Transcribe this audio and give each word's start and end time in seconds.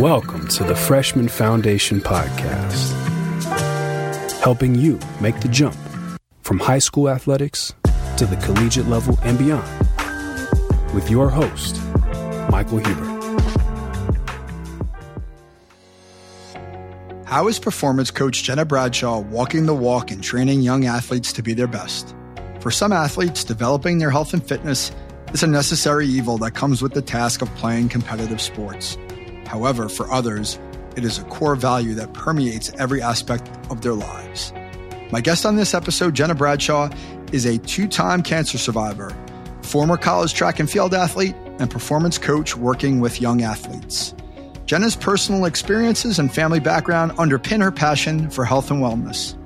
Welcome 0.00 0.48
to 0.48 0.64
the 0.64 0.74
Freshman 0.74 1.28
Foundation 1.28 2.00
Podcast, 2.00 2.90
helping 4.40 4.74
you 4.74 4.98
make 5.20 5.38
the 5.40 5.48
jump 5.48 5.76
from 6.40 6.58
high 6.58 6.80
school 6.80 7.08
athletics 7.08 7.72
to 8.16 8.26
the 8.26 8.36
collegiate 8.44 8.88
level 8.88 9.16
and 9.22 9.38
beyond. 9.38 9.68
With 10.92 11.08
your 11.08 11.30
host, 11.30 11.80
Michael 12.50 12.78
Huber. 12.78 13.12
How 17.24 17.46
is 17.46 17.60
performance 17.60 18.10
coach 18.10 18.42
Gena 18.42 18.64
Bradshaw 18.64 19.20
walking 19.20 19.66
the 19.66 19.74
walk 19.74 20.10
and 20.10 20.24
training 20.24 20.62
young 20.62 20.86
athletes 20.86 21.32
to 21.34 21.42
be 21.42 21.54
their 21.54 21.68
best? 21.68 22.16
For 22.58 22.72
some 22.72 22.92
athletes, 22.92 23.44
developing 23.44 23.98
their 23.98 24.10
health 24.10 24.34
and 24.34 24.44
fitness 24.44 24.90
is 25.32 25.42
a 25.42 25.46
necessary 25.46 26.06
evil 26.06 26.36
that 26.38 26.52
comes 26.52 26.82
with 26.82 26.92
the 26.92 27.02
task 27.02 27.42
of 27.42 27.54
playing 27.54 27.88
competitive 27.88 28.40
sports. 28.40 28.98
However, 29.46 29.88
for 29.88 30.10
others, 30.10 30.58
it 30.96 31.04
is 31.04 31.18
a 31.18 31.24
core 31.24 31.56
value 31.56 31.94
that 31.94 32.12
permeates 32.12 32.70
every 32.78 33.00
aspect 33.00 33.50
of 33.70 33.80
their 33.80 33.94
lives. 33.94 34.52
My 35.10 35.20
guest 35.20 35.46
on 35.46 35.56
this 35.56 35.74
episode, 35.74 36.14
Gena 36.14 36.34
Bradshaw, 36.34 36.90
is 37.32 37.46
a 37.46 37.58
two 37.58 37.88
time 37.88 38.22
cancer 38.22 38.58
survivor, 38.58 39.16
former 39.62 39.96
college 39.96 40.34
track 40.34 40.60
and 40.60 40.70
field 40.70 40.92
athlete, 40.94 41.34
and 41.58 41.70
performance 41.70 42.18
coach 42.18 42.56
working 42.56 43.00
with 43.00 43.20
young 43.20 43.42
athletes. 43.42 44.14
Gena's 44.66 44.96
personal 44.96 45.44
experiences 45.44 46.18
and 46.18 46.32
family 46.32 46.60
background 46.60 47.12
underpin 47.12 47.62
her 47.62 47.72
passion 47.72 48.30
for 48.30 48.44
health 48.44 48.70
and 48.70 48.82
wellness. 48.82 49.36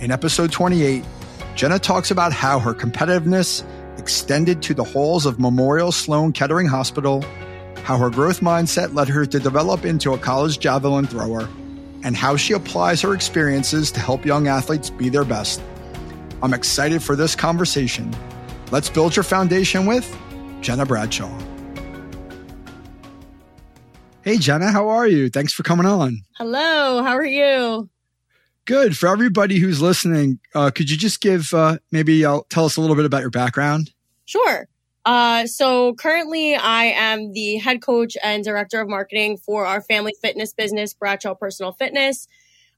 In 0.00 0.10
episode 0.10 0.52
28, 0.52 1.04
Gena 1.54 1.78
talks 1.78 2.10
about 2.10 2.32
how 2.32 2.58
her 2.58 2.74
competitiveness 2.74 3.64
extended 3.98 4.62
to 4.62 4.74
the 4.74 4.84
halls 4.84 5.26
of 5.26 5.38
Memorial 5.38 5.92
Sloan 5.92 6.32
Kettering 6.32 6.66
Hospital 6.66 7.24
how 7.86 7.96
her 7.96 8.10
growth 8.10 8.40
mindset 8.40 8.92
led 8.94 9.08
her 9.08 9.24
to 9.24 9.38
develop 9.38 9.84
into 9.84 10.12
a 10.12 10.18
college 10.18 10.58
javelin 10.58 11.06
thrower, 11.06 11.48
and 12.02 12.16
how 12.16 12.36
she 12.36 12.52
applies 12.52 13.00
her 13.00 13.14
experiences 13.14 13.92
to 13.92 14.00
help 14.00 14.26
young 14.26 14.48
athletes 14.48 14.90
be 14.90 15.08
their 15.08 15.24
best. 15.24 15.62
I'm 16.42 16.52
excited 16.52 17.00
for 17.00 17.14
this 17.14 17.36
conversation. 17.36 18.12
Let's 18.72 18.90
build 18.90 19.14
your 19.14 19.22
foundation 19.22 19.86
with 19.86 20.04
Gena 20.62 20.84
Bradshaw. 20.84 21.32
Hey, 24.22 24.38
Gena, 24.38 24.72
how 24.72 24.88
are 24.88 25.06
you? 25.06 25.28
Thanks 25.28 25.52
for 25.52 25.62
coming 25.62 25.86
on. 25.86 26.22
Hello, 26.34 27.04
how 27.04 27.16
are 27.16 27.24
you? 27.24 27.88
Good. 28.66 28.98
For 28.98 29.08
everybody 29.08 29.58
who's 29.58 29.80
listening, 29.80 30.40
uh, 30.52 30.72
could 30.72 30.90
you 30.90 30.96
just 30.96 31.20
give 31.20 31.54
uh, 31.54 31.78
maybe 31.92 32.24
uh, 32.24 32.40
tell 32.50 32.64
us 32.64 32.76
a 32.76 32.80
little 32.80 32.96
bit 32.96 33.04
about 33.04 33.20
your 33.20 33.30
background? 33.30 33.92
Sure. 34.24 34.68
Uh, 35.04 35.46
so 35.46 35.94
currently 35.94 36.56
I 36.56 36.86
am 36.86 37.32
the 37.32 37.58
head 37.58 37.80
coach 37.80 38.16
and 38.24 38.42
director 38.42 38.80
of 38.80 38.88
marketing 38.88 39.36
for 39.36 39.64
our 39.64 39.80
family 39.80 40.14
fitness 40.20 40.52
business, 40.52 40.94
Bradshaw 40.94 41.34
Personal 41.34 41.72
Fitness. 41.72 42.26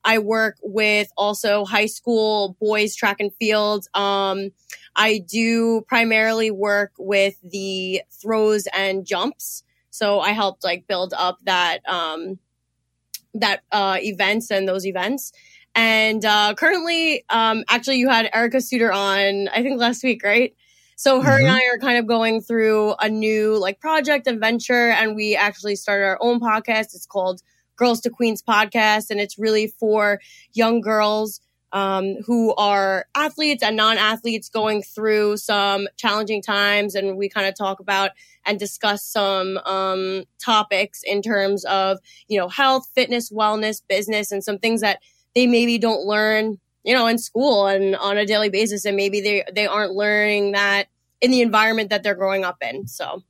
I 0.04 0.18
work 0.18 0.58
with 0.62 1.10
also 1.16 1.64
high 1.64 1.86
school 1.86 2.54
boys 2.60 2.94
track 2.94 3.16
and 3.18 3.32
field. 3.34 3.86
Um, 3.94 4.50
I 4.94 5.24
do 5.26 5.80
primarily 5.88 6.50
work 6.50 6.92
with 6.98 7.36
the 7.42 8.02
throws 8.10 8.68
and 8.76 9.06
jumps. 9.06 9.64
So 9.88 10.20
I 10.20 10.32
helped 10.32 10.64
like 10.64 10.86
build 10.86 11.14
up 11.16 11.38
that, 11.44 11.78
um, 11.88 12.38
that, 13.32 13.62
uh, 13.72 13.96
events 14.00 14.50
and 14.50 14.68
those 14.68 14.84
events. 14.84 15.32
And, 15.78 16.24
uh, 16.24 16.54
currently, 16.56 17.24
um, 17.30 17.62
actually 17.68 17.98
you 17.98 18.08
had 18.08 18.28
Erica 18.34 18.60
Suter 18.60 18.90
on, 18.90 19.46
I 19.46 19.62
think 19.62 19.78
last 19.78 20.02
week, 20.02 20.24
right? 20.24 20.56
So 20.96 21.20
her 21.20 21.30
mm-hmm. 21.30 21.46
and 21.46 21.52
I 21.52 21.60
are 21.72 21.78
kind 21.78 21.98
of 21.98 22.08
going 22.08 22.40
through 22.40 22.96
a 23.00 23.08
new 23.08 23.56
like 23.56 23.78
project 23.78 24.26
and 24.26 24.40
venture, 24.40 24.90
and 24.90 25.14
we 25.14 25.36
actually 25.36 25.76
started 25.76 26.04
our 26.06 26.18
own 26.20 26.40
podcast. 26.40 26.96
It's 26.96 27.06
called 27.06 27.42
Girls 27.76 28.00
to 28.00 28.10
Queens 28.10 28.42
Podcast, 28.42 29.10
and 29.10 29.20
it's 29.20 29.38
really 29.38 29.68
for 29.78 30.20
young 30.52 30.80
girls 30.80 31.40
um, 31.70 32.16
who 32.26 32.56
are 32.56 33.06
athletes 33.14 33.62
and 33.62 33.76
non-athletes 33.76 34.48
going 34.48 34.82
through 34.82 35.36
some 35.36 35.86
challenging 35.96 36.42
times, 36.42 36.96
and 36.96 37.16
we 37.16 37.28
kind 37.28 37.46
of 37.46 37.54
talk 37.56 37.78
about 37.78 38.10
and 38.44 38.58
discuss 38.58 39.04
some 39.04 39.58
um, 39.58 40.24
topics 40.44 41.02
in 41.04 41.22
terms 41.22 41.64
of 41.66 41.98
you 42.26 42.36
know 42.36 42.48
health, 42.48 42.88
fitness, 42.96 43.30
wellness, 43.30 43.80
business, 43.88 44.32
and 44.32 44.42
some 44.42 44.58
things 44.58 44.80
that 44.80 44.98
they 45.38 45.46
maybe 45.46 45.78
don't 45.78 46.04
learn 46.04 46.58
you 46.88 46.94
know, 46.94 47.06
in 47.06 47.18
school 47.18 47.66
and 47.66 47.94
on 47.96 48.16
a 48.16 48.24
daily 48.24 48.48
basis. 48.48 48.86
And 48.86 48.96
maybe 48.96 49.20
they, 49.20 49.44
they 49.52 49.66
aren't 49.66 49.92
learning 49.92 50.52
that 50.52 50.88
in 51.20 51.30
the 51.30 51.42
environment 51.42 51.90
that 51.90 52.02
they're 52.02 52.14
growing 52.14 52.44
up 52.44 52.56
in. 52.62 52.86
So. 52.88 53.22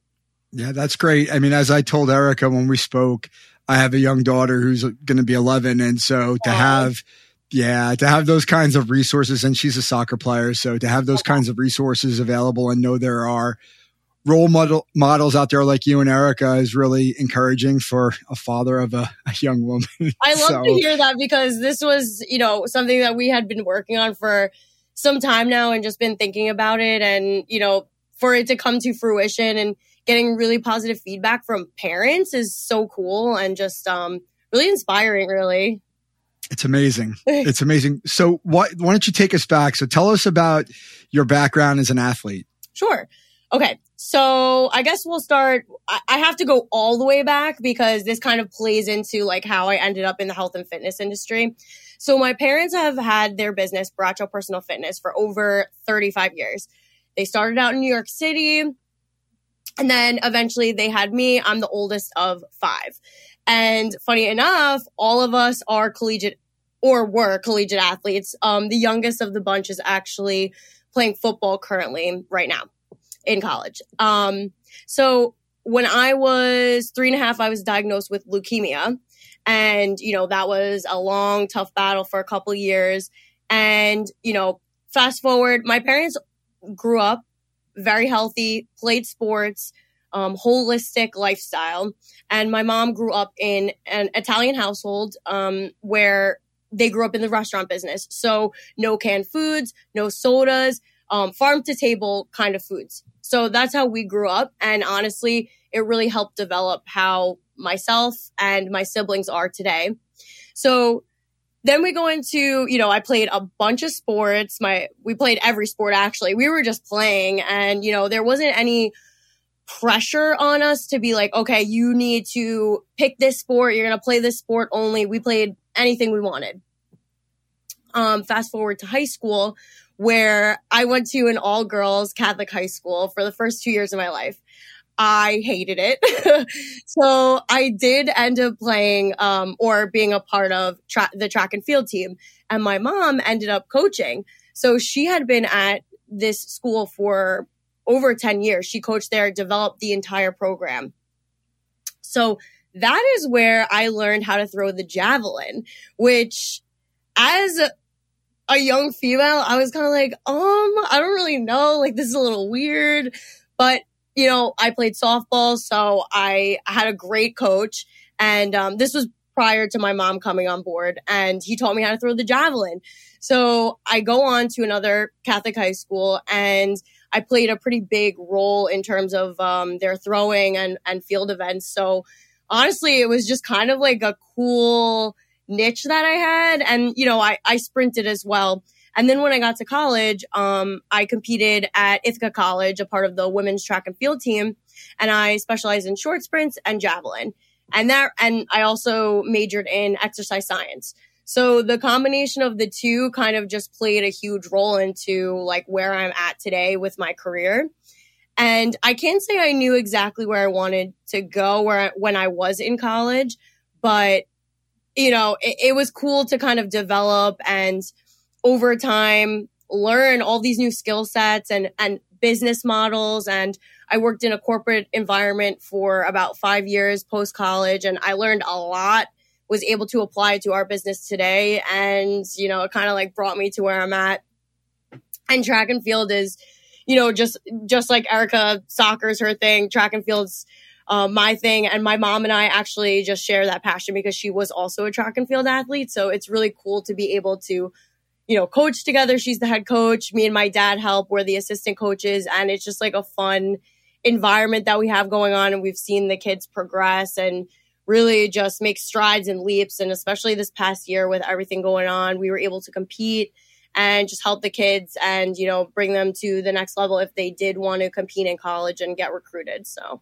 Yeah, 0.53 0.71
that's 0.71 0.95
great. 0.95 1.33
I 1.33 1.41
mean, 1.41 1.53
as 1.53 1.69
I 1.69 1.83
told 1.83 2.09
Erica 2.09 2.49
when 2.49 2.69
we 2.69 2.77
spoke, 2.77 3.29
I 3.67 3.77
have 3.79 3.95
a 3.95 3.99
young 3.99 4.23
daughter 4.23 4.61
who's 4.61 4.85
going 4.85 5.17
to 5.17 5.25
be 5.25 5.35
11. 5.35 5.81
And 5.81 6.01
so 6.01 6.39
to 6.45 6.51
have, 6.51 7.03
yeah, 7.51 7.97
to 7.97 8.07
have 8.07 8.27
those 8.27 8.45
kinds 8.45 8.77
of 8.77 8.91
resources, 8.91 9.43
and 9.43 9.57
she's 9.57 9.77
a 9.77 9.83
soccer 9.83 10.17
player. 10.17 10.55
So 10.55 10.79
to 10.79 10.89
have 10.89 11.07
those 11.07 11.23
kinds 11.23 11.49
of 11.49 11.59
resources 11.59 12.21
available 12.21 12.71
and 12.71 12.81
know 12.81 12.97
there 12.97 13.27
are 13.27 13.59
role 14.28 14.49
model 14.49 14.87
models 14.94 15.34
out 15.34 15.50
there 15.50 15.65
like 15.65 15.87
you 15.87 16.00
and 16.00 16.09
Erica 16.09 16.55
is 16.56 16.75
really 16.75 17.15
encouraging 17.19 17.81
for 17.81 18.12
a 18.28 18.37
father 18.37 18.78
of 18.78 18.94
a, 18.94 19.11
a 19.27 19.33
young 19.41 19.62
woman. 19.62 19.89
I 20.22 20.34
love 20.34 20.49
so. 20.49 20.62
to 20.62 20.75
hear 20.75 20.97
that 20.97 21.16
because 21.19 21.61
this 21.61 21.81
was, 21.81 22.25
you 22.28 22.38
know, 22.38 22.67
something 22.67 23.00
that 23.00 23.17
we 23.17 23.28
had 23.28 23.49
been 23.49 23.65
working 23.65 23.97
on 23.97 24.15
for 24.15 24.53
some 24.94 25.21
time 25.21 25.49
now 25.49 25.72
and 25.72 25.83
just 25.83 25.99
been 25.99 26.17
thinking 26.17 26.49
about 26.49 26.81
it 26.81 27.03
and, 27.03 27.44
you 27.49 27.59
know, 27.59 27.88
for 28.17 28.34
it 28.34 28.47
to 28.49 28.56
come 28.56 28.78
to 28.81 28.93
fruition 28.93 29.56
and 29.56 29.77
getting 30.06 30.37
really 30.37 30.59
positive 30.59 31.00
feedback 31.00 31.44
from 31.44 31.71
parents 31.78 32.34
is 32.34 32.55
so 32.55 32.88
cool 32.88 33.37
and 33.37 33.56
just 33.56 33.87
um 33.87 34.21
really 34.53 34.69
inspiring 34.69 35.28
really. 35.28 35.81
It's 36.50 36.65
amazing. 36.65 37.15
it's 37.27 37.62
amazing. 37.62 38.00
So 38.06 38.41
why 38.43 38.69
why 38.77 38.93
don't 38.93 39.06
you 39.06 39.12
take 39.12 39.34
us 39.34 39.47
back? 39.47 39.77
So 39.77 39.87
tell 39.87 40.11
us 40.11 40.27
about 40.27 40.67
your 41.11 41.25
background 41.25 41.81
as 41.81 41.91
an 41.91 41.99
athlete. 41.99 42.47
Sure. 42.72 43.09
Okay. 43.51 43.81
So 43.97 44.69
I 44.73 44.83
guess 44.83 45.05
we'll 45.07 45.21
start. 45.21 45.67
I 45.89 46.19
have 46.19 46.37
to 46.37 46.45
go 46.45 46.69
all 46.71 46.99
the 46.99 47.05
way 47.05 47.23
back 47.23 47.59
because 47.63 48.05
this 48.05 48.19
kind 48.19 48.41
of 48.41 48.51
plays 48.51 48.89
into 48.89 49.25
like 49.25 49.45
how 49.45 49.69
I 49.69 49.77
ended 49.77 50.05
up 50.05 50.21
in 50.21 50.29
the 50.29 50.35
health 50.35 50.55
and 50.55 50.69
fitness 50.69 51.01
industry. 51.01 51.57
So 51.99 52.19
my 52.19 52.35
parents 52.35 52.75
have 52.75 52.99
had 52.99 53.37
their 53.37 53.53
business, 53.53 53.91
Bradshaw 53.91 54.27
Personal 54.27 54.61
Fitness, 54.61 54.99
for 54.99 55.19
over 55.19 55.67
35 55.87 56.33
years. 56.35 56.69
They 57.17 57.25
started 57.25 57.59
out 57.59 57.75
in 57.75 57.81
New 57.81 57.93
York 57.93 58.09
City. 58.09 58.61
And 58.61 59.91
then 59.91 60.21
eventually 60.23 60.73
they 60.73 60.91
had 60.91 61.13
me. 61.13 61.41
I'm 61.41 61.61
the 61.61 61.69
oldest 61.69 62.13
of 62.17 62.45
five. 62.61 63.01
And 63.47 63.97
funny 64.05 64.29
enough, 64.29 64.83
all 64.97 65.23
of 65.23 65.35
us 65.35 65.63
are 65.67 65.91
collegiate 65.91 66.39
or 66.83 67.07
were 67.07 67.39
collegiate 67.39 67.81
athletes. 67.81 68.35
Um, 68.43 68.69
the 68.69 68.77
youngest 68.77 69.21
of 69.21 69.33
the 69.33 69.41
bunch 69.41 69.71
is 69.71 69.81
actually 69.85 70.53
playing 70.93 71.15
football 71.15 71.59
currently 71.59 72.25
right 72.31 72.49
now 72.49 72.65
in 73.25 73.41
college. 73.41 73.81
Um, 73.99 74.53
so 74.87 75.34
when 75.65 75.87
I 75.87 76.15
was 76.15 76.91
three 76.95 77.09
and 77.09 77.15
a 77.15 77.25
half, 77.25 77.41
I 77.41 77.49
was 77.49 77.62
diagnosed 77.62 78.11
with 78.11 78.27
leukemia. 78.27 78.99
And, 79.47 79.99
you 80.01 80.12
know, 80.12 80.27
that 80.27 80.49
was 80.49 80.84
a 80.89 80.99
long, 80.99 81.49
tough 81.49 81.75
battle 81.75 82.05
for 82.05 82.21
a 82.21 82.25
couple 82.25 82.55
years. 82.55 83.11
And, 83.51 84.06
you 84.23 84.33
know, 84.33 84.61
fast 84.89 85.23
forward, 85.23 85.62
my 85.65 85.81
parents 85.81 86.17
grew 86.75 87.01
up 87.01 87.23
very 87.77 88.06
healthy, 88.06 88.67
played 88.79 89.06
sports, 89.06 89.73
um, 90.12 90.37
holistic 90.37 91.11
lifestyle. 91.15 91.93
And 92.31 92.50
my 92.50 92.62
mom 92.62 92.93
grew 92.93 93.12
up 93.12 93.33
in 93.39 93.73
an 93.87 94.11
Italian 94.15 94.55
household 94.55 95.17
um, 95.27 95.71
where 95.81 96.39
they 96.73 96.91
grew 96.91 97.05
up 97.05 97.15
in 97.15 97.21
the 97.23 97.29
restaurant 97.29 97.69
business. 97.69 98.06
So 98.11 98.53
no 98.77 98.97
canned 98.97 99.27
foods, 99.27 99.73
no 99.95 100.09
sodas, 100.09 100.81
um, 101.11 101.33
farm 101.33 101.63
to 101.65 101.75
table 101.75 102.29
kind 102.33 102.55
of 102.55 102.63
foods. 102.63 103.05
So 103.21 103.49
that's 103.49 103.75
how 103.75 103.87
we 103.87 104.05
grew 104.05 104.29
up. 104.29 104.53
And 104.61 104.83
honestly, 104.85 105.51
it 105.73 105.85
really 105.85 106.09
helped 106.09 106.37
develop 106.37 106.82
how 106.87 107.38
myself 107.56 108.15
and 108.38 108.71
my 108.71 108.82
siblings 108.82 109.29
are 109.29 109.49
today. 109.49 109.91
So 110.55 111.05
then 111.65 111.82
we 111.82 111.93
go 111.93 112.06
into, 112.09 112.67
you 112.69 112.79
know, 112.79 112.91
I 112.91 113.00
played 113.00 113.29
a 113.31 113.41
bunch 113.41 113.82
of 113.82 113.91
sports. 113.91 114.61
My, 114.61 114.88
we 115.03 115.15
played 115.15 115.38
every 115.43 115.67
sport 115.67 115.94
actually. 115.94 116.35
We 116.35 116.49
were 116.49 116.62
just 116.62 116.87
playing 116.87 117.41
and, 117.41 117.85
you 117.85 117.93
know, 117.93 118.09
there 118.09 118.23
wasn't 118.23 118.56
any 118.56 118.93
pressure 119.67 120.35
on 120.38 120.62
us 120.62 120.87
to 120.88 120.99
be 120.99 121.15
like, 121.15 121.35
okay, 121.35 121.62
you 121.62 121.94
need 121.94 122.27
to 122.32 122.85
pick 122.97 123.19
this 123.19 123.38
sport. 123.38 123.75
You're 123.75 123.87
going 123.87 123.99
to 123.99 124.03
play 124.03 124.21
this 124.21 124.38
sport 124.38 124.71
only. 124.73 125.05
We 125.05 125.21
played 125.21 125.56
anything 125.77 126.11
we 126.11 126.21
wanted. 126.21 126.62
Um, 127.94 128.23
fast 128.23 128.50
forward 128.50 128.79
to 128.81 128.87
high 128.87 129.05
school 129.05 129.56
where 129.96 130.62
I 130.70 130.85
went 130.85 131.08
to 131.11 131.26
an 131.26 131.38
all 131.38 131.64
girls 131.64 132.12
Catholic 132.12 132.50
high 132.50 132.67
school 132.67 133.08
for 133.08 133.25
the 133.25 133.32
first 133.32 133.62
two 133.62 133.70
years 133.70 133.93
of 133.93 133.99
my 133.99 134.11
life. 134.11 134.40
I 134.96 135.40
hated 135.44 135.79
it. 135.81 136.49
so 136.87 137.40
I 137.49 137.70
did 137.70 138.11
end 138.14 138.40
up 138.40 138.58
playing, 138.58 139.14
um, 139.19 139.55
or 139.58 139.87
being 139.87 140.12
a 140.12 140.20
part 140.20 140.50
of 140.50 140.79
tra- 140.88 141.11
the 141.14 141.29
track 141.29 141.52
and 141.52 141.64
field 141.64 141.87
team. 141.87 142.17
And 142.50 142.62
my 142.64 142.79
mom 142.79 143.20
ended 143.25 143.49
up 143.49 143.69
coaching. 143.69 144.25
So 144.55 144.79
she 144.79 145.05
had 145.05 145.26
been 145.26 145.44
at 145.44 145.82
this 146.08 146.43
school 146.43 146.87
for 146.87 147.46
over 147.87 148.14
10 148.14 148.43
years. 148.43 148.67
She 148.67 148.81
coached 148.81 149.11
there, 149.11 149.31
developed 149.31 149.81
the 149.81 149.93
entire 149.93 150.32
program. 150.32 150.93
So 152.00 152.38
that 152.75 153.02
is 153.17 153.29
where 153.29 153.67
I 153.70 153.88
learned 153.88 154.25
how 154.25 154.37
to 154.37 154.46
throw 154.46 154.73
the 154.73 154.84
javelin, 154.84 155.64
which 155.96 156.61
as 157.17 157.61
a 158.49 158.59
young 158.59 158.93
female, 158.93 159.45
I 159.47 159.59
was 159.59 159.71
kind 159.71 159.87
of 159.87 159.93
like, 159.93 160.12
um, 160.27 160.37
I 160.91 160.99
don't 160.99 161.15
really 161.15 161.39
know. 161.39 161.79
Like, 161.79 161.97
this 161.97 162.06
is 162.06 162.15
a 162.15 162.21
little 162.21 162.50
weird. 162.50 163.15
But, 163.56 163.83
you 164.15 164.27
know, 164.27 164.55
I 164.59 164.71
played 164.71 164.95
softball, 164.95 165.59
so 165.59 166.05
I 166.12 166.59
had 166.67 166.89
a 166.89 166.93
great 166.93 167.37
coach. 167.37 167.87
And 168.19 168.55
um, 168.55 168.77
this 168.77 168.95
was 168.95 169.09
prior 169.35 169.69
to 169.69 169.79
my 169.79 169.93
mom 169.93 170.19
coming 170.19 170.49
on 170.49 170.62
board, 170.62 170.99
and 171.06 171.41
he 171.45 171.56
taught 171.56 171.77
me 171.77 171.83
how 171.83 171.93
to 171.93 171.99
throw 171.99 172.12
the 172.12 172.25
javelin. 172.25 172.81
So 173.21 173.79
I 173.87 174.00
go 174.00 174.23
on 174.23 174.49
to 174.55 174.65
another 174.65 175.12
Catholic 175.25 175.55
high 175.55 175.73
school, 175.73 176.21
and 176.29 176.77
I 177.12 177.21
played 177.21 177.49
a 177.49 177.56
pretty 177.56 177.81
big 177.81 178.17
role 178.19 178.67
in 178.67 178.83
terms 178.83 179.15
of 179.15 179.39
um, 179.39 179.79
their 179.79 179.97
throwing 179.97 180.56
and, 180.56 180.79
and 180.85 181.05
field 181.05 181.31
events. 181.31 181.73
So 181.73 182.05
honestly, 182.51 183.01
it 183.01 183.09
was 183.09 183.27
just 183.27 183.44
kind 183.44 183.71
of 183.71 183.79
like 183.79 184.03
a 184.03 184.17
cool 184.35 185.15
niche 185.49 185.85
that 185.85 186.05
I 186.05 186.11
had. 186.11 186.62
And, 186.62 186.93
you 186.97 187.06
know, 187.06 187.21
I, 187.21 187.39
I 187.45 187.56
sprinted 187.56 188.06
as 188.06 188.25
well. 188.25 188.62
And 188.97 189.09
then 189.09 189.23
when 189.23 189.33
I 189.33 189.39
got 189.39 189.56
to 189.56 189.65
college, 189.65 190.25
um, 190.35 190.81
I 190.91 191.06
competed 191.06 191.69
at 191.75 192.00
Ithaca 192.05 192.31
College, 192.31 192.81
a 192.81 192.87
part 192.87 193.06
of 193.06 193.17
the 193.17 193.29
women's 193.29 193.65
track 193.65 193.85
and 193.87 193.97
field 193.97 194.21
team. 194.21 194.56
And 194.99 195.11
I 195.11 195.37
specialized 195.37 195.87
in 195.87 195.97
short 195.97 196.23
sprints 196.23 196.59
and 196.65 196.81
javelin. 196.81 197.33
And 197.73 197.91
that, 197.91 198.12
and 198.19 198.47
I 198.50 198.62
also 198.62 199.23
majored 199.25 199.69
in 199.69 199.97
exercise 200.03 200.47
science. 200.47 200.95
So 201.25 201.61
the 201.61 201.79
combination 201.79 202.43
of 202.43 202.56
the 202.56 202.69
two 202.69 203.11
kind 203.11 203.37
of 203.37 203.49
just 203.49 203.75
played 203.75 204.03
a 204.03 204.09
huge 204.09 204.47
role 204.51 204.77
into 204.77 205.39
like 205.43 205.67
where 205.67 205.93
I'm 205.93 206.12
at 206.17 206.39
today 206.41 206.77
with 206.77 206.99
my 206.99 207.12
career. 207.12 207.69
And 208.39 208.75
I 208.83 208.94
can't 208.94 209.23
say 209.23 209.39
I 209.39 209.53
knew 209.53 209.75
exactly 209.75 210.25
where 210.25 210.43
I 210.43 210.47
wanted 210.47 210.94
to 211.09 211.21
go 211.21 211.61
where 211.62 211.93
when 211.97 212.17
I 212.17 212.29
was 212.29 212.61
in 212.61 212.79
college, 212.79 213.37
but 213.83 214.25
you 214.99 215.12
know, 215.12 215.37
it, 215.41 215.56
it 215.69 215.75
was 215.77 215.93
cool 215.93 216.25
to 216.25 216.39
kind 216.39 216.59
of 216.59 216.71
develop 216.71 217.41
and 217.47 217.83
over 218.43 218.75
time 218.75 219.49
learn 219.71 220.21
all 220.23 220.41
these 220.41 220.59
new 220.59 220.73
skill 220.73 221.05
sets 221.05 221.50
and 221.53 221.71
and 221.79 222.00
business 222.21 222.65
models. 222.65 223.29
And 223.29 223.56
I 223.89 223.99
worked 223.99 224.25
in 224.25 224.33
a 224.33 224.39
corporate 224.39 224.89
environment 224.93 225.62
for 225.62 226.03
about 226.03 226.37
5 226.37 226.67
years 226.67 227.05
post 227.05 227.33
college 227.33 227.85
and 227.85 227.99
I 228.03 228.15
learned 228.15 228.43
a 228.45 228.59
lot 228.59 229.06
was 229.49 229.62
able 229.62 229.87
to 229.87 230.03
apply 230.03 230.39
to 230.39 230.53
our 230.53 230.65
business 230.65 231.06
today. 231.06 231.62
And 231.73 232.25
you 232.37 232.49
know 232.49 232.62
it 232.62 232.73
kind 232.73 232.89
of 232.89 232.94
like 232.94 233.15
brought 233.15 233.39
me 233.39 233.51
to 233.51 233.62
where 233.62 233.81
I'm 233.81 233.93
at. 233.93 234.25
And 235.31 235.44
track 235.44 235.71
and 235.71 235.83
field 235.83 236.11
is 236.11 236.39
you 236.87 236.97
know 236.97 237.12
just 237.12 237.39
just 237.67 237.89
like 237.89 238.12
Erica 238.12 238.65
soccer's 238.67 239.21
her 239.21 239.35
thing. 239.35 239.71
Track 239.71 239.93
and 239.93 240.05
field's 240.05 240.44
um, 240.88 241.14
my 241.14 241.35
thing. 241.35 241.67
And 241.67 241.82
my 241.82 241.96
mom 241.96 242.25
and 242.25 242.32
I 242.32 242.46
actually 242.46 243.02
just 243.02 243.25
share 243.25 243.44
that 243.46 243.62
passion 243.62 243.94
because 243.94 244.14
she 244.14 244.31
was 244.31 244.50
also 244.50 244.87
a 244.87 244.90
track 244.90 245.17
and 245.17 245.29
field 245.29 245.46
athlete. 245.46 245.90
So 245.90 246.08
it's 246.08 246.29
really 246.29 246.55
cool 246.62 246.82
to 246.82 246.94
be 246.94 247.12
able 247.12 247.37
to, 247.38 247.73
you 248.26 248.37
know, 248.37 248.46
coach 248.46 248.85
together. 248.85 249.19
She's 249.19 249.38
the 249.38 249.46
head 249.46 249.67
coach. 249.67 250.12
Me 250.12 250.25
and 250.25 250.35
my 250.35 250.49
dad 250.49 250.81
help. 250.81 251.11
We're 251.11 251.25
the 251.25 251.37
assistant 251.37 251.79
coaches. 251.79 252.26
And 252.32 252.50
it's 252.50 252.64
just 252.64 252.81
like 252.81 252.94
a 252.94 253.02
fun 253.02 253.58
environment 254.02 254.64
that 254.64 254.79
we 254.79 254.88
have 254.88 255.11
going 255.11 255.35
on. 255.35 255.52
And 255.52 255.62
we've 255.62 255.76
seen 255.76 256.08
the 256.08 256.17
kids 256.17 256.46
progress 256.46 257.19
and 257.19 257.49
really 257.87 258.29
just 258.29 258.61
make 258.62 258.79
strides 258.79 259.29
and 259.29 259.41
leaps. 259.41 259.81
And 259.81 259.91
especially 259.91 260.34
this 260.34 260.50
past 260.50 260.88
year 260.88 261.08
with 261.08 261.23
everything 261.26 261.62
going 261.62 261.88
on, 261.88 262.19
we 262.19 262.31
were 262.31 262.38
able 262.38 262.61
to 262.62 262.70
compete 262.70 263.32
and 263.75 264.08
just 264.08 264.23
help 264.23 264.43
the 264.43 264.50
kids 264.50 264.96
and 265.02 265.37
you 265.37 265.46
know 265.46 265.70
bring 265.75 265.93
them 265.93 266.12
to 266.12 266.43
the 266.43 266.52
next 266.52 266.76
level 266.76 266.99
if 266.99 267.14
they 267.14 267.31
did 267.31 267.58
want 267.58 267.82
to 267.82 267.91
compete 267.91 268.26
in 268.26 268.37
college 268.37 268.81
and 268.81 268.96
get 268.96 269.12
recruited 269.12 269.67
so 269.67 270.00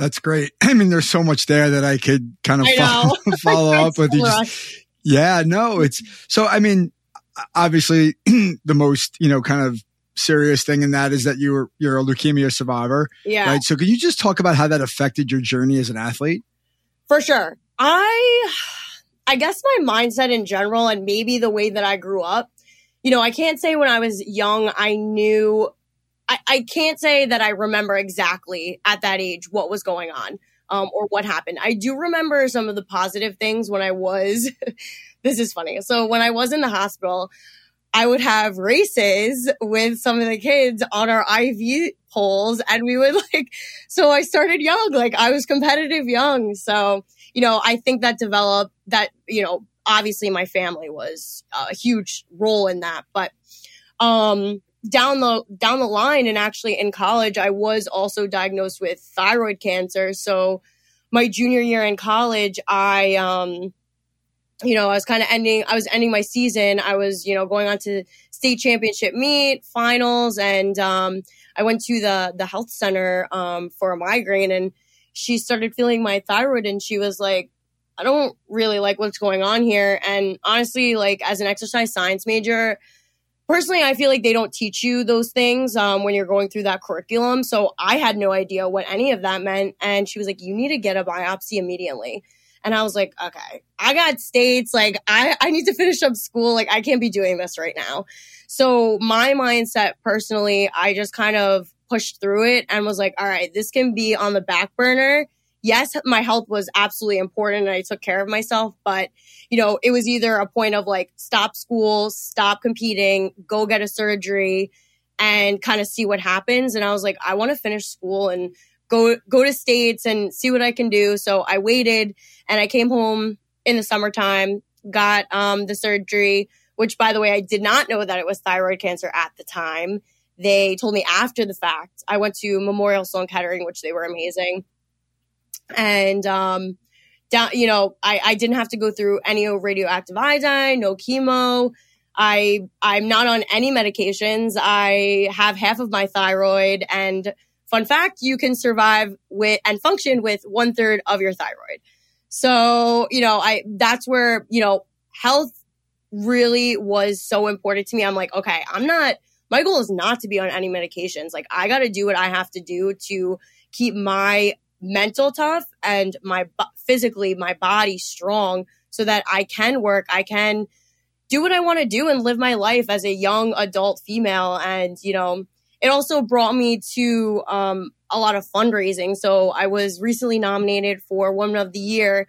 that's 0.00 0.18
great. 0.18 0.52
I 0.62 0.74
mean, 0.74 0.88
there's 0.88 1.08
so 1.08 1.22
much 1.22 1.46
there 1.46 1.70
that 1.70 1.84
I 1.84 1.98
could 1.98 2.36
kind 2.42 2.60
of 2.60 2.66
follow, 2.76 3.14
follow 3.42 3.72
up 3.72 3.98
with. 3.98 4.12
You 4.12 4.24
just, 4.24 4.86
yeah, 5.04 5.42
no, 5.46 5.80
it's 5.80 6.02
so. 6.28 6.46
I 6.46 6.58
mean, 6.58 6.90
obviously, 7.54 8.14
the 8.26 8.74
most 8.74 9.16
you 9.20 9.28
know 9.28 9.42
kind 9.42 9.62
of 9.62 9.82
serious 10.16 10.64
thing 10.64 10.82
in 10.82 10.90
that 10.90 11.12
is 11.12 11.24
that 11.24 11.38
you 11.38 11.52
were 11.52 11.70
you're 11.78 11.98
a 11.98 12.02
leukemia 12.02 12.52
survivor. 12.52 13.08
Yeah. 13.24 13.46
Right. 13.46 13.62
So, 13.62 13.76
could 13.76 13.88
you 13.88 13.98
just 13.98 14.18
talk 14.18 14.40
about 14.40 14.56
how 14.56 14.66
that 14.68 14.80
affected 14.80 15.30
your 15.30 15.40
journey 15.40 15.78
as 15.78 15.90
an 15.90 15.96
athlete? 15.96 16.42
For 17.06 17.20
sure. 17.20 17.58
I, 17.78 18.52
I 19.26 19.36
guess 19.36 19.62
my 19.64 19.92
mindset 19.94 20.30
in 20.30 20.46
general, 20.46 20.88
and 20.88 21.04
maybe 21.04 21.38
the 21.38 21.50
way 21.50 21.70
that 21.70 21.84
I 21.84 21.96
grew 21.96 22.22
up. 22.22 22.50
You 23.02 23.10
know, 23.10 23.22
I 23.22 23.30
can't 23.30 23.58
say 23.58 23.76
when 23.76 23.88
I 23.88 23.98
was 23.98 24.22
young 24.26 24.70
I 24.76 24.96
knew 24.96 25.70
I, 26.30 26.38
I 26.46 26.62
can't 26.62 26.98
say 27.00 27.26
that 27.26 27.40
I 27.40 27.48
remember 27.50 27.96
exactly 27.96 28.80
at 28.84 29.00
that 29.00 29.20
age 29.20 29.50
what 29.50 29.68
was 29.68 29.82
going 29.82 30.12
on 30.12 30.38
um, 30.70 30.88
or 30.94 31.06
what 31.08 31.24
happened. 31.24 31.58
I 31.60 31.74
do 31.74 31.96
remember 31.96 32.46
some 32.46 32.68
of 32.68 32.76
the 32.76 32.84
positive 32.84 33.36
things 33.36 33.68
when 33.68 33.82
I 33.82 33.90
was, 33.90 34.48
this 35.24 35.40
is 35.40 35.52
funny. 35.52 35.80
So 35.80 36.06
when 36.06 36.22
I 36.22 36.30
was 36.30 36.52
in 36.52 36.60
the 36.60 36.68
hospital, 36.68 37.32
I 37.92 38.06
would 38.06 38.20
have 38.20 38.58
races 38.58 39.50
with 39.60 39.98
some 39.98 40.20
of 40.20 40.28
the 40.28 40.38
kids 40.38 40.84
on 40.92 41.10
our 41.10 41.26
IV 41.40 41.94
poles 42.12 42.62
and 42.68 42.84
we 42.84 42.96
would 42.96 43.14
like, 43.34 43.48
so 43.88 44.10
I 44.10 44.22
started 44.22 44.60
young, 44.60 44.90
like 44.92 45.16
I 45.16 45.32
was 45.32 45.46
competitive 45.46 46.06
young. 46.06 46.54
So, 46.54 47.04
you 47.34 47.40
know, 47.40 47.60
I 47.64 47.76
think 47.78 48.02
that 48.02 48.20
developed 48.20 48.72
that, 48.86 49.08
you 49.28 49.42
know, 49.42 49.66
obviously 49.84 50.30
my 50.30 50.44
family 50.44 50.90
was 50.90 51.42
a 51.52 51.74
huge 51.74 52.24
role 52.38 52.68
in 52.68 52.80
that, 52.80 53.02
but, 53.12 53.32
um, 53.98 54.62
down 54.88 55.20
the 55.20 55.44
down 55.58 55.78
the 55.78 55.86
line 55.86 56.26
and 56.26 56.38
actually 56.38 56.78
in 56.78 56.90
college 56.90 57.36
I 57.36 57.50
was 57.50 57.86
also 57.86 58.26
diagnosed 58.26 58.80
with 58.80 59.00
thyroid 59.00 59.60
cancer. 59.60 60.12
So 60.12 60.62
my 61.10 61.28
junior 61.28 61.60
year 61.60 61.84
in 61.84 61.96
college, 61.96 62.58
I 62.66 63.16
um 63.16 63.74
you 64.62 64.74
know, 64.74 64.90
I 64.90 64.94
was 64.94 65.04
kind 65.04 65.22
of 65.22 65.28
ending 65.30 65.64
I 65.66 65.74
was 65.74 65.88
ending 65.92 66.10
my 66.10 66.22
season. 66.22 66.80
I 66.80 66.96
was, 66.96 67.26
you 67.26 67.34
know, 67.34 67.46
going 67.46 67.68
on 67.68 67.78
to 67.78 68.04
state 68.30 68.56
championship 68.58 69.14
meet, 69.14 69.64
finals 69.64 70.38
and 70.38 70.78
um 70.78 71.22
I 71.56 71.62
went 71.62 71.82
to 71.82 72.00
the 72.00 72.32
the 72.36 72.46
health 72.46 72.70
center 72.70 73.28
um 73.32 73.70
for 73.70 73.92
a 73.92 73.96
migraine 73.96 74.50
and 74.50 74.72
she 75.12 75.38
started 75.38 75.74
feeling 75.74 76.02
my 76.02 76.20
thyroid 76.26 76.66
and 76.66 76.80
she 76.80 76.98
was 76.98 77.20
like 77.20 77.50
I 77.98 78.02
don't 78.02 78.34
really 78.48 78.78
like 78.78 78.98
what's 78.98 79.18
going 79.18 79.42
on 79.42 79.62
here 79.62 80.00
and 80.06 80.38
honestly 80.42 80.94
like 80.96 81.20
as 81.22 81.42
an 81.42 81.46
exercise 81.46 81.92
science 81.92 82.26
major 82.26 82.78
personally, 83.50 83.82
I 83.82 83.94
feel 83.94 84.08
like 84.08 84.22
they 84.22 84.32
don't 84.32 84.52
teach 84.52 84.84
you 84.84 85.02
those 85.02 85.32
things 85.32 85.74
um, 85.74 86.04
when 86.04 86.14
you're 86.14 86.26
going 86.26 86.48
through 86.48 86.62
that 86.64 86.82
curriculum. 86.82 87.42
So 87.42 87.74
I 87.78 87.96
had 87.96 88.16
no 88.16 88.30
idea 88.30 88.68
what 88.68 88.86
any 88.88 89.10
of 89.10 89.22
that 89.22 89.42
meant. 89.42 89.74
And 89.80 90.08
she 90.08 90.20
was 90.20 90.26
like, 90.26 90.40
you 90.40 90.54
need 90.54 90.68
to 90.68 90.78
get 90.78 90.96
a 90.96 91.04
biopsy 91.04 91.58
immediately. 91.58 92.22
And 92.62 92.74
I 92.74 92.84
was 92.84 92.94
like, 92.94 93.12
okay, 93.20 93.62
I 93.78 93.94
got 93.94 94.20
states. 94.20 94.72
Like, 94.72 94.98
I, 95.08 95.36
I 95.40 95.50
need 95.50 95.64
to 95.64 95.74
finish 95.74 96.00
up 96.02 96.14
school. 96.14 96.54
Like, 96.54 96.68
I 96.70 96.80
can't 96.80 97.00
be 97.00 97.10
doing 97.10 97.38
this 97.38 97.58
right 97.58 97.74
now. 97.76 98.04
So, 98.46 98.98
my 99.00 99.32
mindset 99.32 99.94
personally, 100.04 100.70
I 100.72 100.94
just 100.94 101.12
kind 101.12 101.36
of 101.36 101.72
pushed 101.88 102.20
through 102.20 102.56
it 102.56 102.66
and 102.68 102.86
was 102.86 102.98
like, 102.98 103.14
all 103.18 103.26
right, 103.26 103.52
this 103.52 103.70
can 103.70 103.94
be 103.94 104.14
on 104.14 104.32
the 104.32 104.40
back 104.40 104.70
burner 104.76 105.26
yes, 105.62 105.94
my 106.04 106.20
health 106.20 106.48
was 106.48 106.68
absolutely 106.74 107.18
important 107.18 107.66
and 107.66 107.74
I 107.74 107.82
took 107.82 108.00
care 108.00 108.22
of 108.22 108.28
myself, 108.28 108.74
but 108.84 109.10
you 109.50 109.58
know, 109.58 109.78
it 109.82 109.90
was 109.90 110.08
either 110.08 110.36
a 110.36 110.46
point 110.46 110.74
of 110.74 110.86
like 110.86 111.12
stop 111.16 111.56
school, 111.56 112.10
stop 112.10 112.62
competing, 112.62 113.32
go 113.46 113.66
get 113.66 113.82
a 113.82 113.88
surgery 113.88 114.70
and 115.18 115.60
kind 115.60 115.80
of 115.80 115.86
see 115.86 116.06
what 116.06 116.20
happens. 116.20 116.74
And 116.74 116.84
I 116.84 116.92
was 116.92 117.02
like, 117.02 117.18
I 117.24 117.34
want 117.34 117.50
to 117.50 117.56
finish 117.56 117.86
school 117.86 118.28
and 118.28 118.54
go 118.88 119.16
go 119.28 119.44
to 119.44 119.52
states 119.52 120.06
and 120.06 120.32
see 120.32 120.50
what 120.50 120.62
I 120.62 120.72
can 120.72 120.88
do. 120.88 121.16
So 121.16 121.42
I 121.42 121.58
waited 121.58 122.14
and 122.48 122.60
I 122.60 122.66
came 122.66 122.88
home 122.88 123.38
in 123.64 123.76
the 123.76 123.82
summertime, 123.82 124.62
got 124.90 125.26
um 125.30 125.66
the 125.66 125.74
surgery, 125.74 126.48
which 126.76 126.96
by 126.96 127.12
the 127.12 127.20
way, 127.20 127.32
I 127.32 127.40
did 127.40 127.62
not 127.62 127.88
know 127.88 128.04
that 128.04 128.18
it 128.18 128.26
was 128.26 128.40
thyroid 128.40 128.78
cancer 128.78 129.10
at 129.12 129.32
the 129.36 129.44
time. 129.44 130.00
They 130.38 130.74
told 130.76 130.94
me 130.94 131.04
after 131.06 131.44
the 131.44 131.52
fact. 131.52 132.02
I 132.08 132.16
went 132.16 132.34
to 132.36 132.60
Memorial 132.60 133.04
Sloan 133.04 133.26
Kettering, 133.26 133.66
which 133.66 133.82
they 133.82 133.92
were 133.92 134.04
amazing 134.04 134.64
and 135.76 136.24
um, 136.26 136.78
down, 137.30 137.50
you 137.52 137.66
know, 137.66 137.96
I, 138.02 138.20
I 138.24 138.34
didn't 138.34 138.56
have 138.56 138.68
to 138.68 138.76
go 138.76 138.90
through 138.90 139.20
any 139.24 139.48
radioactive 139.48 140.16
iodine, 140.16 140.80
no 140.80 140.96
chemo. 140.96 141.72
I 142.16 142.68
I'm 142.82 143.08
not 143.08 143.26
on 143.26 143.44
any 143.52 143.70
medications. 143.70 144.56
I 144.60 145.28
have 145.32 145.56
half 145.56 145.78
of 145.78 145.90
my 145.90 146.06
thyroid, 146.06 146.84
and 146.90 147.32
fun 147.70 147.84
fact, 147.84 148.18
you 148.20 148.36
can 148.36 148.54
survive 148.54 149.16
with 149.30 149.60
and 149.64 149.80
function 149.80 150.22
with 150.22 150.42
one 150.44 150.74
third 150.74 151.00
of 151.06 151.20
your 151.20 151.32
thyroid. 151.32 151.80
So 152.28 153.06
you 153.10 153.20
know, 153.20 153.38
I 153.38 153.62
that's 153.66 154.06
where 154.08 154.46
you 154.50 154.60
know 154.60 154.84
health 155.12 155.52
really 156.12 156.76
was 156.76 157.22
so 157.22 157.46
important 157.46 157.86
to 157.88 157.96
me. 157.96 158.04
I'm 158.04 158.14
like, 158.14 158.34
okay, 158.34 158.64
I'm 158.70 158.86
not. 158.86 159.16
My 159.50 159.62
goal 159.62 159.80
is 159.80 159.90
not 159.90 160.20
to 160.20 160.28
be 160.28 160.38
on 160.38 160.48
any 160.48 160.68
medications. 160.68 161.32
Like 161.32 161.46
I 161.50 161.68
got 161.68 161.80
to 161.80 161.88
do 161.88 162.06
what 162.06 162.16
I 162.16 162.28
have 162.28 162.50
to 162.52 162.60
do 162.60 162.94
to 163.08 163.38
keep 163.72 163.94
my 163.94 164.54
mental 164.80 165.32
tough 165.32 165.64
and 165.82 166.16
my 166.22 166.46
physically 166.76 167.34
my 167.34 167.54
body 167.54 167.98
strong 167.98 168.66
so 168.90 169.04
that 169.04 169.24
I 169.30 169.44
can 169.44 169.82
work, 169.82 170.06
I 170.08 170.22
can 170.22 170.66
do 171.28 171.42
what 171.42 171.52
I 171.52 171.60
want 171.60 171.78
to 171.78 171.86
do 171.86 172.08
and 172.08 172.22
live 172.22 172.38
my 172.38 172.54
life 172.54 172.86
as 172.88 173.04
a 173.04 173.12
young 173.12 173.54
adult 173.56 174.02
female 174.04 174.56
and 174.56 174.96
you 175.02 175.12
know 175.12 175.46
it 175.80 175.88
also 175.88 176.22
brought 176.22 176.54
me 176.54 176.80
to 176.94 177.42
um, 177.48 177.90
a 178.10 178.18
lot 178.18 178.34
of 178.34 178.46
fundraising. 178.46 179.16
So 179.16 179.50
I 179.50 179.66
was 179.66 180.00
recently 180.00 180.38
nominated 180.38 181.02
for 181.02 181.32
Woman 181.32 181.56
of 181.56 181.72
the 181.72 181.78
Year 181.78 182.28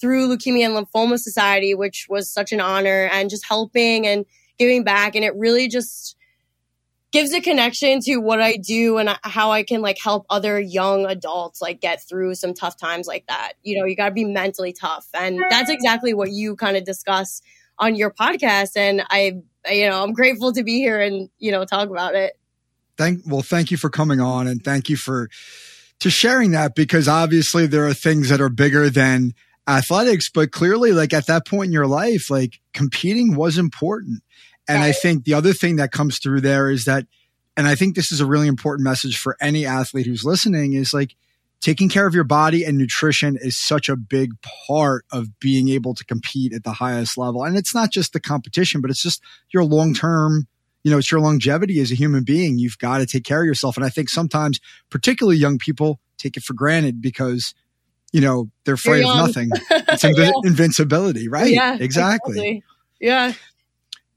through 0.00 0.28
Leukemia 0.28 0.66
and 0.66 0.74
Lymphoma 0.86 1.18
Society, 1.18 1.74
which 1.74 2.06
was 2.08 2.30
such 2.30 2.52
an 2.52 2.60
honor 2.60 3.08
and 3.12 3.30
just 3.30 3.46
helping 3.46 4.06
and 4.06 4.26
giving 4.58 4.84
back. 4.84 5.14
And 5.14 5.24
it 5.24 5.34
really 5.36 5.68
just 5.68 6.16
gives 7.12 7.32
a 7.32 7.40
connection 7.40 8.00
to 8.00 8.18
what 8.18 8.40
I 8.40 8.56
do 8.56 8.98
and 8.98 9.18
how 9.22 9.50
I 9.50 9.62
can 9.62 9.82
like 9.82 9.98
help 9.98 10.26
other 10.30 10.60
young 10.60 11.06
adults 11.06 11.60
like 11.60 11.80
get 11.80 12.02
through 12.08 12.36
some 12.36 12.54
tough 12.54 12.76
times 12.76 13.06
like 13.06 13.26
that. 13.26 13.54
You 13.62 13.78
know, 13.78 13.84
you 13.84 13.96
got 13.96 14.08
to 14.08 14.14
be 14.14 14.24
mentally 14.24 14.72
tough. 14.72 15.08
And 15.14 15.40
that's 15.50 15.70
exactly 15.70 16.14
what 16.14 16.30
you 16.30 16.54
kind 16.54 16.76
of 16.76 16.84
discuss 16.84 17.42
on 17.78 17.96
your 17.96 18.12
podcast. 18.12 18.76
And 18.76 19.02
I, 19.10 19.38
you 19.68 19.88
know, 19.88 20.02
I'm 20.02 20.12
grateful 20.12 20.52
to 20.52 20.62
be 20.62 20.78
here 20.78 21.00
and, 21.00 21.28
you 21.38 21.50
know, 21.50 21.64
talk 21.64 21.88
about 21.88 22.14
it. 22.14 22.38
Thank, 22.96 23.22
well, 23.26 23.42
thank 23.42 23.70
you 23.70 23.76
for 23.76 23.90
coming 23.90 24.20
on 24.20 24.46
and 24.46 24.62
thank 24.62 24.88
you 24.88 24.96
for, 24.96 25.30
to 26.00 26.10
sharing 26.10 26.52
that 26.52 26.74
because 26.74 27.08
obviously 27.08 27.66
there 27.66 27.86
are 27.86 27.94
things 27.94 28.28
that 28.28 28.40
are 28.40 28.48
bigger 28.48 28.88
than 28.88 29.34
athletics, 29.66 30.30
but 30.30 30.50
clearly 30.50 30.92
like 30.92 31.12
at 31.12 31.26
that 31.26 31.46
point 31.46 31.66
in 31.66 31.72
your 31.72 31.86
life, 31.86 32.30
like 32.30 32.60
competing 32.72 33.34
was 33.34 33.58
important 33.58 34.22
and 34.70 34.82
I 34.82 34.92
think 34.92 35.24
the 35.24 35.34
other 35.34 35.52
thing 35.52 35.76
that 35.76 35.92
comes 35.92 36.18
through 36.18 36.40
there 36.40 36.70
is 36.70 36.84
that, 36.84 37.06
and 37.56 37.66
I 37.66 37.74
think 37.74 37.96
this 37.96 38.12
is 38.12 38.20
a 38.20 38.26
really 38.26 38.48
important 38.48 38.84
message 38.84 39.18
for 39.18 39.36
any 39.40 39.66
athlete 39.66 40.06
who's 40.06 40.24
listening 40.24 40.74
is 40.74 40.94
like 40.94 41.16
taking 41.60 41.88
care 41.88 42.06
of 42.06 42.14
your 42.14 42.24
body 42.24 42.64
and 42.64 42.78
nutrition 42.78 43.36
is 43.40 43.56
such 43.56 43.88
a 43.88 43.96
big 43.96 44.32
part 44.66 45.04
of 45.12 45.38
being 45.40 45.68
able 45.68 45.94
to 45.94 46.04
compete 46.04 46.54
at 46.54 46.64
the 46.64 46.72
highest 46.72 47.18
level. 47.18 47.44
And 47.44 47.56
it's 47.56 47.74
not 47.74 47.90
just 47.90 48.12
the 48.12 48.20
competition, 48.20 48.80
but 48.80 48.90
it's 48.90 49.02
just 49.02 49.22
your 49.52 49.64
long 49.64 49.92
term, 49.92 50.46
you 50.84 50.90
know, 50.90 50.98
it's 50.98 51.10
your 51.10 51.20
longevity 51.20 51.80
as 51.80 51.90
a 51.90 51.96
human 51.96 52.24
being. 52.24 52.58
You've 52.58 52.78
got 52.78 52.98
to 52.98 53.06
take 53.06 53.24
care 53.24 53.42
of 53.42 53.46
yourself. 53.46 53.76
And 53.76 53.84
I 53.84 53.90
think 53.90 54.08
sometimes, 54.08 54.60
particularly 54.88 55.36
young 55.36 55.58
people, 55.58 56.00
take 56.16 56.36
it 56.36 56.42
for 56.42 56.54
granted 56.54 57.02
because 57.02 57.54
you 58.12 58.20
know 58.20 58.50
they're 58.64 58.74
afraid 58.74 59.04
of 59.04 59.16
nothing. 59.16 59.50
It's 59.70 60.04
inv- 60.04 60.18
yeah. 60.18 60.30
invincibility, 60.44 61.28
right? 61.28 61.50
Yeah, 61.50 61.76
exactly. 61.80 62.32
exactly. 62.32 62.64
Yeah. 63.00 63.32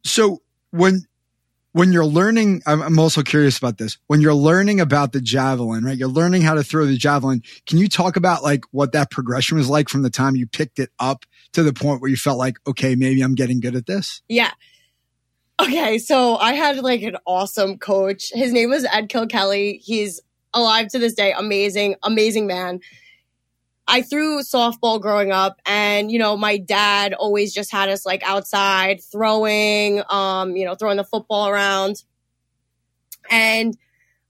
So 0.03 0.41
when 0.71 1.05
when 1.73 1.91
you're 1.91 2.05
learning, 2.05 2.61
I'm, 2.67 2.99
also 2.99 3.23
curious 3.23 3.57
about 3.57 3.79
this. 3.79 3.97
When 4.05 4.21
you're 4.21 4.35
learning 4.35 4.79
about 4.79 5.11
the 5.11 5.19
javelin, 5.19 5.83
right? 5.83 5.97
You're 5.97 6.07
learning 6.07 6.43
how 6.43 6.53
to 6.53 6.63
throw 6.63 6.85
the 6.85 6.97
javelin. 6.97 7.41
Can 7.65 7.79
you 7.79 7.89
talk 7.89 8.15
about 8.15 8.43
like 8.43 8.63
what 8.69 8.91
that 8.91 9.09
progression 9.09 9.57
was 9.57 9.67
like 9.69 9.89
from 9.89 10.03
the 10.03 10.11
time 10.11 10.35
you 10.35 10.45
picked 10.45 10.77
it 10.77 10.91
up 10.99 11.25
to 11.53 11.63
the 11.63 11.73
point 11.73 11.99
where 11.99 12.11
you 12.11 12.15
felt 12.15 12.37
like, 12.37 12.57
okay, 12.67 12.93
maybe 12.95 13.21
I'm 13.21 13.33
getting 13.33 13.59
good 13.59 13.75
at 13.75 13.87
this? 13.87 14.21
Yeah. 14.29 14.51
Okay. 15.59 15.97
So 15.97 16.37
I 16.37 16.53
had 16.53 16.77
like 16.77 17.01
an 17.01 17.17
awesome 17.25 17.79
coach. 17.79 18.31
His 18.33 18.53
name 18.53 18.69
was 18.69 18.85
Ed 18.85 19.09
Kilkelly. 19.09 19.79
He's 19.81 20.21
alive 20.53 20.89
to 20.89 20.99
this 20.99 21.15
day. 21.15 21.33
Amazing, 21.35 21.95
amazing 22.03 22.45
man. 22.45 22.81
I 23.87 24.01
threw 24.01 24.41
softball 24.41 25.01
growing 25.01 25.31
up 25.31 25.59
and, 25.65 26.09
you 26.11 26.17
know, 26.17 26.37
my 26.37 26.57
dad 26.57 27.13
always 27.13 27.53
just 27.53 27.71
had 27.71 27.89
us 27.89 28.05
like 28.05 28.23
outside 28.23 29.01
throwing, 29.03 30.01
um, 30.09 30.55
you 30.55 30.65
know, 30.65 30.75
throwing 30.75 30.97
the 30.97 31.03
football 31.03 31.49
around. 31.49 32.03
And 33.29 33.77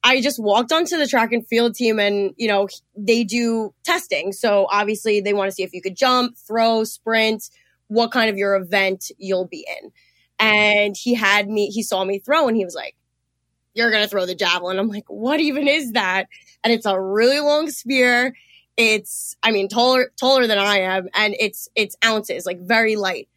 I 0.03 0.21
just 0.21 0.41
walked 0.41 0.71
onto 0.71 0.97
the 0.97 1.07
track 1.07 1.31
and 1.31 1.47
field 1.47 1.75
team 1.75 1.99
and, 1.99 2.33
you 2.35 2.47
know, 2.47 2.67
they 2.97 3.23
do 3.23 3.73
testing. 3.83 4.33
So 4.33 4.67
obviously 4.69 5.21
they 5.21 5.33
want 5.33 5.49
to 5.49 5.55
see 5.55 5.63
if 5.63 5.73
you 5.73 5.81
could 5.81 5.95
jump, 5.95 6.35
throw, 6.37 6.83
sprint, 6.83 7.49
what 7.87 8.11
kind 8.11 8.29
of 8.29 8.37
your 8.37 8.55
event 8.55 9.11
you'll 9.17 9.47
be 9.47 9.65
in. 9.81 9.91
And 10.39 10.95
he 10.97 11.13
had 11.13 11.47
me, 11.47 11.67
he 11.67 11.83
saw 11.83 12.03
me 12.03 12.19
throw 12.19 12.47
and 12.47 12.57
he 12.57 12.65
was 12.65 12.75
like, 12.75 12.95
you're 13.75 13.91
going 13.91 14.03
to 14.03 14.09
throw 14.09 14.25
the 14.25 14.35
javelin. 14.35 14.79
I'm 14.79 14.89
like, 14.89 15.05
what 15.07 15.39
even 15.39 15.67
is 15.67 15.93
that? 15.93 16.27
And 16.63 16.73
it's 16.73 16.85
a 16.85 16.99
really 16.99 17.39
long 17.39 17.69
spear 17.69 18.35
it's, 18.77 19.35
I 19.43 19.51
mean, 19.51 19.69
taller, 19.69 20.11
taller 20.19 20.47
than 20.47 20.57
I 20.57 20.79
am. 20.79 21.09
And 21.13 21.35
it's, 21.39 21.69
it's 21.75 21.95
ounces, 22.03 22.45
like 22.45 22.59
very 22.59 22.95
light. 22.95 23.29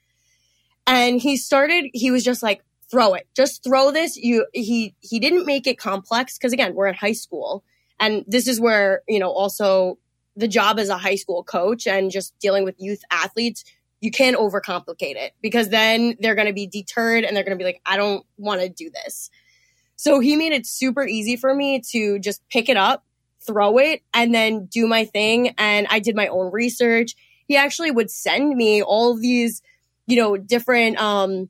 And 0.86 1.20
he 1.20 1.36
started, 1.36 1.90
he 1.92 2.10
was 2.10 2.24
just 2.24 2.42
like, 2.42 2.62
throw 2.90 3.14
it, 3.14 3.26
just 3.34 3.64
throw 3.64 3.90
this. 3.90 4.16
You, 4.16 4.46
he, 4.52 4.94
he 5.00 5.18
didn't 5.18 5.46
make 5.46 5.66
it 5.66 5.78
complex. 5.78 6.38
Cause 6.38 6.52
again, 6.52 6.74
we're 6.74 6.86
in 6.86 6.94
high 6.94 7.12
school 7.12 7.64
and 7.98 8.24
this 8.26 8.46
is 8.46 8.60
where, 8.60 9.02
you 9.08 9.18
know, 9.18 9.30
also 9.30 9.98
the 10.36 10.48
job 10.48 10.78
as 10.78 10.88
a 10.88 10.98
high 10.98 11.14
school 11.14 11.42
coach 11.42 11.86
and 11.86 12.10
just 12.10 12.38
dealing 12.38 12.64
with 12.64 12.76
youth 12.78 13.02
athletes, 13.10 13.64
you 14.00 14.10
can't 14.10 14.36
overcomplicate 14.36 15.16
it 15.16 15.32
because 15.40 15.70
then 15.70 16.16
they're 16.20 16.34
going 16.34 16.46
to 16.46 16.52
be 16.52 16.66
deterred 16.66 17.24
and 17.24 17.34
they're 17.34 17.44
going 17.44 17.56
to 17.56 17.62
be 17.62 17.64
like, 17.64 17.80
I 17.86 17.96
don't 17.96 18.24
want 18.36 18.60
to 18.60 18.68
do 18.68 18.90
this. 18.90 19.30
So 19.96 20.20
he 20.20 20.36
made 20.36 20.52
it 20.52 20.66
super 20.66 21.06
easy 21.06 21.36
for 21.36 21.54
me 21.54 21.80
to 21.92 22.18
just 22.18 22.46
pick 22.50 22.68
it 22.68 22.76
up 22.76 23.05
throw 23.46 23.78
it 23.78 24.02
and 24.12 24.34
then 24.34 24.66
do 24.66 24.86
my 24.86 25.04
thing. 25.04 25.54
And 25.58 25.86
I 25.90 26.00
did 26.00 26.16
my 26.16 26.28
own 26.28 26.52
research. 26.52 27.14
He 27.46 27.56
actually 27.56 27.90
would 27.90 28.10
send 28.10 28.56
me 28.56 28.82
all 28.82 29.16
these, 29.16 29.62
you 30.06 30.16
know, 30.16 30.36
different, 30.36 30.98
um, 30.98 31.48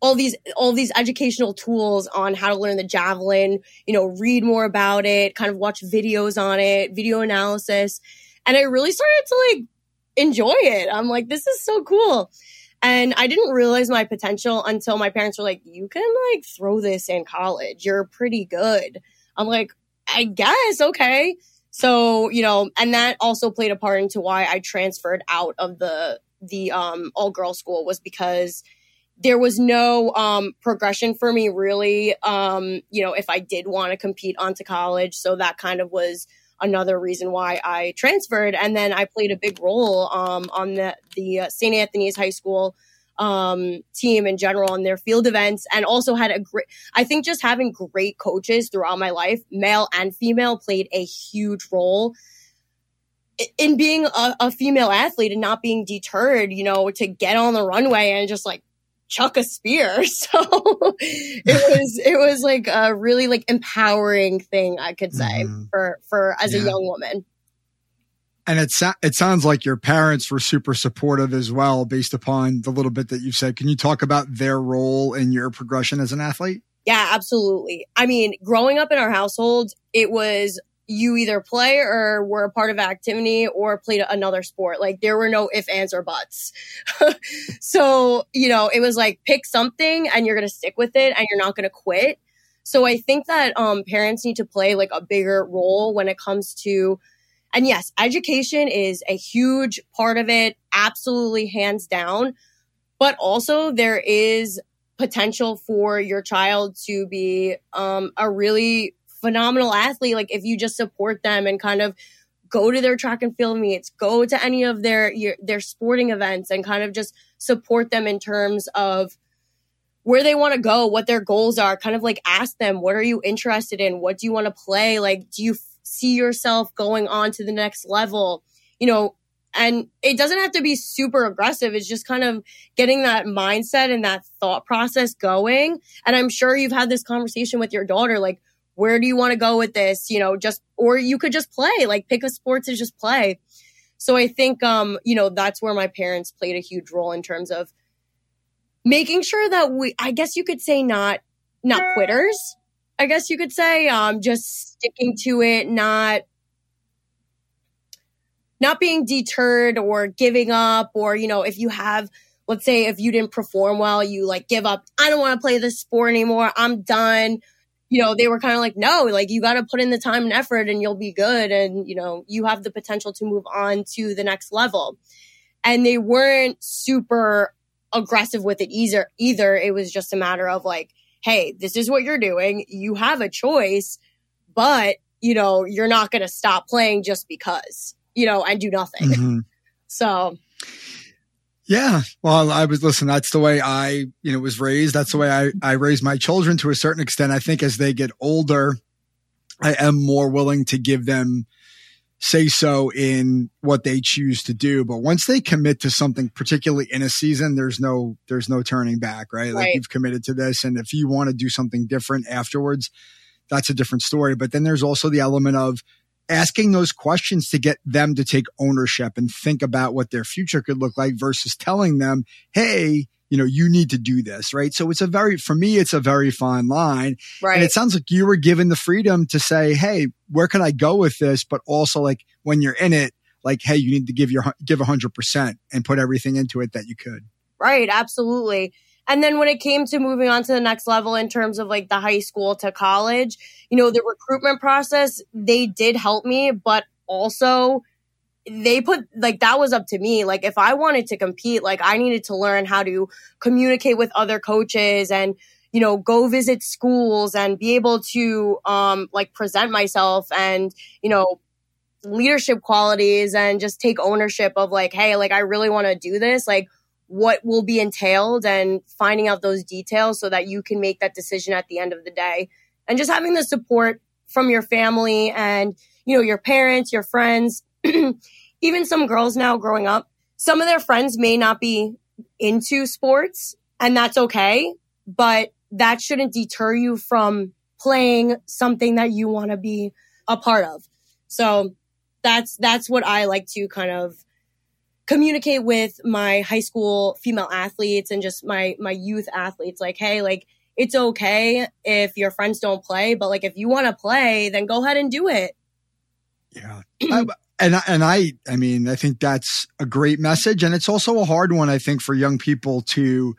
all 0.00 0.14
these 0.14 0.36
all 0.56 0.72
these 0.72 0.92
educational 0.96 1.54
tools 1.54 2.06
on 2.08 2.34
how 2.34 2.48
to 2.48 2.54
learn 2.54 2.76
the 2.76 2.84
javelin 2.84 3.58
you 3.86 3.94
know 3.94 4.04
read 4.04 4.44
more 4.44 4.64
about 4.64 5.06
it 5.06 5.34
kind 5.34 5.50
of 5.50 5.56
watch 5.56 5.82
videos 5.82 6.40
on 6.40 6.60
it 6.60 6.94
video 6.94 7.20
analysis. 7.20 8.00
And 8.44 8.56
i 8.56 8.62
really 8.62 8.92
started 8.92 9.24
to 9.26 9.46
like 9.48 9.64
enjoy 10.16 10.54
it. 10.56 10.88
I'm 10.92 11.08
like 11.08 11.28
this 11.28 11.46
is 11.46 11.60
so 11.60 11.82
cool. 11.82 12.30
And 12.82 13.14
i 13.16 13.26
didn't 13.26 13.50
realize 13.50 13.88
my 13.88 14.04
potential 14.04 14.64
until 14.64 14.98
my 14.98 15.10
parents 15.10 15.38
were 15.38 15.44
like 15.44 15.62
you 15.64 15.88
can 15.88 16.14
like 16.32 16.44
throw 16.44 16.80
this 16.80 17.08
in 17.08 17.24
college. 17.24 17.84
You're 17.84 18.04
pretty 18.04 18.44
good. 18.44 19.00
I'm 19.36 19.46
like 19.46 19.72
I 20.08 20.24
guess, 20.24 20.80
okay. 20.80 21.36
So, 21.70 22.30
you 22.30 22.42
know, 22.42 22.70
and 22.78 22.94
that 22.94 23.16
also 23.20 23.50
played 23.50 23.70
a 23.70 23.76
part 23.76 24.00
into 24.00 24.20
why 24.20 24.46
I 24.46 24.60
transferred 24.60 25.22
out 25.28 25.54
of 25.58 25.78
the 25.78 26.20
the 26.42 26.70
um 26.70 27.10
all 27.14 27.30
girl 27.30 27.54
school 27.54 27.84
was 27.84 28.00
because 28.00 28.62
there 29.18 29.38
was 29.38 29.58
no 29.58 30.12
um 30.14 30.52
progression 30.60 31.14
for 31.14 31.32
me 31.32 31.48
really 31.48 32.14
um 32.22 32.80
you 32.90 33.02
know 33.02 33.14
if 33.14 33.30
I 33.30 33.38
did 33.38 33.66
want 33.66 33.92
to 33.92 33.96
compete 33.96 34.36
onto 34.38 34.62
college 34.62 35.14
so 35.14 35.36
that 35.36 35.56
kind 35.56 35.80
of 35.80 35.90
was 35.90 36.26
another 36.60 37.00
reason 37.00 37.32
why 37.32 37.60
I 37.64 37.94
transferred 37.96 38.54
and 38.54 38.76
then 38.76 38.92
I 38.92 39.06
played 39.06 39.30
a 39.30 39.36
big 39.36 39.58
role 39.60 40.10
um 40.12 40.44
on 40.52 40.74
the 40.74 40.96
the 41.14 41.40
uh, 41.40 41.48
St. 41.48 41.74
Anthony's 41.74 42.16
High 42.16 42.30
School 42.30 42.76
um, 43.18 43.80
team 43.94 44.26
in 44.26 44.36
general 44.36 44.74
and 44.74 44.84
their 44.84 44.96
field 44.96 45.26
events 45.26 45.66
and 45.74 45.84
also 45.84 46.14
had 46.14 46.30
a 46.30 46.40
great, 46.40 46.66
I 46.94 47.04
think 47.04 47.24
just 47.24 47.42
having 47.42 47.72
great 47.72 48.18
coaches 48.18 48.68
throughout 48.70 48.98
my 48.98 49.10
life, 49.10 49.40
male 49.50 49.88
and 49.92 50.14
female 50.14 50.58
played 50.58 50.88
a 50.92 51.04
huge 51.04 51.66
role 51.72 52.14
in 53.58 53.76
being 53.76 54.06
a, 54.06 54.36
a 54.40 54.50
female 54.50 54.90
athlete 54.90 55.32
and 55.32 55.40
not 55.40 55.62
being 55.62 55.84
deterred, 55.84 56.52
you 56.52 56.64
know, 56.64 56.90
to 56.90 57.06
get 57.06 57.36
on 57.36 57.54
the 57.54 57.62
runway 57.62 58.12
and 58.12 58.28
just 58.28 58.46
like 58.46 58.62
chuck 59.08 59.36
a 59.36 59.44
spear. 59.44 60.02
So 60.04 60.40
it 61.00 61.44
was 61.80 62.00
it 62.04 62.18
was 62.18 62.42
like 62.42 62.68
a 62.68 62.94
really 62.94 63.26
like 63.26 63.44
empowering 63.48 64.40
thing 64.40 64.78
I 64.78 64.94
could 64.94 65.12
say 65.12 65.44
mm-hmm. 65.44 65.64
for 65.70 65.98
for 66.08 66.36
as 66.40 66.54
yeah. 66.54 66.62
a 66.62 66.64
young 66.64 66.86
woman 66.86 67.24
and 68.46 68.58
it 68.58 68.70
so- 68.70 68.92
it 69.02 69.14
sounds 69.14 69.44
like 69.44 69.64
your 69.64 69.76
parents 69.76 70.30
were 70.30 70.40
super 70.40 70.74
supportive 70.74 71.32
as 71.34 71.50
well, 71.50 71.84
based 71.84 72.14
upon 72.14 72.62
the 72.62 72.70
little 72.70 72.90
bit 72.90 73.08
that 73.08 73.22
you've 73.22 73.36
said. 73.36 73.56
Can 73.56 73.68
you 73.68 73.76
talk 73.76 74.02
about 74.02 74.26
their 74.28 74.60
role 74.60 75.14
in 75.14 75.32
your 75.32 75.50
progression 75.50 76.00
as 76.00 76.12
an 76.12 76.20
athlete? 76.20 76.62
Yeah, 76.84 77.10
absolutely. 77.12 77.86
I 77.96 78.06
mean, 78.06 78.34
growing 78.44 78.78
up 78.78 78.92
in 78.92 78.98
our 78.98 79.10
household, 79.10 79.72
it 79.92 80.10
was 80.10 80.60
you 80.86 81.16
either 81.16 81.40
play 81.40 81.78
or 81.78 82.24
were 82.24 82.44
a 82.44 82.50
part 82.50 82.70
of 82.70 82.78
activity 82.78 83.48
or 83.48 83.76
played 83.78 84.04
another 84.08 84.42
sport. 84.42 84.80
Like 84.80 85.00
there 85.00 85.16
were 85.16 85.28
no 85.28 85.48
if, 85.52 85.68
ands, 85.68 85.92
or 85.92 86.02
buts. 86.02 86.52
so, 87.60 88.24
you 88.32 88.48
know, 88.48 88.70
it 88.72 88.78
was 88.80 88.96
like 88.96 89.20
pick 89.26 89.44
something 89.44 90.08
and 90.08 90.26
you're 90.26 90.36
going 90.36 90.46
to 90.46 90.54
stick 90.54 90.74
with 90.76 90.94
it 90.94 91.12
and 91.16 91.26
you're 91.28 91.38
not 91.38 91.56
going 91.56 91.64
to 91.64 91.70
quit. 91.70 92.20
So 92.62 92.84
I 92.84 92.98
think 92.98 93.26
that 93.26 93.56
um, 93.58 93.84
parents 93.84 94.24
need 94.24 94.36
to 94.36 94.44
play 94.44 94.74
like 94.74 94.90
a 94.92 95.00
bigger 95.00 95.44
role 95.44 95.94
when 95.94 96.08
it 96.08 96.18
comes 96.18 96.54
to 96.62 96.98
and 97.52 97.66
yes, 97.66 97.92
education 97.98 98.68
is 98.68 99.02
a 99.08 99.16
huge 99.16 99.80
part 99.94 100.18
of 100.18 100.28
it, 100.28 100.56
absolutely 100.72 101.46
hands 101.46 101.86
down. 101.86 102.34
But 102.98 103.16
also, 103.18 103.72
there 103.72 103.98
is 103.98 104.60
potential 104.96 105.56
for 105.56 106.00
your 106.00 106.22
child 106.22 106.76
to 106.86 107.06
be 107.06 107.56
um, 107.72 108.12
a 108.16 108.30
really 108.30 108.94
phenomenal 109.06 109.74
athlete. 109.74 110.14
Like 110.14 110.32
if 110.32 110.44
you 110.44 110.56
just 110.56 110.76
support 110.76 111.22
them 111.22 111.46
and 111.46 111.60
kind 111.60 111.82
of 111.82 111.94
go 112.48 112.70
to 112.70 112.80
their 112.80 112.96
track 112.96 113.22
and 113.22 113.36
field 113.36 113.58
meets, 113.58 113.90
go 113.90 114.24
to 114.24 114.44
any 114.44 114.64
of 114.64 114.82
their 114.82 115.12
their 115.42 115.60
sporting 115.60 116.10
events, 116.10 116.50
and 116.50 116.64
kind 116.64 116.82
of 116.82 116.92
just 116.92 117.14
support 117.38 117.90
them 117.90 118.06
in 118.06 118.18
terms 118.18 118.68
of 118.74 119.16
where 120.04 120.22
they 120.22 120.34
want 120.34 120.54
to 120.54 120.60
go, 120.60 120.86
what 120.86 121.06
their 121.06 121.20
goals 121.20 121.58
are. 121.58 121.76
Kind 121.76 121.96
of 121.96 122.02
like 122.02 122.20
ask 122.24 122.56
them, 122.58 122.80
what 122.80 122.94
are 122.94 123.02
you 123.02 123.20
interested 123.24 123.80
in? 123.80 124.00
What 124.00 124.18
do 124.18 124.26
you 124.26 124.32
want 124.32 124.46
to 124.46 124.52
play? 124.52 125.00
Like, 125.00 125.30
do 125.30 125.42
you 125.42 125.56
see 125.86 126.14
yourself 126.14 126.74
going 126.74 127.08
on 127.08 127.30
to 127.30 127.44
the 127.44 127.52
next 127.52 127.86
level, 127.88 128.42
you 128.78 128.86
know, 128.86 129.14
And 129.58 129.88
it 130.02 130.18
doesn't 130.18 130.38
have 130.38 130.52
to 130.52 130.60
be 130.60 130.76
super 130.76 131.24
aggressive. 131.24 131.74
It's 131.74 131.88
just 131.88 132.06
kind 132.06 132.22
of 132.22 132.44
getting 132.76 133.04
that 133.04 133.24
mindset 133.24 133.90
and 133.92 134.04
that 134.04 134.26
thought 134.38 134.66
process 134.66 135.14
going. 135.14 135.78
And 136.04 136.14
I'm 136.14 136.28
sure 136.28 136.54
you've 136.54 136.72
had 136.72 136.90
this 136.90 137.02
conversation 137.02 137.58
with 137.58 137.72
your 137.72 137.84
daughter, 137.84 138.18
like, 138.18 138.40
where 138.74 139.00
do 139.00 139.06
you 139.06 139.16
want 139.16 139.32
to 139.32 139.38
go 139.38 139.56
with 139.56 139.72
this? 139.72 140.10
You 140.10 140.18
know, 140.18 140.36
just, 140.36 140.60
or 140.76 140.98
you 140.98 141.16
could 141.16 141.32
just 141.32 141.50
play, 141.52 141.86
like 141.86 142.08
pick 142.08 142.22
a 142.22 142.28
sport 142.28 142.64
to 142.64 142.76
just 142.76 142.98
play. 142.98 143.38
So 143.96 144.14
I 144.14 144.28
think, 144.28 144.62
um, 144.62 144.98
you 145.04 145.14
know, 145.14 145.30
that's 145.30 145.62
where 145.62 145.72
my 145.72 145.86
parents 145.86 146.32
played 146.32 146.56
a 146.56 146.60
huge 146.60 146.90
role 146.90 147.12
in 147.12 147.22
terms 147.22 147.50
of 147.50 147.72
making 148.84 149.22
sure 149.22 149.48
that 149.48 149.72
we, 149.72 149.94
I 149.98 150.10
guess 150.10 150.36
you 150.36 150.44
could 150.44 150.60
say 150.60 150.82
not, 150.82 151.20
not 151.64 151.82
quitters. 151.94 152.56
I 152.98 153.06
guess 153.06 153.28
you 153.28 153.36
could 153.36 153.52
say, 153.52 153.88
um, 153.88 154.22
just 154.22 154.72
sticking 154.72 155.14
to 155.24 155.42
it, 155.42 155.68
not, 155.68 156.22
not 158.58 158.80
being 158.80 159.04
deterred 159.04 159.78
or 159.78 160.06
giving 160.06 160.50
up 160.50 160.90
or, 160.94 161.14
you 161.14 161.28
know, 161.28 161.42
if 161.42 161.58
you 161.58 161.68
have, 161.68 162.08
let's 162.48 162.64
say 162.64 162.86
if 162.86 162.98
you 162.98 163.12
didn't 163.12 163.32
perform 163.32 163.78
well, 163.78 164.02
you 164.02 164.26
like 164.26 164.48
give 164.48 164.64
up. 164.64 164.84
I 164.98 165.10
don't 165.10 165.20
want 165.20 165.38
to 165.38 165.40
play 165.40 165.58
this 165.58 165.78
sport 165.78 166.10
anymore. 166.10 166.50
I'm 166.56 166.80
done. 166.80 167.40
You 167.90 168.02
know, 168.02 168.14
they 168.14 168.28
were 168.28 168.40
kind 168.40 168.54
of 168.54 168.60
like, 168.60 168.76
no, 168.76 169.04
like 169.10 169.30
you 169.30 169.42
got 169.42 169.54
to 169.54 169.62
put 169.62 169.80
in 169.80 169.90
the 169.90 169.98
time 169.98 170.24
and 170.24 170.32
effort 170.32 170.68
and 170.68 170.80
you'll 170.80 170.94
be 170.96 171.12
good. 171.12 171.52
And, 171.52 171.86
you 171.86 171.94
know, 171.94 172.24
you 172.26 172.46
have 172.46 172.62
the 172.62 172.70
potential 172.70 173.12
to 173.12 173.24
move 173.26 173.44
on 173.54 173.84
to 173.94 174.14
the 174.14 174.24
next 174.24 174.52
level. 174.52 174.96
And 175.62 175.84
they 175.84 175.98
weren't 175.98 176.56
super 176.64 177.54
aggressive 177.92 178.42
with 178.42 178.60
it 178.60 178.70
either. 178.70 179.10
Either 179.18 179.54
it 179.54 179.74
was 179.74 179.92
just 179.92 180.12
a 180.12 180.16
matter 180.16 180.48
of 180.48 180.64
like, 180.64 180.94
hey, 181.26 181.52
this 181.58 181.76
is 181.76 181.90
what 181.90 182.04
you're 182.04 182.18
doing. 182.18 182.64
You 182.68 182.94
have 182.94 183.20
a 183.20 183.28
choice, 183.28 183.98
but 184.54 184.96
you 185.20 185.34
know, 185.34 185.64
you're 185.64 185.88
not 185.88 186.12
going 186.12 186.22
to 186.22 186.28
stop 186.28 186.68
playing 186.68 187.02
just 187.02 187.26
because 187.26 187.96
you 188.14 188.24
know, 188.26 188.44
and 188.44 188.60
do 188.60 188.70
nothing. 188.70 189.08
Mm-hmm. 189.08 189.38
So 189.88 190.36
yeah. 191.66 192.02
Well, 192.22 192.50
I 192.50 192.64
was, 192.64 192.82
listen, 192.82 193.06
that's 193.06 193.30
the 193.30 193.38
way 193.38 193.60
I, 193.60 194.06
you 194.22 194.32
know, 194.32 194.40
was 194.40 194.58
raised. 194.58 194.94
That's 194.94 195.12
the 195.12 195.18
way 195.18 195.30
I, 195.30 195.52
I 195.62 195.72
raise 195.72 196.02
my 196.02 196.16
children 196.16 196.56
to 196.58 196.70
a 196.70 196.74
certain 196.74 197.00
extent. 197.00 197.30
I 197.32 197.38
think 197.38 197.62
as 197.62 197.76
they 197.76 197.92
get 197.92 198.10
older, 198.20 198.78
I 199.62 199.76
am 199.78 200.04
more 200.04 200.28
willing 200.28 200.64
to 200.66 200.78
give 200.78 201.06
them 201.06 201.46
say 202.18 202.48
so 202.48 202.90
in 202.92 203.50
what 203.60 203.84
they 203.84 204.00
choose 204.02 204.42
to 204.44 204.54
do. 204.54 204.84
But 204.84 204.98
once 204.98 205.26
they 205.26 205.40
commit 205.40 205.80
to 205.80 205.90
something, 205.90 206.30
particularly 206.30 206.88
in 206.90 207.02
a 207.02 207.08
season, 207.08 207.56
there's 207.56 207.78
no, 207.78 208.16
there's 208.28 208.48
no 208.48 208.62
turning 208.62 208.98
back, 208.98 209.32
right? 209.32 209.52
right. 209.52 209.54
Like 209.54 209.74
you've 209.74 209.90
committed 209.90 210.24
to 210.24 210.34
this. 210.34 210.64
And 210.64 210.78
if 210.78 210.92
you 210.92 211.08
want 211.08 211.28
to 211.28 211.34
do 211.34 211.48
something 211.48 211.86
different 211.86 212.26
afterwards, 212.28 212.90
that's 213.50 213.70
a 213.70 213.74
different 213.74 214.02
story. 214.02 214.34
But 214.34 214.52
then 214.52 214.64
there's 214.64 214.82
also 214.82 215.08
the 215.08 215.20
element 215.20 215.56
of, 215.56 215.80
asking 216.28 216.72
those 216.72 216.92
questions 216.92 217.48
to 217.50 217.58
get 217.58 217.78
them 217.84 218.14
to 218.14 218.24
take 218.24 218.46
ownership 218.58 219.12
and 219.16 219.30
think 219.30 219.62
about 219.62 219.94
what 219.94 220.10
their 220.10 220.24
future 220.24 220.62
could 220.62 220.78
look 220.78 220.96
like 220.96 221.14
versus 221.16 221.56
telling 221.56 221.98
them, 221.98 222.24
Hey, 222.52 223.06
you 223.28 223.38
know, 223.38 223.44
you 223.44 223.68
need 223.68 223.90
to 223.90 223.98
do 223.98 224.22
this, 224.22 224.54
right? 224.54 224.72
So 224.72 224.90
it's 224.90 225.00
a 225.00 225.06
very, 225.06 225.36
for 225.36 225.54
me, 225.54 225.78
it's 225.78 225.92
a 225.92 226.00
very 226.00 226.30
fine 226.30 226.68
line. 226.68 227.16
Right. 227.42 227.56
And 227.56 227.64
it 227.64 227.72
sounds 227.72 227.94
like 227.94 228.10
you 228.10 228.26
were 228.26 228.36
given 228.36 228.68
the 228.68 228.76
freedom 228.76 229.26
to 229.26 229.38
say, 229.38 229.74
Hey, 229.74 230.08
where 230.28 230.48
can 230.48 230.62
I 230.62 230.70
go 230.70 230.94
with 230.94 231.18
this? 231.18 231.44
But 231.44 231.60
also 231.66 232.00
like 232.00 232.24
when 232.42 232.62
you're 232.62 232.74
in 232.74 232.92
it, 232.92 233.12
like, 233.42 233.62
Hey, 233.62 233.76
you 233.76 233.90
need 233.90 234.06
to 234.06 234.12
give 234.12 234.30
your, 234.30 234.44
give 234.64 234.80
a 234.80 234.84
hundred 234.84 235.14
percent 235.14 235.58
and 235.72 235.84
put 235.84 235.98
everything 235.98 236.36
into 236.36 236.60
it 236.60 236.72
that 236.72 236.86
you 236.86 236.94
could. 236.96 237.24
Right. 237.58 237.88
Absolutely. 237.90 238.72
And 239.08 239.22
then 239.22 239.38
when 239.38 239.48
it 239.48 239.60
came 239.60 239.86
to 239.86 239.98
moving 239.98 240.28
on 240.28 240.42
to 240.44 240.52
the 240.52 240.60
next 240.60 240.86
level 240.86 241.14
in 241.14 241.28
terms 241.28 241.58
of 241.58 241.68
like 241.68 241.88
the 241.88 242.00
high 242.00 242.18
school 242.18 242.56
to 242.56 242.72
college, 242.72 243.38
you 243.70 243.76
know, 243.76 243.90
the 243.90 244.02
recruitment 244.06 244.60
process, 244.60 245.22
they 245.32 245.66
did 245.66 245.96
help 245.96 246.24
me, 246.24 246.50
but 246.50 246.84
also 247.06 247.82
they 248.48 248.80
put 248.80 249.00
like 249.16 249.40
that 249.40 249.58
was 249.58 249.72
up 249.72 249.86
to 249.88 249.98
me. 249.98 250.24
Like 250.24 250.44
if 250.44 250.56
I 250.58 250.74
wanted 250.74 251.06
to 251.08 251.16
compete, 251.16 251.62
like 251.62 251.80
I 251.82 251.96
needed 251.98 252.24
to 252.24 252.36
learn 252.36 252.64
how 252.64 252.82
to 252.82 253.08
communicate 253.40 253.98
with 253.98 254.10
other 254.14 254.38
coaches 254.38 255.10
and 255.10 255.34
you 255.72 255.80
know 255.80 255.96
go 255.96 256.28
visit 256.28 256.62
schools 256.62 257.34
and 257.34 257.58
be 257.58 257.74
able 257.74 258.00
to 258.00 258.58
um 258.64 259.08
like 259.12 259.32
present 259.34 259.70
myself 259.70 260.30
and 260.32 260.72
you 261.02 261.10
know 261.10 261.40
leadership 262.04 262.62
qualities 262.62 263.34
and 263.34 263.58
just 263.60 263.80
take 263.80 263.98
ownership 263.98 264.52
of 264.56 264.70
like 264.70 264.92
hey 264.92 265.16
like 265.16 265.32
I 265.32 265.40
really 265.40 265.68
want 265.68 265.86
to 265.88 265.96
do 265.96 266.18
this 266.18 266.46
like 266.46 266.68
what 267.08 267.40
will 267.44 267.62
be 267.62 267.80
entailed 267.80 268.46
and 268.46 268.80
finding 268.86 269.28
out 269.28 269.42
those 269.42 269.64
details 269.64 270.18
so 270.20 270.28
that 270.28 270.48
you 270.48 270.62
can 270.62 270.80
make 270.80 271.00
that 271.00 271.14
decision 271.14 271.52
at 271.52 271.66
the 271.68 271.78
end 271.78 271.92
of 271.92 272.04
the 272.04 272.10
day 272.10 272.48
and 272.88 272.96
just 272.96 273.10
having 273.10 273.34
the 273.34 273.42
support 273.42 274.00
from 274.28 274.50
your 274.50 274.62
family 274.62 275.30
and 275.30 275.76
you 276.04 276.16
know 276.16 276.22
your 276.22 276.38
parents 276.38 276.92
your 276.92 277.02
friends 277.02 277.62
even 278.60 278.84
some 278.84 279.06
girls 279.06 279.36
now 279.36 279.56
growing 279.56 279.86
up 279.86 280.10
some 280.36 280.60
of 280.60 280.66
their 280.66 280.80
friends 280.80 281.18
may 281.18 281.36
not 281.36 281.60
be 281.60 281.94
into 282.38 282.86
sports 282.86 283.54
and 283.80 283.96
that's 283.96 284.16
okay 284.16 284.72
but 285.06 285.52
that 285.70 286.00
shouldn't 286.00 286.32
deter 286.32 286.74
you 286.74 286.96
from 286.96 287.52
playing 287.78 288.36
something 288.46 288.96
that 288.96 289.10
you 289.10 289.28
want 289.28 289.50
to 289.50 289.56
be 289.56 289.92
a 290.28 290.36
part 290.36 290.64
of. 290.64 290.88
So 291.28 291.74
that's 292.22 292.56
that's 292.56 292.90
what 292.90 293.06
i 293.06 293.26
like 293.26 293.46
to 293.46 293.68
kind 293.68 293.90
of 293.90 294.16
communicate 295.06 295.62
with 295.62 296.00
my 296.04 296.40
high 296.40 296.60
school 296.60 297.16
female 297.22 297.48
athletes 297.52 298.10
and 298.10 298.20
just 298.20 298.44
my 298.44 298.74
my 298.80 298.90
youth 298.90 299.28
athletes 299.32 299.80
like 299.80 299.96
hey 299.96 300.22
like 300.22 300.44
it's 300.76 300.96
okay 300.96 301.68
if 301.84 302.16
your 302.16 302.32
friends 302.32 302.58
don't 302.58 302.82
play 302.82 303.14
but 303.14 303.28
like 303.28 303.44
if 303.44 303.56
you 303.56 303.68
want 303.68 303.86
to 303.86 303.92
play 303.92 304.48
then 304.48 304.66
go 304.66 304.84
ahead 304.84 304.96
and 304.96 305.10
do 305.10 305.28
it. 305.28 305.54
Yeah 306.50 306.80
and 307.58 307.74
and 307.86 308.04
I 308.04 308.32
I 308.48 308.56
mean 308.56 308.88
I 308.88 308.96
think 308.96 309.20
that's 309.20 309.66
a 309.78 309.86
great 309.86 310.18
message 310.18 310.62
and 310.62 310.74
it's 310.74 310.88
also 310.88 311.18
a 311.20 311.24
hard 311.24 311.52
one 311.52 311.68
I 311.68 311.78
think 311.78 312.02
for 312.02 312.14
young 312.14 312.38
people 312.38 312.82
to 312.82 313.36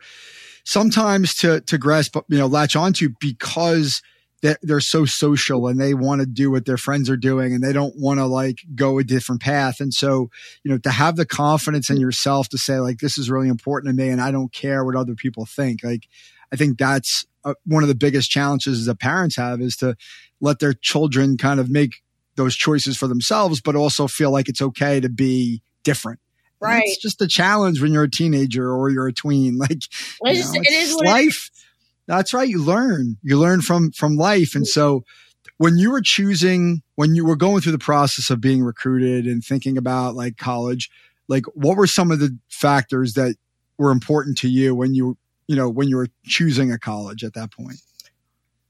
sometimes 0.64 1.34
to 1.36 1.60
to 1.62 1.78
grasp 1.78 2.16
you 2.28 2.38
know 2.38 2.46
latch 2.46 2.76
onto 2.76 3.10
because 3.20 4.02
they're, 4.42 4.58
they're 4.62 4.80
so 4.80 5.04
social 5.04 5.66
and 5.66 5.80
they 5.80 5.94
want 5.94 6.20
to 6.20 6.26
do 6.26 6.50
what 6.50 6.64
their 6.64 6.76
friends 6.76 7.10
are 7.10 7.16
doing 7.16 7.52
and 7.52 7.62
they 7.62 7.72
don't 7.72 7.96
want 7.96 8.20
to 8.20 8.26
like 8.26 8.60
go 8.74 8.98
a 8.98 9.04
different 9.04 9.40
path. 9.40 9.80
And 9.80 9.92
so, 9.92 10.30
you 10.62 10.70
know, 10.70 10.78
to 10.78 10.90
have 10.90 11.16
the 11.16 11.26
confidence 11.26 11.90
in 11.90 11.96
yourself 11.96 12.48
to 12.50 12.58
say 12.58 12.78
like, 12.78 12.98
this 12.98 13.18
is 13.18 13.30
really 13.30 13.48
important 13.48 13.90
to 13.90 14.00
me 14.00 14.10
and 14.10 14.20
I 14.20 14.30
don't 14.30 14.52
care 14.52 14.84
what 14.84 14.94
other 14.94 15.14
people 15.14 15.44
think. 15.44 15.82
Like, 15.82 16.06
I 16.52 16.56
think 16.56 16.78
that's 16.78 17.26
uh, 17.44 17.54
one 17.66 17.82
of 17.82 17.88
the 17.88 17.94
biggest 17.94 18.30
challenges 18.30 18.86
that 18.86 19.00
parents 19.00 19.36
have 19.36 19.60
is 19.60 19.76
to 19.78 19.96
let 20.40 20.60
their 20.60 20.72
children 20.72 21.36
kind 21.36 21.58
of 21.58 21.68
make 21.68 22.02
those 22.38 22.56
choices 22.56 22.96
for 22.96 23.06
themselves, 23.06 23.60
but 23.60 23.76
also 23.76 24.06
feel 24.06 24.30
like 24.30 24.48
it's 24.48 24.62
okay 24.62 25.00
to 25.00 25.10
be 25.10 25.60
different. 25.84 26.20
Right. 26.60 26.82
it's 26.86 27.02
just 27.02 27.22
a 27.22 27.28
challenge 27.28 27.80
when 27.80 27.92
you're 27.92 28.04
a 28.04 28.10
teenager 28.10 28.72
or 28.72 28.88
you're 28.88 29.06
a 29.06 29.12
tween. 29.12 29.58
Like, 29.58 29.82
well, 30.20 30.34
you 30.34 30.42
know, 30.42 30.52
it 30.54 30.72
is 30.72 30.94
life. 30.94 31.50
That's 32.06 32.32
right. 32.32 32.48
You 32.48 32.62
learn. 32.64 33.18
You 33.22 33.38
learn 33.38 33.60
from 33.60 33.92
from 33.92 34.16
life. 34.16 34.54
And 34.54 34.66
so 34.66 35.04
when 35.58 35.76
you 35.76 35.90
were 35.90 36.00
choosing, 36.00 36.82
when 36.94 37.14
you 37.14 37.26
were 37.26 37.36
going 37.36 37.60
through 37.60 37.72
the 37.72 37.78
process 37.78 38.30
of 38.30 38.40
being 38.40 38.62
recruited 38.62 39.26
and 39.26 39.44
thinking 39.44 39.76
about 39.76 40.14
like 40.14 40.36
college, 40.36 40.90
like 41.28 41.44
what 41.54 41.76
were 41.76 41.86
some 41.86 42.10
of 42.10 42.20
the 42.20 42.36
factors 42.48 43.14
that 43.14 43.36
were 43.76 43.90
important 43.90 44.38
to 44.38 44.48
you 44.48 44.74
when 44.74 44.94
you, 44.94 45.18
you 45.46 45.56
know, 45.56 45.68
when 45.68 45.88
you 45.88 45.96
were 45.96 46.08
choosing 46.24 46.72
a 46.72 46.78
college 46.78 47.22
at 47.24 47.34
that 47.34 47.52
point? 47.52 47.80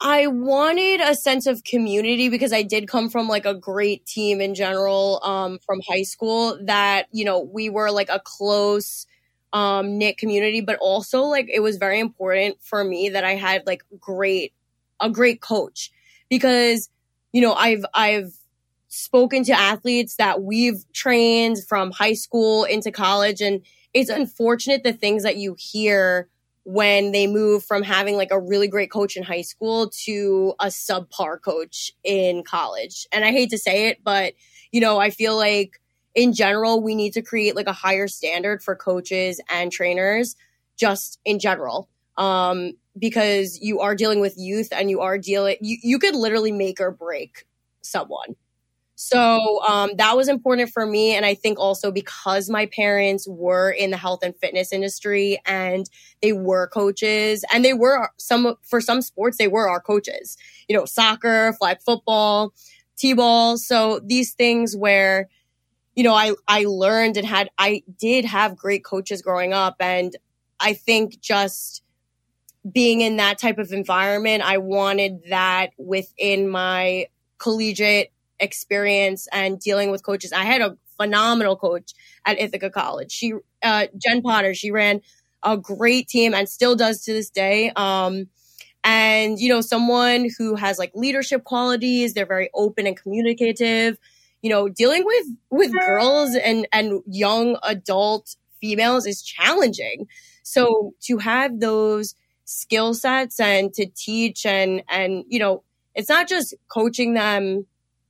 I 0.01 0.29
wanted 0.29 1.01
a 1.01 1.15
sense 1.15 1.47
of 1.47 1.65
community 1.65 2.29
because 2.29 2.53
I 2.53 2.63
did 2.63 2.87
come 2.87 3.11
from 3.11 3.27
like 3.27 3.47
a 3.47 3.55
great 3.55 4.07
team 4.07 4.41
in 4.41 4.55
general 4.55 5.21
um, 5.25 5.59
from 5.59 5.81
high 5.89 6.03
school 6.03 6.57
that, 6.63 7.07
you 7.11 7.25
know, 7.25 7.41
we 7.41 7.69
were 7.69 7.91
like 7.91 8.09
a 8.09 8.21
close 8.21 9.07
um, 9.53 9.99
knit 9.99 10.17
community, 10.17 10.61
but 10.61 10.79
also 10.79 11.23
like 11.23 11.49
it 11.53 11.61
was 11.61 11.79
very 11.79 11.99
important 11.99 12.59
for 12.63 12.85
me 12.85 13.09
that 13.09 13.25
I 13.25 13.35
had 13.35 13.67
like 13.67 13.83
great, 13.99 14.53
a 15.01 15.11
great 15.11 15.41
coach 15.41 15.91
because, 16.29 16.91
you 17.33 17.41
know, 17.41 17.55
I've, 17.55 17.85
I've 17.93 18.33
spoken 18.87 19.43
to 19.45 19.53
athletes 19.53 20.15
that 20.17 20.43
we've 20.43 20.85
trained 20.93 21.65
from 21.65 21.91
high 21.91 22.15
school 22.15 22.65
into 22.65 22.93
college 22.93 23.41
and 23.41 23.63
it's 23.95 24.11
unfortunate 24.11 24.85
the 24.85 24.93
things 24.93 25.25
that 25.25 25.37
you 25.37 25.57
hear 25.59 26.29
when 26.68 27.12
they 27.12 27.26
move 27.26 27.64
from 27.64 27.83
having 27.83 28.14
like 28.14 28.31
a 28.31 28.38
really 28.38 28.68
great 28.68 28.90
coach 28.90 29.16
in 29.16 29.22
high 29.22 29.40
school 29.40 29.88
to 29.88 30.52
a 30.61 30.66
subpar 30.66 31.40
coach 31.40 31.90
in 32.04 32.44
college. 32.44 33.07
And 33.11 33.24
I 33.24 33.31
hate 33.31 33.48
to 33.50 33.59
say 33.59 33.88
it, 33.88 34.04
but 34.04 34.35
you 34.70 34.78
know, 34.78 34.98
I 34.98 35.09
feel 35.09 35.35
like 35.35 35.81
in 36.14 36.35
general, 36.35 36.83
we 36.83 36.94
need 36.94 37.14
to 37.14 37.22
create 37.22 37.57
like 37.57 37.68
a 37.68 37.72
higher 37.72 38.07
standard 38.07 38.62
for 38.62 38.76
coaches 38.76 39.40
and 39.48 39.72
trainers 39.72 40.37
just 40.76 41.18
in 41.24 41.38
general. 41.38 41.88
Um, 42.18 42.74
because 42.98 43.59
you 43.62 43.81
are 43.81 43.94
dealing 43.94 44.20
with 44.20 44.35
youth 44.37 44.68
and 44.70 44.90
you 44.90 45.00
are 45.00 45.16
dealing, 45.16 45.57
you, 45.62 45.78
you 45.83 45.98
could 45.98 46.14
literally 46.14 46.52
make 46.52 46.83
or 46.83 46.90
break 46.90 47.46
someone. 47.81 48.37
So 49.01 49.63
um, 49.63 49.93
that 49.99 50.17
was 50.17 50.27
important 50.27 50.71
for 50.71 50.85
me. 50.85 51.15
And 51.15 51.25
I 51.25 51.35
think 51.35 51.61
also 51.61 51.93
because 51.93 52.51
my 52.51 52.67
parents 52.67 53.29
were 53.29 53.71
in 53.71 53.93
the 53.93 53.97
health 53.97 54.25
and 54.25 54.35
fitness 54.35 54.73
industry 54.73 55.41
and 55.47 55.89
they 56.21 56.33
were 56.33 56.67
coaches 56.67 57.45
and 57.53 57.65
they 57.65 57.75
were 57.75 58.11
some, 58.17 58.57
for 58.63 58.81
some 58.81 59.01
sports, 59.01 59.39
they 59.39 59.47
were 59.47 59.69
our 59.69 59.81
coaches, 59.81 60.37
you 60.69 60.77
know, 60.77 60.85
soccer, 60.85 61.53
flag 61.61 61.79
football, 61.81 62.53
T 62.97 63.13
ball. 63.13 63.57
So 63.57 64.01
these 64.05 64.33
things 64.33 64.75
where, 64.77 65.29
you 65.95 66.03
know, 66.03 66.15
I, 66.15 66.33
I 66.49 66.65
learned 66.65 67.17
and 67.17 67.25
had, 67.25 67.51
I 67.57 67.85
did 68.01 68.25
have 68.25 68.57
great 68.57 68.85
coaches 68.85 69.23
growing 69.23 69.53
up. 69.53 69.77
And 69.79 70.17
I 70.59 70.73
think 70.73 71.21
just 71.21 71.85
being 72.69 73.01
in 73.03 73.19
that 73.19 73.39
type 73.39 73.59
of 73.59 73.71
environment, 73.71 74.43
I 74.43 74.59
wanted 74.59 75.21
that 75.31 75.71
within 75.79 76.49
my 76.49 77.07
collegiate 77.39 78.13
experience 78.40 79.29
and 79.33 79.59
dealing 79.61 79.90
with 79.90 80.03
coaches. 80.03 80.33
I 80.33 80.44
had 80.44 80.61
a 80.61 80.77
phenomenal 80.96 81.57
coach 81.57 81.92
at 82.24 82.40
Ithaca 82.40 82.70
College. 82.70 83.12
She, 83.12 83.33
uh, 83.62 83.87
Jen 83.96 84.22
Potter, 84.22 84.55
she 84.55 84.70
ran 84.70 85.01
a 85.42 85.57
great 85.57 86.09
team 86.09 86.35
and 86.35 86.48
still 86.48 86.77
does 86.77 87.03
to 87.05 87.12
this 87.12 87.31
day. 87.31 87.70
Um, 87.77 88.29
and 88.85 89.38
you 89.38 89.48
know, 89.48 89.61
someone 89.61 90.29
who 90.38 90.55
has 90.55 90.79
like 90.79 90.92
leadership 90.94 91.44
qualities. 91.44 92.14
They're 92.14 92.27
very 92.27 92.51
open 92.55 92.87
and 92.87 92.96
communicative. 92.96 93.98
You 94.42 94.51
know, 94.51 94.68
dealing 94.68 95.05
with 95.05 95.27
with 95.51 95.72
girls 95.72 96.35
and 96.37 96.66
and 96.72 97.03
young 97.07 97.59
adult 97.62 98.37
females 98.61 99.07
is 99.07 99.22
challenging. 99.22 100.07
So 100.42 100.94
to 101.03 101.18
have 101.18 101.61
those 101.61 102.14
skill 102.44 102.94
sets 102.94 103.40
and 103.40 103.74
to 103.74 103.87
teach 103.87 104.46
and 104.46 104.83
and 104.88 105.24
you 105.29 105.38
know, 105.38 105.64
it's 105.94 106.09
not 106.09 106.29
just 106.29 106.55
coaching 106.68 107.14
them 107.14 107.66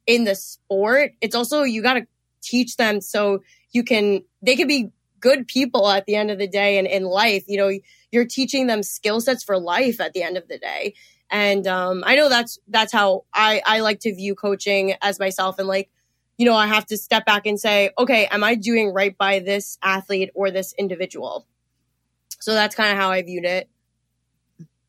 in 0.09 0.25
the 0.25 0.35
sport. 0.35 1.13
It's 1.21 1.37
also 1.37 1.63
you 1.63 1.83
got 1.83 1.95
to 1.95 2.07
teach 2.41 2.77
them 2.77 3.01
so 3.01 3.43
you 3.71 3.85
can 3.85 4.25
they 4.43 4.57
can 4.57 4.67
be 4.67 4.91
good 5.21 5.47
people 5.47 5.89
at 5.89 6.07
the 6.07 6.17
end 6.17 6.31
of 6.31 6.39
the 6.39 6.49
day 6.49 6.79
and 6.79 6.89
in 6.89 7.05
life. 7.05 7.45
You 7.47 7.59
know, 7.59 7.79
you're 8.11 8.25
teaching 8.25 8.67
them 8.67 8.83
skill 8.83 9.21
sets 9.21 9.45
for 9.45 9.61
life 9.61 10.01
at 10.01 10.15
the 10.15 10.25
end 10.25 10.37
of 10.37 10.49
the 10.49 10.59
day. 10.59 10.95
And 11.31 11.67
um, 11.67 12.03
I 12.07 12.17
know 12.17 12.29
that's 12.29 12.59
that's 12.69 12.93
how 12.93 13.25
I, 13.35 13.63
I 13.65 13.81
like 13.81 14.01
to 14.01 14.15
view 14.15 14.35
coaching 14.35 14.95
as 15.03 15.21
myself 15.21 15.59
and 15.59 15.69
like, 15.69 15.91
you 16.39 16.47
know, 16.47 16.55
I 16.55 16.67
have 16.67 16.87
to 16.87 16.97
step 16.97 17.27
back 17.27 17.47
and 17.47 17.61
say, 17.61 17.91
okay, 17.99 18.27
am 18.27 18.43
I 18.43 18.55
doing 18.55 18.95
right 18.95 19.17
by 19.17 19.41
this 19.41 19.77
athlete 19.83 20.31
or 20.35 20.51
this 20.51 20.73
individual? 20.79 21.47
So 22.41 22.55
that's 22.55 22.75
kind 22.75 22.91
of 22.93 22.97
how 22.97 23.11
I 23.11 23.23
viewed 23.23 23.45
it. 23.45 23.69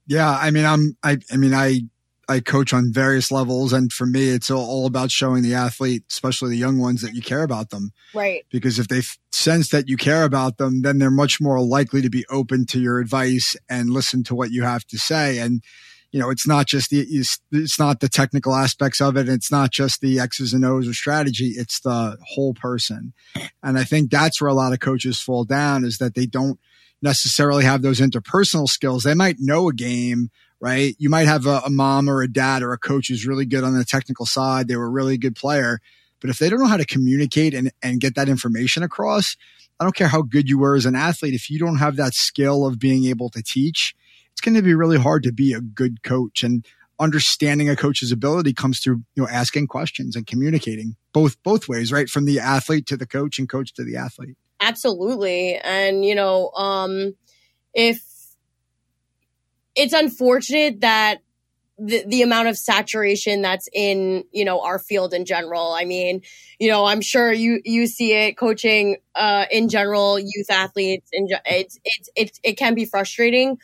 Yeah, 0.07 0.31
I 0.31 0.51
mean, 0.51 0.65
I'm, 0.65 0.95
I, 1.03 1.17
I 1.31 1.37
mean, 1.37 1.53
I 1.53 1.81
I 2.29 2.39
coach 2.39 2.73
on 2.73 2.93
various 2.93 3.31
levels. 3.31 3.73
And 3.73 3.91
for 3.91 4.05
me, 4.05 4.29
it's 4.29 4.51
all 4.51 4.85
about 4.85 5.09
showing 5.09 5.41
the 5.41 5.55
athlete, 5.55 6.03
especially 6.11 6.51
the 6.51 6.57
young 6.57 6.77
ones, 6.77 7.01
that 7.01 7.15
you 7.15 7.23
care 7.23 7.41
about 7.41 7.71
them. 7.71 7.89
Right. 8.13 8.45
Because 8.51 8.77
if 8.77 8.87
they 8.87 9.01
sense 9.31 9.69
that 9.69 9.89
you 9.89 9.97
care 9.97 10.23
about 10.23 10.57
them, 10.57 10.83
then 10.83 10.99
they're 10.99 11.09
much 11.09 11.41
more 11.41 11.59
likely 11.59 12.03
to 12.03 12.09
be 12.09 12.25
open 12.29 12.67
to 12.67 12.79
your 12.79 12.99
advice 12.99 13.55
and 13.67 13.89
listen 13.89 14.23
to 14.25 14.35
what 14.35 14.51
you 14.51 14.61
have 14.61 14.85
to 14.85 14.99
say. 14.99 15.39
And, 15.39 15.63
you 16.11 16.19
know, 16.19 16.29
it's 16.29 16.47
not 16.47 16.67
just 16.67 16.91
the, 16.91 16.99
it's, 17.51 17.79
not 17.79 17.99
the 17.99 18.09
technical 18.09 18.53
aspects 18.53 19.01
of 19.01 19.17
it. 19.17 19.27
It's 19.27 19.51
not 19.51 19.71
just 19.71 19.99
the 19.99 20.19
X's 20.19 20.53
and 20.53 20.63
O's 20.63 20.87
or 20.87 20.93
strategy. 20.93 21.53
It's 21.55 21.79
the 21.79 22.17
whole 22.35 22.53
person. 22.53 23.13
And 23.63 23.77
I 23.79 23.83
think 23.83 24.11
that's 24.11 24.39
where 24.39 24.51
a 24.51 24.55
lot 24.55 24.71
of 24.71 24.79
coaches 24.79 25.19
fall 25.19 25.45
down 25.45 25.83
is 25.83 25.97
that 25.97 26.13
they 26.13 26.27
don't 26.27 26.59
necessarily 27.01 27.63
have 27.63 27.81
those 27.81 27.99
interpersonal 27.99 28.67
skills. 28.67 29.03
They 29.03 29.15
might 29.15 29.37
know 29.39 29.67
a 29.67 29.73
game 29.73 30.29
right? 30.61 30.95
You 30.99 31.09
might 31.09 31.27
have 31.27 31.45
a, 31.45 31.61
a, 31.65 31.69
mom 31.69 32.09
or 32.09 32.21
a 32.21 32.27
dad 32.27 32.63
or 32.63 32.73
a 32.73 32.77
coach 32.77 33.07
who's 33.07 33.25
really 33.25 33.45
good 33.45 33.63
on 33.63 33.77
the 33.77 33.85
technical 33.85 34.25
side. 34.25 34.67
They 34.67 34.75
were 34.75 34.87
a 34.87 34.91
really 34.91 35.17
good 35.17 35.35
player. 35.35 35.79
But 36.19 36.29
if 36.29 36.37
they 36.37 36.49
don't 36.49 36.59
know 36.59 36.67
how 36.67 36.77
to 36.77 36.85
communicate 36.85 37.53
and, 37.53 37.71
and 37.81 38.01
get 38.01 38.15
that 38.15 38.29
information 38.29 38.83
across, 38.83 39.37
I 39.79 39.85
don't 39.85 39.95
care 39.95 40.09
how 40.09 40.21
good 40.21 40.49
you 40.49 40.59
were 40.59 40.75
as 40.75 40.85
an 40.85 40.95
athlete. 40.95 41.33
If 41.33 41.49
you 41.49 41.59
don't 41.59 41.77
have 41.77 41.95
that 41.95 42.13
skill 42.13 42.65
of 42.65 42.79
being 42.79 43.05
able 43.05 43.29
to 43.29 43.41
teach, 43.41 43.95
it's 44.33 44.41
going 44.41 44.55
to 44.55 44.61
be 44.61 44.75
really 44.75 44.97
hard 44.97 45.23
to 45.23 45.31
be 45.31 45.53
a 45.53 45.61
good 45.61 46.03
coach. 46.03 46.43
And 46.43 46.65
understanding 46.99 47.69
a 47.69 47.77
coach's 47.77 48.11
ability 48.11 48.53
comes 48.53 48.81
through, 48.81 49.03
you 49.15 49.23
know, 49.23 49.29
asking 49.29 49.67
questions 49.67 50.17
and 50.17 50.27
communicating 50.27 50.97
both, 51.13 51.41
both 51.43 51.69
ways, 51.69 51.93
right? 51.93 52.09
From 52.09 52.25
the 52.25 52.39
athlete 52.39 52.85
to 52.87 52.97
the 52.97 53.07
coach 53.07 53.39
and 53.39 53.47
coach 53.47 53.73
to 53.75 53.85
the 53.85 53.95
athlete. 53.95 54.35
Absolutely. 54.59 55.55
And, 55.55 56.03
you 56.03 56.15
know, 56.15 56.49
um, 56.51 57.15
if 57.73 58.03
it's 59.79 59.93
unfortunate 59.93 60.81
that 60.81 61.19
the, 61.77 62.03
the 62.05 62.21
amount 62.21 62.49
of 62.49 62.57
saturation 62.57 63.41
that's 63.41 63.69
in 63.73 64.25
you 64.33 64.43
know 64.43 64.61
our 64.61 64.77
field 64.79 65.13
in 65.13 65.25
general. 65.25 65.71
I 65.71 65.85
mean 65.85 66.21
you 66.59 66.69
know 66.69 66.85
i'm 66.85 67.01
sure 67.01 67.31
you 67.31 67.61
you 67.63 67.87
see 67.87 68.13
it 68.13 68.37
coaching 68.37 68.97
uh 69.15 69.45
in 69.49 69.69
general 69.69 70.19
youth 70.19 70.49
athletes 70.49 71.09
and 71.13 71.29
it's 71.45 71.79
it's 71.85 72.09
it's 72.15 72.39
it 72.43 72.53
can 72.53 72.75
be 72.75 72.85
frustrating 72.85 73.57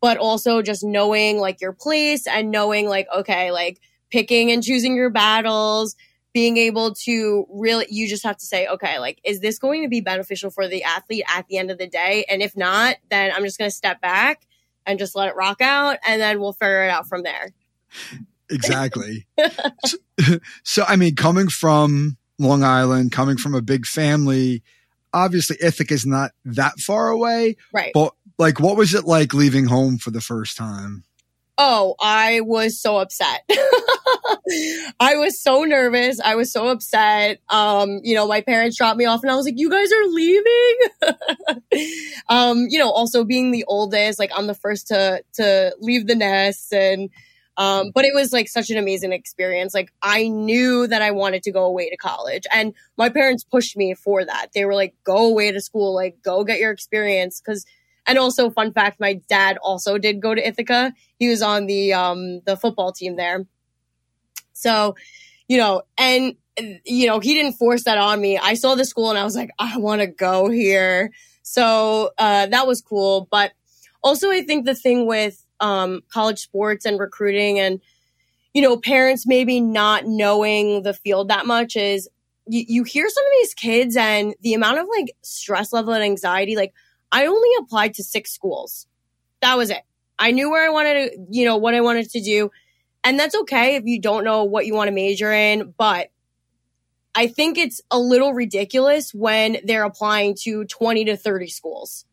but 0.00 0.16
also 0.18 0.62
just 0.62 0.82
knowing 0.82 1.38
like 1.38 1.60
your 1.60 1.72
place 1.72 2.26
and 2.26 2.50
knowing 2.50 2.88
like 2.88 3.06
okay 3.16 3.52
like 3.52 3.80
picking 4.10 4.50
and 4.50 4.64
choosing 4.64 4.96
your 4.96 5.10
battles 5.10 5.94
being 6.32 6.56
able 6.56 6.94
to 6.94 7.46
really 7.50 7.86
you 7.88 8.08
just 8.08 8.24
have 8.24 8.36
to 8.36 8.46
say 8.46 8.66
okay 8.66 8.98
like 8.98 9.20
is 9.24 9.40
this 9.40 9.58
going 9.60 9.82
to 9.82 9.88
be 9.88 10.00
beneficial 10.00 10.50
for 10.50 10.66
the 10.66 10.82
athlete 10.82 11.24
at 11.28 11.46
the 11.46 11.56
end 11.56 11.70
of 11.70 11.78
the 11.78 11.86
day? 11.86 12.24
And 12.28 12.42
if 12.42 12.56
not 12.56 12.96
then 13.10 13.30
i'm 13.32 13.44
just 13.44 13.58
going 13.58 13.70
to 13.70 13.76
step 13.76 14.00
back 14.00 14.44
and 14.86 14.98
just 14.98 15.14
let 15.14 15.28
it 15.28 15.36
rock 15.36 15.60
out 15.60 15.98
and 16.06 16.20
then 16.20 16.40
we'll 16.40 16.52
figure 16.52 16.84
it 16.84 16.90
out 16.90 17.06
from 17.06 17.22
there. 17.22 17.52
Exactly. 18.50 19.26
so, 19.86 19.98
so, 20.64 20.84
I 20.86 20.96
mean, 20.96 21.14
coming 21.14 21.48
from 21.48 22.16
Long 22.38 22.64
Island, 22.64 23.12
coming 23.12 23.36
from 23.36 23.54
a 23.54 23.62
big 23.62 23.86
family, 23.86 24.62
obviously 25.12 25.56
Ithaca 25.60 25.94
is 25.94 26.06
not 26.06 26.32
that 26.44 26.78
far 26.78 27.08
away. 27.08 27.56
Right. 27.72 27.92
But 27.94 28.14
like, 28.38 28.60
what 28.60 28.76
was 28.76 28.94
it 28.94 29.04
like 29.04 29.34
leaving 29.34 29.66
home 29.66 29.98
for 29.98 30.10
the 30.10 30.20
first 30.20 30.56
time? 30.56 31.04
Oh, 31.62 31.94
I 32.00 32.40
was 32.40 32.80
so 32.80 32.96
upset. 32.96 33.42
I 34.98 35.16
was 35.16 35.38
so 35.38 35.64
nervous. 35.64 36.18
I 36.18 36.34
was 36.34 36.50
so 36.50 36.68
upset. 36.68 37.42
Um, 37.50 38.00
you 38.02 38.14
know, 38.14 38.26
my 38.26 38.40
parents 38.40 38.78
dropped 38.78 38.96
me 38.96 39.04
off 39.04 39.22
and 39.22 39.30
I 39.30 39.36
was 39.36 39.44
like, 39.44 39.58
you 39.58 39.68
guys 39.68 39.92
are 39.92 40.06
leaving? 40.06 40.78
um, 42.30 42.66
you 42.70 42.78
know, 42.78 42.90
also 42.90 43.24
being 43.24 43.50
the 43.50 43.66
oldest, 43.68 44.18
like 44.18 44.30
I'm 44.34 44.46
the 44.46 44.54
first 44.54 44.88
to, 44.88 45.22
to 45.34 45.76
leave 45.80 46.06
the 46.06 46.14
nest 46.14 46.72
and, 46.72 47.10
um, 47.58 47.90
but 47.94 48.06
it 48.06 48.14
was 48.14 48.32
like 48.32 48.48
such 48.48 48.70
an 48.70 48.78
amazing 48.78 49.12
experience. 49.12 49.74
Like 49.74 49.92
I 50.00 50.28
knew 50.28 50.86
that 50.86 51.02
I 51.02 51.10
wanted 51.10 51.42
to 51.42 51.52
go 51.52 51.66
away 51.66 51.90
to 51.90 51.96
college 51.98 52.46
and 52.50 52.72
my 52.96 53.10
parents 53.10 53.44
pushed 53.44 53.76
me 53.76 53.92
for 53.92 54.24
that. 54.24 54.46
They 54.54 54.64
were 54.64 54.74
like, 54.74 54.94
go 55.04 55.28
away 55.28 55.52
to 55.52 55.60
school, 55.60 55.94
like 55.94 56.22
go 56.24 56.42
get 56.42 56.58
your 56.58 56.70
experience. 56.70 57.38
Cause 57.38 57.66
and 58.06 58.18
also, 58.18 58.50
fun 58.50 58.72
fact, 58.72 59.00
my 59.00 59.14
dad 59.28 59.58
also 59.62 59.98
did 59.98 60.20
go 60.20 60.34
to 60.34 60.46
Ithaca. 60.46 60.92
He 61.18 61.28
was 61.28 61.42
on 61.42 61.66
the 61.66 61.92
um 61.92 62.40
the 62.46 62.56
football 62.56 62.92
team 62.92 63.16
there. 63.16 63.46
So, 64.52 64.96
you 65.48 65.56
know, 65.56 65.82
and 65.96 66.34
you 66.84 67.06
know, 67.06 67.20
he 67.20 67.34
didn't 67.34 67.54
force 67.54 67.84
that 67.84 67.98
on 67.98 68.20
me. 68.20 68.38
I 68.38 68.54
saw 68.54 68.74
the 68.74 68.84
school 68.84 69.10
and 69.10 69.18
I 69.18 69.24
was 69.24 69.36
like, 69.36 69.50
I 69.58 69.78
want 69.78 70.00
to 70.00 70.06
go 70.06 70.50
here. 70.50 71.10
So 71.42 72.10
uh, 72.18 72.46
that 72.46 72.66
was 72.66 72.82
cool. 72.82 73.28
But 73.30 73.52
also, 74.02 74.30
I 74.30 74.42
think 74.42 74.66
the 74.66 74.74
thing 74.74 75.06
with 75.06 75.44
um, 75.60 76.02
college 76.12 76.40
sports 76.40 76.84
and 76.84 76.98
recruiting 76.98 77.58
and 77.58 77.80
you 78.52 78.62
know, 78.62 78.76
parents 78.76 79.26
maybe 79.26 79.60
not 79.60 80.06
knowing 80.06 80.82
the 80.82 80.94
field 80.94 81.28
that 81.28 81.46
much 81.46 81.76
is 81.76 82.08
you, 82.46 82.64
you 82.66 82.84
hear 82.84 83.08
some 83.08 83.24
of 83.24 83.32
these 83.40 83.54
kids 83.54 83.96
and 83.96 84.34
the 84.40 84.54
amount 84.54 84.78
of 84.78 84.88
like 84.96 85.14
stress 85.22 85.72
level 85.72 85.92
and 85.92 86.02
anxiety, 86.02 86.56
like 86.56 86.74
I 87.12 87.26
only 87.26 87.48
applied 87.58 87.94
to 87.94 88.04
six 88.04 88.32
schools. 88.32 88.86
That 89.40 89.56
was 89.56 89.70
it. 89.70 89.82
I 90.18 90.32
knew 90.32 90.50
where 90.50 90.64
I 90.64 90.70
wanted 90.70 91.12
to, 91.12 91.26
you 91.30 91.44
know, 91.44 91.56
what 91.56 91.74
I 91.74 91.80
wanted 91.80 92.10
to 92.10 92.20
do. 92.20 92.50
And 93.02 93.18
that's 93.18 93.34
okay 93.34 93.76
if 93.76 93.84
you 93.86 94.00
don't 94.00 94.24
know 94.24 94.44
what 94.44 94.66
you 94.66 94.74
want 94.74 94.88
to 94.88 94.92
major 94.92 95.32
in, 95.32 95.74
but 95.78 96.10
I 97.14 97.26
think 97.26 97.58
it's 97.58 97.80
a 97.90 97.98
little 97.98 98.34
ridiculous 98.34 99.12
when 99.12 99.58
they're 99.64 99.84
applying 99.84 100.36
to 100.42 100.64
20 100.64 101.06
to 101.06 101.16
30 101.16 101.48
schools. 101.48 102.04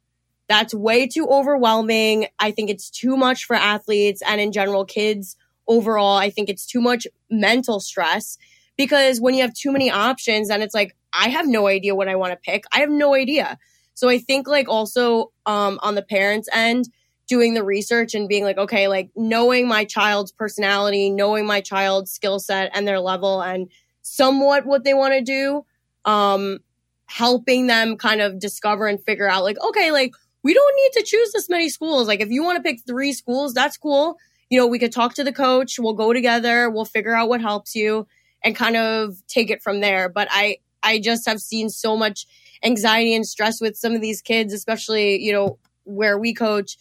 That's 0.47 0.73
way 0.73 1.07
too 1.07 1.27
overwhelming. 1.27 2.27
I 2.39 2.51
think 2.51 2.69
it's 2.69 2.89
too 2.89 3.17
much 3.17 3.45
for 3.45 3.55
athletes 3.55 4.23
and 4.25 4.39
in 4.39 4.51
general 4.53 4.85
kids 4.85 5.35
overall. 5.67 6.17
I 6.17 6.29
think 6.29 6.49
it's 6.49 6.65
too 6.65 6.81
much 6.81 7.05
mental 7.29 7.79
stress 7.81 8.37
because 8.77 9.19
when 9.19 9.33
you 9.33 9.41
have 9.41 9.53
too 9.53 9.71
many 9.71 9.91
options 9.91 10.49
and 10.49 10.63
it's 10.63 10.73
like, 10.73 10.95
I 11.13 11.29
have 11.29 11.47
no 11.47 11.67
idea 11.67 11.95
what 11.95 12.07
I 12.07 12.15
want 12.15 12.31
to 12.31 12.37
pick. 12.37 12.63
I 12.71 12.79
have 12.79 12.89
no 12.89 13.13
idea. 13.13 13.59
So 13.97 14.09
I 14.09 14.19
think 14.19 14.47
like 14.47 14.69
also 14.69 15.31
um, 15.47 15.79
on 15.81 15.95
the 15.95 16.03
parents' 16.03 16.47
end, 16.53 16.87
doing 17.27 17.55
the 17.55 17.63
research 17.63 18.13
and 18.13 18.29
being 18.29 18.43
like, 18.43 18.59
okay, 18.59 18.87
like 18.87 19.09
knowing 19.15 19.67
my 19.67 19.85
child's 19.85 20.31
personality, 20.31 21.09
knowing 21.09 21.47
my 21.47 21.61
child's 21.61 22.11
skill 22.11 22.37
set 22.37 22.69
and 22.75 22.87
their 22.87 22.99
level 22.99 23.41
and 23.41 23.71
somewhat 24.03 24.67
what 24.67 24.83
they 24.83 24.93
want 24.93 25.15
to 25.15 25.21
do, 25.21 25.65
um, 26.05 26.59
helping 27.07 27.65
them 27.65 27.97
kind 27.97 28.21
of 28.21 28.37
discover 28.37 28.85
and 28.85 29.03
figure 29.03 29.27
out 29.27 29.43
like, 29.43 29.59
okay, 29.63 29.91
like 29.91 30.13
we 30.43 30.53
don't 30.53 30.75
need 30.75 31.01
to 31.01 31.03
choose 31.03 31.31
this 31.33 31.49
many 31.49 31.67
schools. 31.67 32.07
Like 32.07 32.21
if 32.21 32.29
you 32.29 32.43
want 32.43 32.57
to 32.57 32.61
pick 32.61 32.81
three 32.85 33.13
schools, 33.13 33.55
that's 33.55 33.77
cool. 33.77 34.19
You 34.51 34.59
know, 34.59 34.67
we 34.67 34.77
could 34.77 34.91
talk 34.91 35.15
to 35.15 35.23
the 35.23 35.33
coach, 35.33 35.79
we'll 35.79 35.93
go 35.93 36.13
together, 36.13 36.69
we'll 36.69 36.85
figure 36.85 37.15
out 37.15 37.29
what 37.29 37.41
helps 37.41 37.73
you 37.73 38.07
and 38.43 38.55
kind 38.55 38.77
of 38.77 39.15
take 39.27 39.49
it 39.49 39.63
from 39.63 39.79
there. 39.79 40.07
But 40.07 40.27
I, 40.29 40.57
I 40.83 40.99
just 40.99 41.27
have 41.27 41.39
seen 41.41 41.71
so 41.71 41.97
much 41.97 42.27
anxiety 42.63 43.15
and 43.15 43.25
stress 43.25 43.61
with 43.61 43.77
some 43.77 43.93
of 43.93 44.01
these 44.01 44.21
kids, 44.21 44.53
especially, 44.53 45.21
you 45.21 45.31
know, 45.31 45.57
where 45.83 46.17
we 46.17 46.33
coach. 46.33 46.77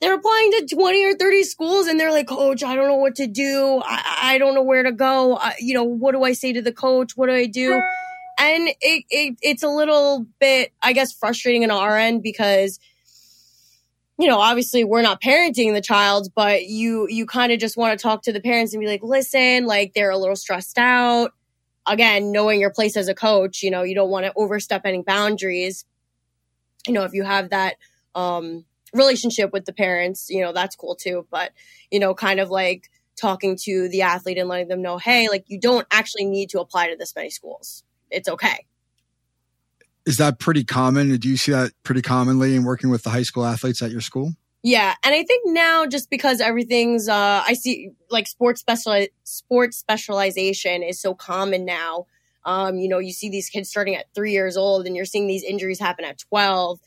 They're 0.00 0.14
applying 0.14 0.52
to 0.52 0.74
20 0.74 1.04
or 1.06 1.14
30 1.14 1.42
schools 1.42 1.86
and 1.88 1.98
they're 1.98 2.12
like, 2.12 2.28
coach, 2.28 2.62
I 2.62 2.76
don't 2.76 2.86
know 2.86 2.96
what 2.96 3.16
to 3.16 3.26
do. 3.26 3.82
I, 3.84 4.18
I 4.22 4.38
don't 4.38 4.54
know 4.54 4.62
where 4.62 4.84
to 4.84 4.92
go. 4.92 5.36
I, 5.36 5.54
you 5.58 5.74
know, 5.74 5.82
what 5.84 6.12
do 6.12 6.22
I 6.22 6.32
say 6.32 6.52
to 6.52 6.62
the 6.62 6.72
coach? 6.72 7.16
What 7.16 7.26
do 7.26 7.32
I 7.34 7.46
do? 7.46 7.82
and 8.38 8.68
it, 8.80 9.04
it 9.10 9.36
it's 9.42 9.62
a 9.62 9.68
little 9.68 10.26
bit, 10.38 10.72
I 10.80 10.92
guess, 10.92 11.12
frustrating 11.12 11.64
in 11.64 11.70
our 11.70 11.96
end 11.96 12.22
because 12.22 12.78
you 14.20 14.26
know, 14.26 14.40
obviously 14.40 14.82
we're 14.82 15.02
not 15.02 15.20
parenting 15.20 15.74
the 15.74 15.80
child, 15.80 16.28
but 16.34 16.66
you 16.66 17.06
you 17.08 17.26
kind 17.26 17.52
of 17.52 17.58
just 17.58 17.76
want 17.76 17.98
to 17.98 18.02
talk 18.02 18.22
to 18.22 18.32
the 18.32 18.40
parents 18.40 18.72
and 18.72 18.80
be 18.80 18.86
like, 18.86 19.02
listen, 19.02 19.66
like 19.66 19.92
they're 19.94 20.10
a 20.10 20.18
little 20.18 20.36
stressed 20.36 20.78
out. 20.78 21.32
Again, 21.88 22.32
knowing 22.32 22.60
your 22.60 22.70
place 22.70 22.96
as 22.96 23.08
a 23.08 23.14
coach, 23.14 23.62
you 23.62 23.70
know, 23.70 23.82
you 23.82 23.94
don't 23.94 24.10
want 24.10 24.26
to 24.26 24.32
overstep 24.36 24.82
any 24.84 25.02
boundaries. 25.02 25.84
You 26.86 26.92
know, 26.92 27.04
if 27.04 27.12
you 27.12 27.24
have 27.24 27.50
that 27.50 27.76
um 28.14 28.64
relationship 28.92 29.52
with 29.52 29.64
the 29.64 29.72
parents, 29.72 30.28
you 30.30 30.42
know, 30.42 30.52
that's 30.52 30.76
cool 30.76 30.94
too. 30.94 31.26
But, 31.30 31.52
you 31.90 31.98
know, 31.98 32.14
kind 32.14 32.40
of 32.40 32.50
like 32.50 32.90
talking 33.16 33.56
to 33.64 33.88
the 33.88 34.02
athlete 34.02 34.38
and 34.38 34.48
letting 34.48 34.68
them 34.68 34.82
know, 34.82 34.98
hey, 34.98 35.28
like 35.28 35.44
you 35.48 35.58
don't 35.58 35.86
actually 35.90 36.24
need 36.24 36.50
to 36.50 36.60
apply 36.60 36.88
to 36.88 36.96
this 36.96 37.14
many 37.14 37.30
schools. 37.30 37.82
It's 38.10 38.28
okay 38.28 38.66
is 40.08 40.16
that 40.16 40.38
pretty 40.38 40.64
common? 40.64 41.14
Do 41.16 41.28
you 41.28 41.36
see 41.36 41.52
that 41.52 41.72
pretty 41.82 42.00
commonly 42.00 42.56
in 42.56 42.64
working 42.64 42.88
with 42.88 43.02
the 43.02 43.10
high 43.10 43.22
school 43.22 43.44
athletes 43.44 43.82
at 43.82 43.90
your 43.90 44.00
school? 44.00 44.32
Yeah, 44.62 44.94
and 45.04 45.14
I 45.14 45.22
think 45.22 45.42
now 45.46 45.86
just 45.86 46.10
because 46.10 46.40
everything's 46.40 47.08
uh 47.08 47.42
I 47.46 47.54
see 47.54 47.90
like 48.10 48.26
sports 48.26 48.60
special 48.60 49.06
sports 49.24 49.76
specialization 49.78 50.82
is 50.82 51.00
so 51.00 51.14
common 51.14 51.64
now. 51.64 52.06
Um, 52.44 52.78
you 52.78 52.88
know, 52.88 52.98
you 52.98 53.12
see 53.12 53.28
these 53.28 53.48
kids 53.50 53.68
starting 53.68 53.94
at 53.94 54.06
3 54.14 54.32
years 54.32 54.56
old 54.56 54.86
and 54.86 54.96
you're 54.96 55.04
seeing 55.04 55.26
these 55.26 55.44
injuries 55.44 55.78
happen 55.78 56.04
at 56.04 56.18
12 56.18 56.80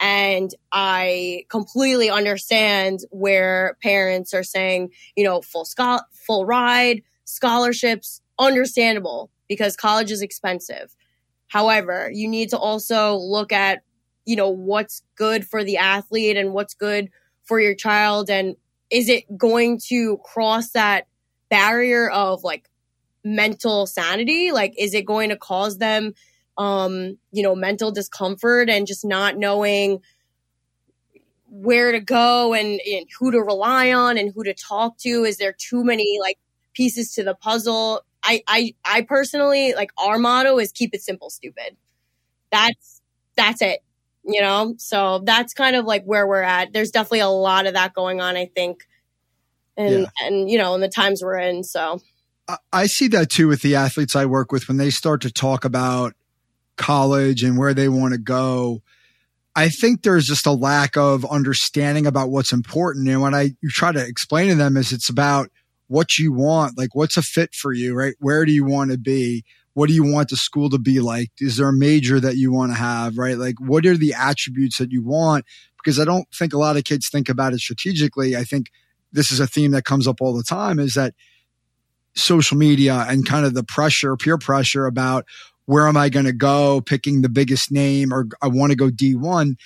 and 0.00 0.54
I 0.72 1.44
completely 1.50 2.08
understand 2.08 3.00
where 3.10 3.76
parents 3.82 4.32
are 4.32 4.44
saying, 4.44 4.90
you 5.16 5.24
know, 5.24 5.42
full 5.42 5.64
school 5.66 6.00
full 6.12 6.46
ride, 6.46 7.02
scholarships, 7.24 8.22
understandable 8.38 9.30
because 9.48 9.76
college 9.76 10.10
is 10.10 10.22
expensive. 10.22 10.94
However, 11.48 12.10
you 12.12 12.28
need 12.28 12.50
to 12.50 12.58
also 12.58 13.16
look 13.16 13.52
at, 13.52 13.82
you 14.28 14.36
know, 14.36 14.50
what's 14.50 15.02
good 15.16 15.48
for 15.48 15.64
the 15.64 15.78
athlete 15.78 16.36
and 16.36 16.52
what's 16.52 16.74
good 16.74 17.08
for 17.44 17.58
your 17.58 17.74
child. 17.74 18.28
And 18.28 18.56
is 18.90 19.08
it 19.08 19.24
going 19.38 19.80
to 19.88 20.18
cross 20.18 20.72
that 20.72 21.06
barrier 21.48 22.10
of 22.10 22.44
like 22.44 22.68
mental 23.24 23.86
sanity? 23.86 24.52
Like, 24.52 24.74
is 24.76 24.92
it 24.92 25.06
going 25.06 25.30
to 25.30 25.36
cause 25.38 25.78
them, 25.78 26.12
um, 26.58 27.16
you 27.32 27.42
know, 27.42 27.54
mental 27.54 27.90
discomfort 27.90 28.68
and 28.68 28.86
just 28.86 29.02
not 29.02 29.38
knowing 29.38 30.00
where 31.48 31.90
to 31.92 32.00
go 32.00 32.52
and, 32.52 32.82
and 32.86 33.06
who 33.18 33.32
to 33.32 33.38
rely 33.38 33.94
on 33.94 34.18
and 34.18 34.30
who 34.34 34.44
to 34.44 34.52
talk 34.52 34.98
to? 34.98 35.24
Is 35.24 35.38
there 35.38 35.54
too 35.56 35.82
many 35.82 36.18
like 36.20 36.38
pieces 36.74 37.14
to 37.14 37.24
the 37.24 37.34
puzzle? 37.34 38.02
I, 38.22 38.42
I, 38.46 38.74
I 38.84 39.00
personally 39.00 39.72
like 39.72 39.90
our 39.96 40.18
motto 40.18 40.58
is 40.58 40.70
keep 40.70 40.94
it 40.94 41.00
simple, 41.00 41.30
stupid. 41.30 41.78
That's, 42.52 43.00
that's 43.34 43.62
it, 43.62 43.82
you 44.28 44.40
know? 44.40 44.74
So 44.78 45.20
that's 45.24 45.54
kind 45.54 45.74
of 45.74 45.84
like 45.84 46.04
where 46.04 46.26
we're 46.26 46.42
at. 46.42 46.72
There's 46.72 46.90
definitely 46.90 47.20
a 47.20 47.28
lot 47.28 47.66
of 47.66 47.74
that 47.74 47.94
going 47.94 48.20
on, 48.20 48.36
I 48.36 48.46
think. 48.54 48.86
And, 49.76 50.02
yeah. 50.02 50.26
and, 50.26 50.50
you 50.50 50.58
know, 50.58 50.74
in 50.74 50.80
the 50.80 50.88
times 50.88 51.22
we're 51.22 51.38
in. 51.38 51.64
So 51.64 52.00
I 52.72 52.86
see 52.86 53.08
that 53.08 53.30
too 53.30 53.48
with 53.48 53.62
the 53.62 53.76
athletes 53.76 54.16
I 54.16 54.26
work 54.26 54.52
with 54.52 54.68
when 54.68 54.76
they 54.76 54.90
start 54.90 55.22
to 55.22 55.30
talk 55.30 55.64
about 55.64 56.14
college 56.76 57.42
and 57.42 57.58
where 57.58 57.74
they 57.74 57.88
want 57.88 58.14
to 58.14 58.18
go. 58.18 58.82
I 59.54 59.68
think 59.68 60.02
there's 60.02 60.26
just 60.26 60.46
a 60.46 60.52
lack 60.52 60.96
of 60.96 61.24
understanding 61.24 62.06
about 62.06 62.30
what's 62.30 62.52
important. 62.52 63.08
And 63.08 63.20
what 63.20 63.34
I 63.34 63.54
you 63.60 63.70
try 63.70 63.92
to 63.92 64.04
explain 64.04 64.48
to 64.48 64.54
them 64.54 64.76
is 64.76 64.92
it's 64.92 65.08
about 65.08 65.50
what 65.88 66.18
you 66.18 66.32
want, 66.32 66.78
like 66.78 66.94
what's 66.94 67.16
a 67.16 67.22
fit 67.22 67.54
for 67.54 67.72
you, 67.72 67.94
right? 67.94 68.14
Where 68.20 68.44
do 68.44 68.52
you 68.52 68.64
want 68.64 68.92
to 68.92 68.98
be? 68.98 69.44
What 69.78 69.88
do 69.88 69.94
you 69.94 70.02
want 70.02 70.28
the 70.28 70.36
school 70.36 70.68
to 70.70 70.78
be 70.78 70.98
like? 70.98 71.30
Is 71.38 71.56
there 71.56 71.68
a 71.68 71.72
major 71.72 72.18
that 72.18 72.36
you 72.36 72.50
want 72.50 72.72
to 72.72 72.76
have, 72.76 73.16
right? 73.16 73.38
Like 73.38 73.60
what 73.60 73.86
are 73.86 73.96
the 73.96 74.12
attributes 74.12 74.78
that 74.78 74.90
you 74.90 75.04
want? 75.04 75.44
Because 75.76 76.00
I 76.00 76.04
don't 76.04 76.26
think 76.34 76.52
a 76.52 76.58
lot 76.58 76.76
of 76.76 76.82
kids 76.82 77.08
think 77.08 77.28
about 77.28 77.52
it 77.52 77.60
strategically. 77.60 78.34
I 78.34 78.42
think 78.42 78.72
this 79.12 79.30
is 79.30 79.38
a 79.38 79.46
theme 79.46 79.70
that 79.70 79.84
comes 79.84 80.08
up 80.08 80.20
all 80.20 80.36
the 80.36 80.42
time 80.42 80.80
is 80.80 80.94
that 80.94 81.14
social 82.16 82.56
media 82.56 83.06
and 83.08 83.24
kind 83.24 83.46
of 83.46 83.54
the 83.54 83.62
pressure, 83.62 84.16
peer 84.16 84.36
pressure 84.36 84.84
about 84.84 85.26
where 85.68 85.86
am 85.86 85.98
I 85.98 86.08
going 86.08 86.24
to 86.24 86.32
go, 86.32 86.80
picking 86.80 87.20
the 87.20 87.28
biggest 87.28 87.70
name, 87.70 88.10
or 88.10 88.26
I 88.40 88.48
want 88.48 88.72
to 88.72 88.76
go 88.76 88.88
D1 88.88 89.56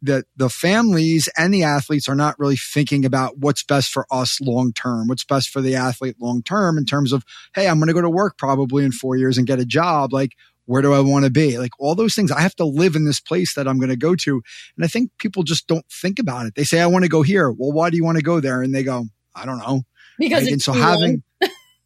that 0.00 0.24
the 0.34 0.48
families 0.48 1.28
and 1.36 1.52
the 1.52 1.62
athletes 1.62 2.08
are 2.08 2.14
not 2.14 2.38
really 2.38 2.56
thinking 2.56 3.04
about 3.04 3.36
what's 3.36 3.62
best 3.62 3.90
for 3.90 4.06
us 4.10 4.40
long 4.40 4.72
term, 4.72 5.08
what's 5.08 5.26
best 5.26 5.50
for 5.50 5.60
the 5.60 5.76
athlete 5.76 6.16
long 6.18 6.42
term 6.42 6.78
in 6.78 6.86
terms 6.86 7.12
of, 7.12 7.22
hey, 7.54 7.68
I'm 7.68 7.78
going 7.78 7.88
to 7.88 7.92
go 7.92 8.00
to 8.00 8.08
work 8.08 8.38
probably 8.38 8.82
in 8.82 8.92
four 8.92 9.14
years 9.14 9.36
and 9.36 9.46
get 9.46 9.60
a 9.60 9.66
job. 9.66 10.14
Like, 10.14 10.30
where 10.64 10.80
do 10.80 10.94
I 10.94 11.00
want 11.00 11.26
to 11.26 11.30
be? 11.30 11.58
Like 11.58 11.72
all 11.78 11.94
those 11.94 12.14
things. 12.14 12.32
I 12.32 12.40
have 12.40 12.56
to 12.56 12.64
live 12.64 12.96
in 12.96 13.04
this 13.04 13.20
place 13.20 13.54
that 13.54 13.68
I'm 13.68 13.76
going 13.76 13.90
to 13.90 13.96
go 13.96 14.16
to. 14.16 14.42
And 14.76 14.86
I 14.86 14.88
think 14.88 15.10
people 15.18 15.42
just 15.42 15.66
don't 15.66 15.84
think 15.92 16.18
about 16.18 16.46
it. 16.46 16.54
They 16.54 16.64
say, 16.64 16.80
I 16.80 16.86
want 16.86 17.04
to 17.04 17.10
go 17.10 17.20
here. 17.20 17.50
Well, 17.50 17.72
why 17.72 17.90
do 17.90 17.98
you 17.98 18.04
want 18.04 18.16
to 18.16 18.24
go 18.24 18.40
there? 18.40 18.62
And 18.62 18.74
they 18.74 18.84
go, 18.84 19.04
I 19.34 19.44
don't 19.44 19.58
know. 19.58 19.82
Because 20.18 20.44
right? 20.44 20.52
and 20.52 20.62
so 20.62 20.72
having, 20.72 21.22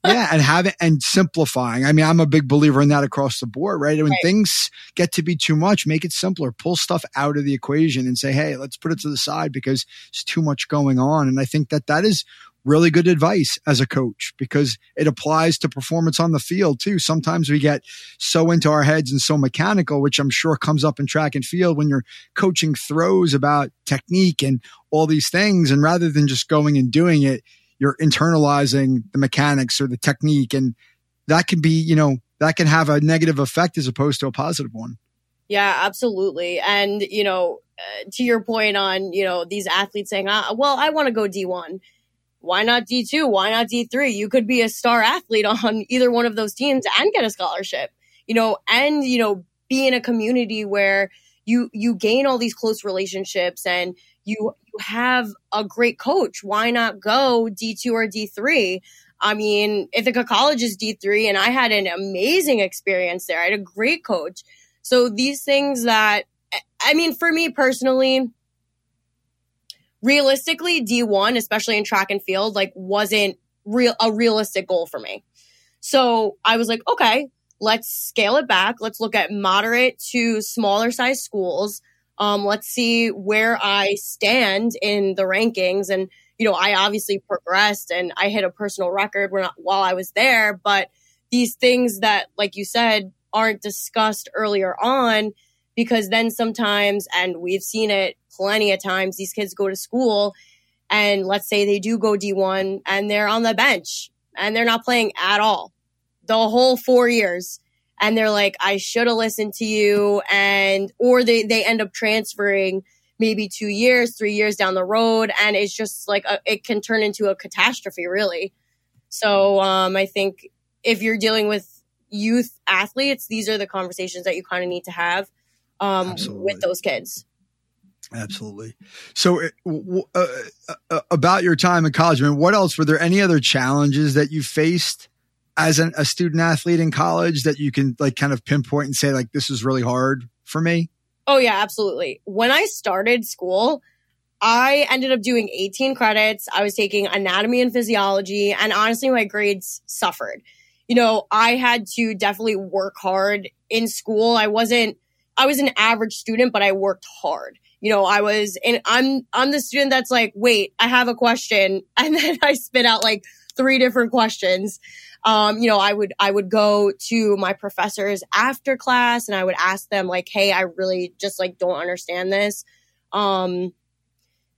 yeah, 0.07 0.29
and 0.33 0.43
having 0.43 0.73
and 0.81 1.03
simplifying. 1.03 1.85
I 1.85 1.93
mean, 1.93 2.05
I'm 2.05 2.21
a 2.21 2.27
big 2.27 2.49
believer 2.49 2.81
in 2.83 2.89
that 2.89 3.05
across 3.05 3.41
the 3.41 3.47
board, 3.47 3.81
right? 3.81 3.97
When 3.99 4.11
right. 4.11 4.19
things 4.23 4.71
get 4.95 5.13
to 5.13 5.23
be 5.23 5.37
too 5.37 5.57
much, 5.57 5.87
make 5.87 6.05
it 6.05 6.13
simpler. 6.13 6.53
Pull 6.53 6.77
stuff 6.77 7.05
out 7.17 7.37
of 7.37 7.45
the 7.45 7.55
equation 7.55 8.07
and 8.07 8.19
say, 8.19 8.33
"Hey, 8.33 8.57
let's 8.57 8.77
put 8.77 8.93
it 8.93 9.01
to 9.01 9.11
the 9.11 9.17
side 9.17 9.53
because 9.53 9.85
it's 10.09 10.25
too 10.25 10.43
much 10.43 10.69
going 10.69 10.99
on." 10.99 11.29
And 11.29 11.41
I 11.41 11.45
think 11.45 11.71
that 11.71 11.87
that 11.87 12.05
is 12.05 12.25
really 12.67 12.91
good 12.91 13.07
advice 13.07 13.59
as 13.67 13.81
a 13.81 13.87
coach 13.87 14.35
because 14.37 14.77
it 14.97 15.07
applies 15.07 15.57
to 15.57 15.69
performance 15.69 16.19
on 16.19 16.33
the 16.33 16.41
field 16.41 16.81
too. 16.81 16.99
Sometimes 16.99 17.49
we 17.49 17.61
get 17.61 17.83
so 18.19 18.51
into 18.51 18.69
our 18.71 18.83
heads 18.83 19.13
and 19.13 19.21
so 19.21 19.39
mechanical, 19.39 20.03
which 20.03 20.19
I'm 20.19 20.31
sure 20.31 20.57
comes 20.57 20.85
up 20.85 20.99
in 20.99 21.07
track 21.07 21.37
and 21.37 21.45
field 21.45 21.79
when 21.79 21.89
you're 21.89 22.05
coaching 22.35 22.75
throws 22.75 23.33
about 23.33 23.71
technique 23.87 24.43
and 24.43 24.61
all 24.91 25.07
these 25.07 25.31
things. 25.31 25.71
And 25.71 25.81
rather 25.81 26.11
than 26.11 26.27
just 26.27 26.49
going 26.49 26.77
and 26.77 26.91
doing 26.91 27.23
it, 27.23 27.43
you're 27.79 27.97
internalizing 28.01 29.05
the 29.13 29.19
mechanics 29.19 29.81
or 29.81 29.87
the 29.87 29.97
technique 29.97 30.55
and 30.55 30.75
that 31.29 31.47
can 31.47 31.61
be 31.61 31.71
you 31.71 31.97
know 31.97 32.19
that 32.39 32.57
can 32.57 32.67
have 32.67 32.89
a 32.89 33.01
negative 33.01 33.39
effect 33.39 33.79
as 33.79 33.87
opposed 33.89 34.21
to 34.21 34.27
a 34.27 34.33
positive 34.33 34.73
one. 34.75 34.99
Yeah 35.49 35.81
absolutely. 35.83 36.59
And 36.61 37.03
you 37.03 37.25
know 37.25 37.61
uh, 37.79 38.09
to 38.11 38.23
your 38.23 38.41
point 38.41 38.77
on 38.77 39.13
you 39.13 39.23
know 39.23 39.45
these 39.45 39.67
athletes 39.67 40.09
saying 40.09 40.27
ah, 40.31 40.55
well 40.57 40.77
i 40.79 40.89
want 40.89 41.09
to 41.09 41.13
go 41.13 41.29
d1 41.29 41.79
why 42.41 42.63
not 42.63 42.87
d2 42.87 43.29
why 43.29 43.51
not 43.51 43.67
d3 43.67 44.15
you 44.15 44.31
could 44.31 44.47
be 44.47 44.63
a 44.63 44.69
star 44.71 45.03
athlete 45.03 45.45
on 45.65 45.85
either 45.91 46.11
one 46.11 46.25
of 46.25 46.37
those 46.37 46.55
teams 46.55 46.87
and 46.99 47.13
get 47.13 47.23
a 47.23 47.29
scholarship 47.29 47.91
you 48.27 48.35
know 48.35 48.57
and 48.71 49.05
you 49.05 49.19
know 49.19 49.45
be 49.69 49.87
in 49.87 49.93
a 49.93 50.01
community 50.01 50.65
where 50.65 51.11
you 51.45 51.69
you 51.75 51.95
gain 51.95 52.25
all 52.25 52.39
these 52.39 52.55
close 52.55 52.83
relationships 52.83 53.67
and 53.67 53.95
you 54.25 54.55
you 54.65 54.66
have 54.81 55.29
a 55.53 55.65
great 55.65 55.99
coach. 55.99 56.43
Why 56.43 56.71
not 56.71 57.01
go 57.01 57.49
D2 57.51 57.93
or 57.93 58.07
D3? 58.07 58.81
I 59.21 59.35
mean, 59.35 59.89
Ithaca 59.93 60.25
College 60.25 60.63
is 60.63 60.77
D3 60.77 61.29
and 61.29 61.39
I 61.39 61.51
had 61.51 61.73
an 61.73 61.87
amazing 61.87 62.61
experience 62.61 63.27
there. 63.27 63.41
I 63.41 63.45
had 63.45 63.53
a 63.55 63.59
great 63.59 64.05
coach. 64.05 64.43
So 64.83 65.09
these 65.09 65.43
things 65.43 65.85
that 65.85 66.25
I 66.81 66.95
mean, 66.95 67.15
for 67.15 67.33
me 67.33 67.51
personally, 67.51 68.31
realistically, 70.03 70.85
D1, 70.85 71.37
especially 71.37 71.77
in 71.77 71.85
track 71.85 72.11
and 72.11 72.23
field, 72.23 72.55
like 72.55 72.73
wasn't 72.75 73.39
real 73.65 73.95
a 74.01 74.13
realistic 74.13 74.69
goal 74.69 74.87
for 74.87 75.01
me. 75.01 75.25
So 75.81 76.37
I 76.45 76.57
was 76.57 76.69
like, 76.69 76.83
okay, 76.89 77.29
let's 77.61 77.89
scale 77.89 78.37
it 78.37 78.47
back. 78.47 78.77
Let's 78.81 79.01
look 79.01 79.15
at 79.15 79.31
moderate 79.33 79.99
to 80.11 80.41
smaller 80.41 80.91
size 80.91 81.23
schools 81.23 81.81
um, 82.19 82.45
let's 82.45 82.67
see 82.67 83.09
where 83.09 83.59
I 83.63 83.95
stand 83.95 84.73
in 84.81 85.15
the 85.15 85.25
rankings. 85.25 85.91
And, 85.91 86.09
you 86.39 86.47
know, 86.47 86.55
I 86.55 86.75
obviously 86.75 87.19
progressed 87.19 87.91
and 87.91 88.13
I 88.17 88.29
hit 88.29 88.45
a 88.45 88.51
personal 88.51 88.91
record 88.91 89.31
while 89.57 89.83
I 89.83 89.93
was 89.93 90.13
there, 90.13 90.55
but 90.63 90.91
these 91.31 91.55
things 91.55 92.01
that, 92.01 92.27
like 92.39 92.57
you 92.57 92.65
said, 92.65 93.13
aren't 93.33 93.61
discussed 93.61 94.29
earlier 94.35 94.75
on 94.81 95.33
because 95.75 96.09
then 96.09 96.31
sometimes, 96.31 97.07
and 97.15 97.37
we've 97.39 97.63
seen 97.63 97.91
it 97.91 98.17
plenty 98.31 98.73
of 98.73 98.83
times, 98.83 99.17
these 99.17 99.33
kids 99.33 99.53
go 99.53 99.69
to 99.69 99.77
school 99.77 100.35
and 100.89 101.27
let's 101.27 101.49
say 101.49 101.67
they 101.67 101.81
do 101.81 101.99
go 101.99 102.13
D1 102.13 102.81
and 102.87 103.11
they're 103.11 103.29
on 103.29 103.43
the 103.43 103.55
bench 103.55 104.11
and 104.37 104.55
they're 104.55 104.65
not 104.65 104.85
playing 104.85 105.13
at 105.19 105.41
all 105.41 105.73
the 106.25 106.35
whole 106.35 106.77
four 106.77 107.09
years 107.09 107.61
and 108.01 108.17
they're 108.17 108.31
like, 108.31 108.57
I 108.61 108.77
should 108.77 109.07
have 109.07 109.17
listened 109.17 109.55
to 109.55 109.65
you. 109.65 110.23
And, 110.31 110.93
or 110.99 111.25
they, 111.25 111.43
they 111.43 111.65
end 111.65 111.81
up 111.81 111.93
transferring 111.93 112.83
maybe 113.19 113.49
two 113.49 113.69
years, 113.69 114.17
three 114.17 114.35
years 114.35 114.57
down 114.57 114.75
the 114.75 114.85
road. 114.85 115.33
And 115.43 115.57
it's 115.57 115.75
just 115.75 116.07
like, 116.07 116.25
a, 116.25 116.41
it 116.45 116.65
can 116.65 116.81
turn 116.81 117.03
into 117.03 117.31
a 117.31 117.35
catastrophe, 117.35 118.07
really. 118.07 118.53
So, 119.09 119.61
um, 119.61 119.97
I 119.97 120.07
think 120.07 120.49
if 120.83 121.01
you're 121.03 121.17
dealing 121.17 121.49
with 121.49 121.83
youth 122.11 122.59
athletes, 122.69 123.27
these 123.27 123.49
are 123.49 123.57
the 123.57 123.67
conversations 123.67 124.25
that 124.25 124.37
you 124.37 124.43
kind 124.43 124.63
of 124.63 124.69
need 124.69 124.85
to 124.85 124.91
have, 124.91 125.31
um, 125.81 126.17
with 126.29 126.61
those 126.61 126.81
kids. 126.81 127.25
Absolutely. 128.15 128.75
So, 129.15 129.43
uh, 129.67 130.27
uh, 130.91 131.01
about 131.11 131.43
your 131.43 131.57
time 131.57 131.85
in 131.87 131.93
college, 131.93 132.23
I 132.23 132.29
mean, 132.29 132.37
what 132.37 132.55
else 132.55 132.79
were 132.79 132.85
there 132.85 133.01
any 133.01 133.21
other 133.21 133.41
challenges 133.41 134.15
that 134.15 134.31
you 134.31 134.43
faced 134.43 135.09
as 135.57 135.79
an, 135.79 135.93
a 135.97 136.05
student 136.05 136.41
athlete 136.41 136.81
in 136.81 136.91
college 136.91 137.45
that 137.45 137.59
you 137.59 137.73
can 137.73 137.97
like 137.99 138.17
kind 138.17 138.33
of 138.33 138.45
pinpoint 138.45 138.87
and 138.87 138.95
say 138.95 139.13
like 139.13 139.33
this 139.33 139.51
is 139.51 139.65
really 139.65 139.83
hard 139.83 140.29
for 140.45 140.61
me? 140.61 140.91
Oh 141.27 141.39
yeah, 141.39 141.61
absolutely. 141.63 142.21
When 142.25 142.51
I 142.51 142.67
started 142.67 143.25
school, 143.25 143.83
I 144.41 144.87
ended 144.91 145.13
up 145.13 145.23
doing 145.23 145.49
18 145.49 145.95
credits. 145.95 146.49
I 146.55 146.63
was 146.63 146.75
taking 146.75 147.07
anatomy 147.07 147.61
and 147.61 147.73
physiology, 147.73 148.53
and 148.53 148.73
honestly, 148.73 149.09
my 149.11 149.25
grades 149.25 149.83
suffered. 149.87 150.43
You 150.89 150.95
know, 150.95 151.27
I 151.31 151.57
had 151.57 151.87
to 151.95 152.15
definitely 152.15 152.57
work 152.57 152.95
hard 152.97 153.49
in 153.71 153.89
school. 153.89 154.37
I 154.37 154.47
wasn't, 154.47 154.99
I 155.37 155.47
was 155.47 155.59
an 155.59 155.71
average 155.77 156.15
student, 156.15 156.53
but 156.53 156.63
I 156.63 156.73
worked 156.73 157.07
hard. 157.23 157.59
You 157.81 157.91
know, 157.91 158.05
I 158.05 158.21
was, 158.21 158.57
and 158.65 158.81
I'm, 158.85 159.27
I'm 159.33 159.51
the 159.51 159.61
student 159.61 159.91
that's 159.91 160.11
like, 160.11 160.33
wait, 160.37 160.75
I 160.79 160.87
have 160.87 161.09
a 161.09 161.15
question. 161.15 161.83
And 161.99 162.15
then 162.15 162.39
I 162.43 162.55
spit 162.55 162.87
out 162.87 163.03
like 163.03 163.25
three 163.57 163.79
different 163.79 164.13
questions. 164.13 164.79
Um, 165.27 165.59
you 165.59 165.69
know, 165.69 165.79
I 165.79 165.93
would, 165.93 166.15
I 166.19 166.31
would 166.31 166.49
go 166.49 166.93
to 167.09 167.37
my 167.37 167.53
professors 167.53 168.23
after 168.33 168.77
class 168.77 169.29
and 169.29 169.37
I 169.37 169.45
would 169.45 169.57
ask 169.59 169.89
them 169.91 170.07
like, 170.07 170.29
Hey, 170.31 170.53
I 170.53 170.63
really 170.63 171.13
just 171.21 171.39
like 171.39 171.59
don't 171.59 171.79
understand 171.79 172.33
this. 172.33 172.65
Um, 173.13 173.73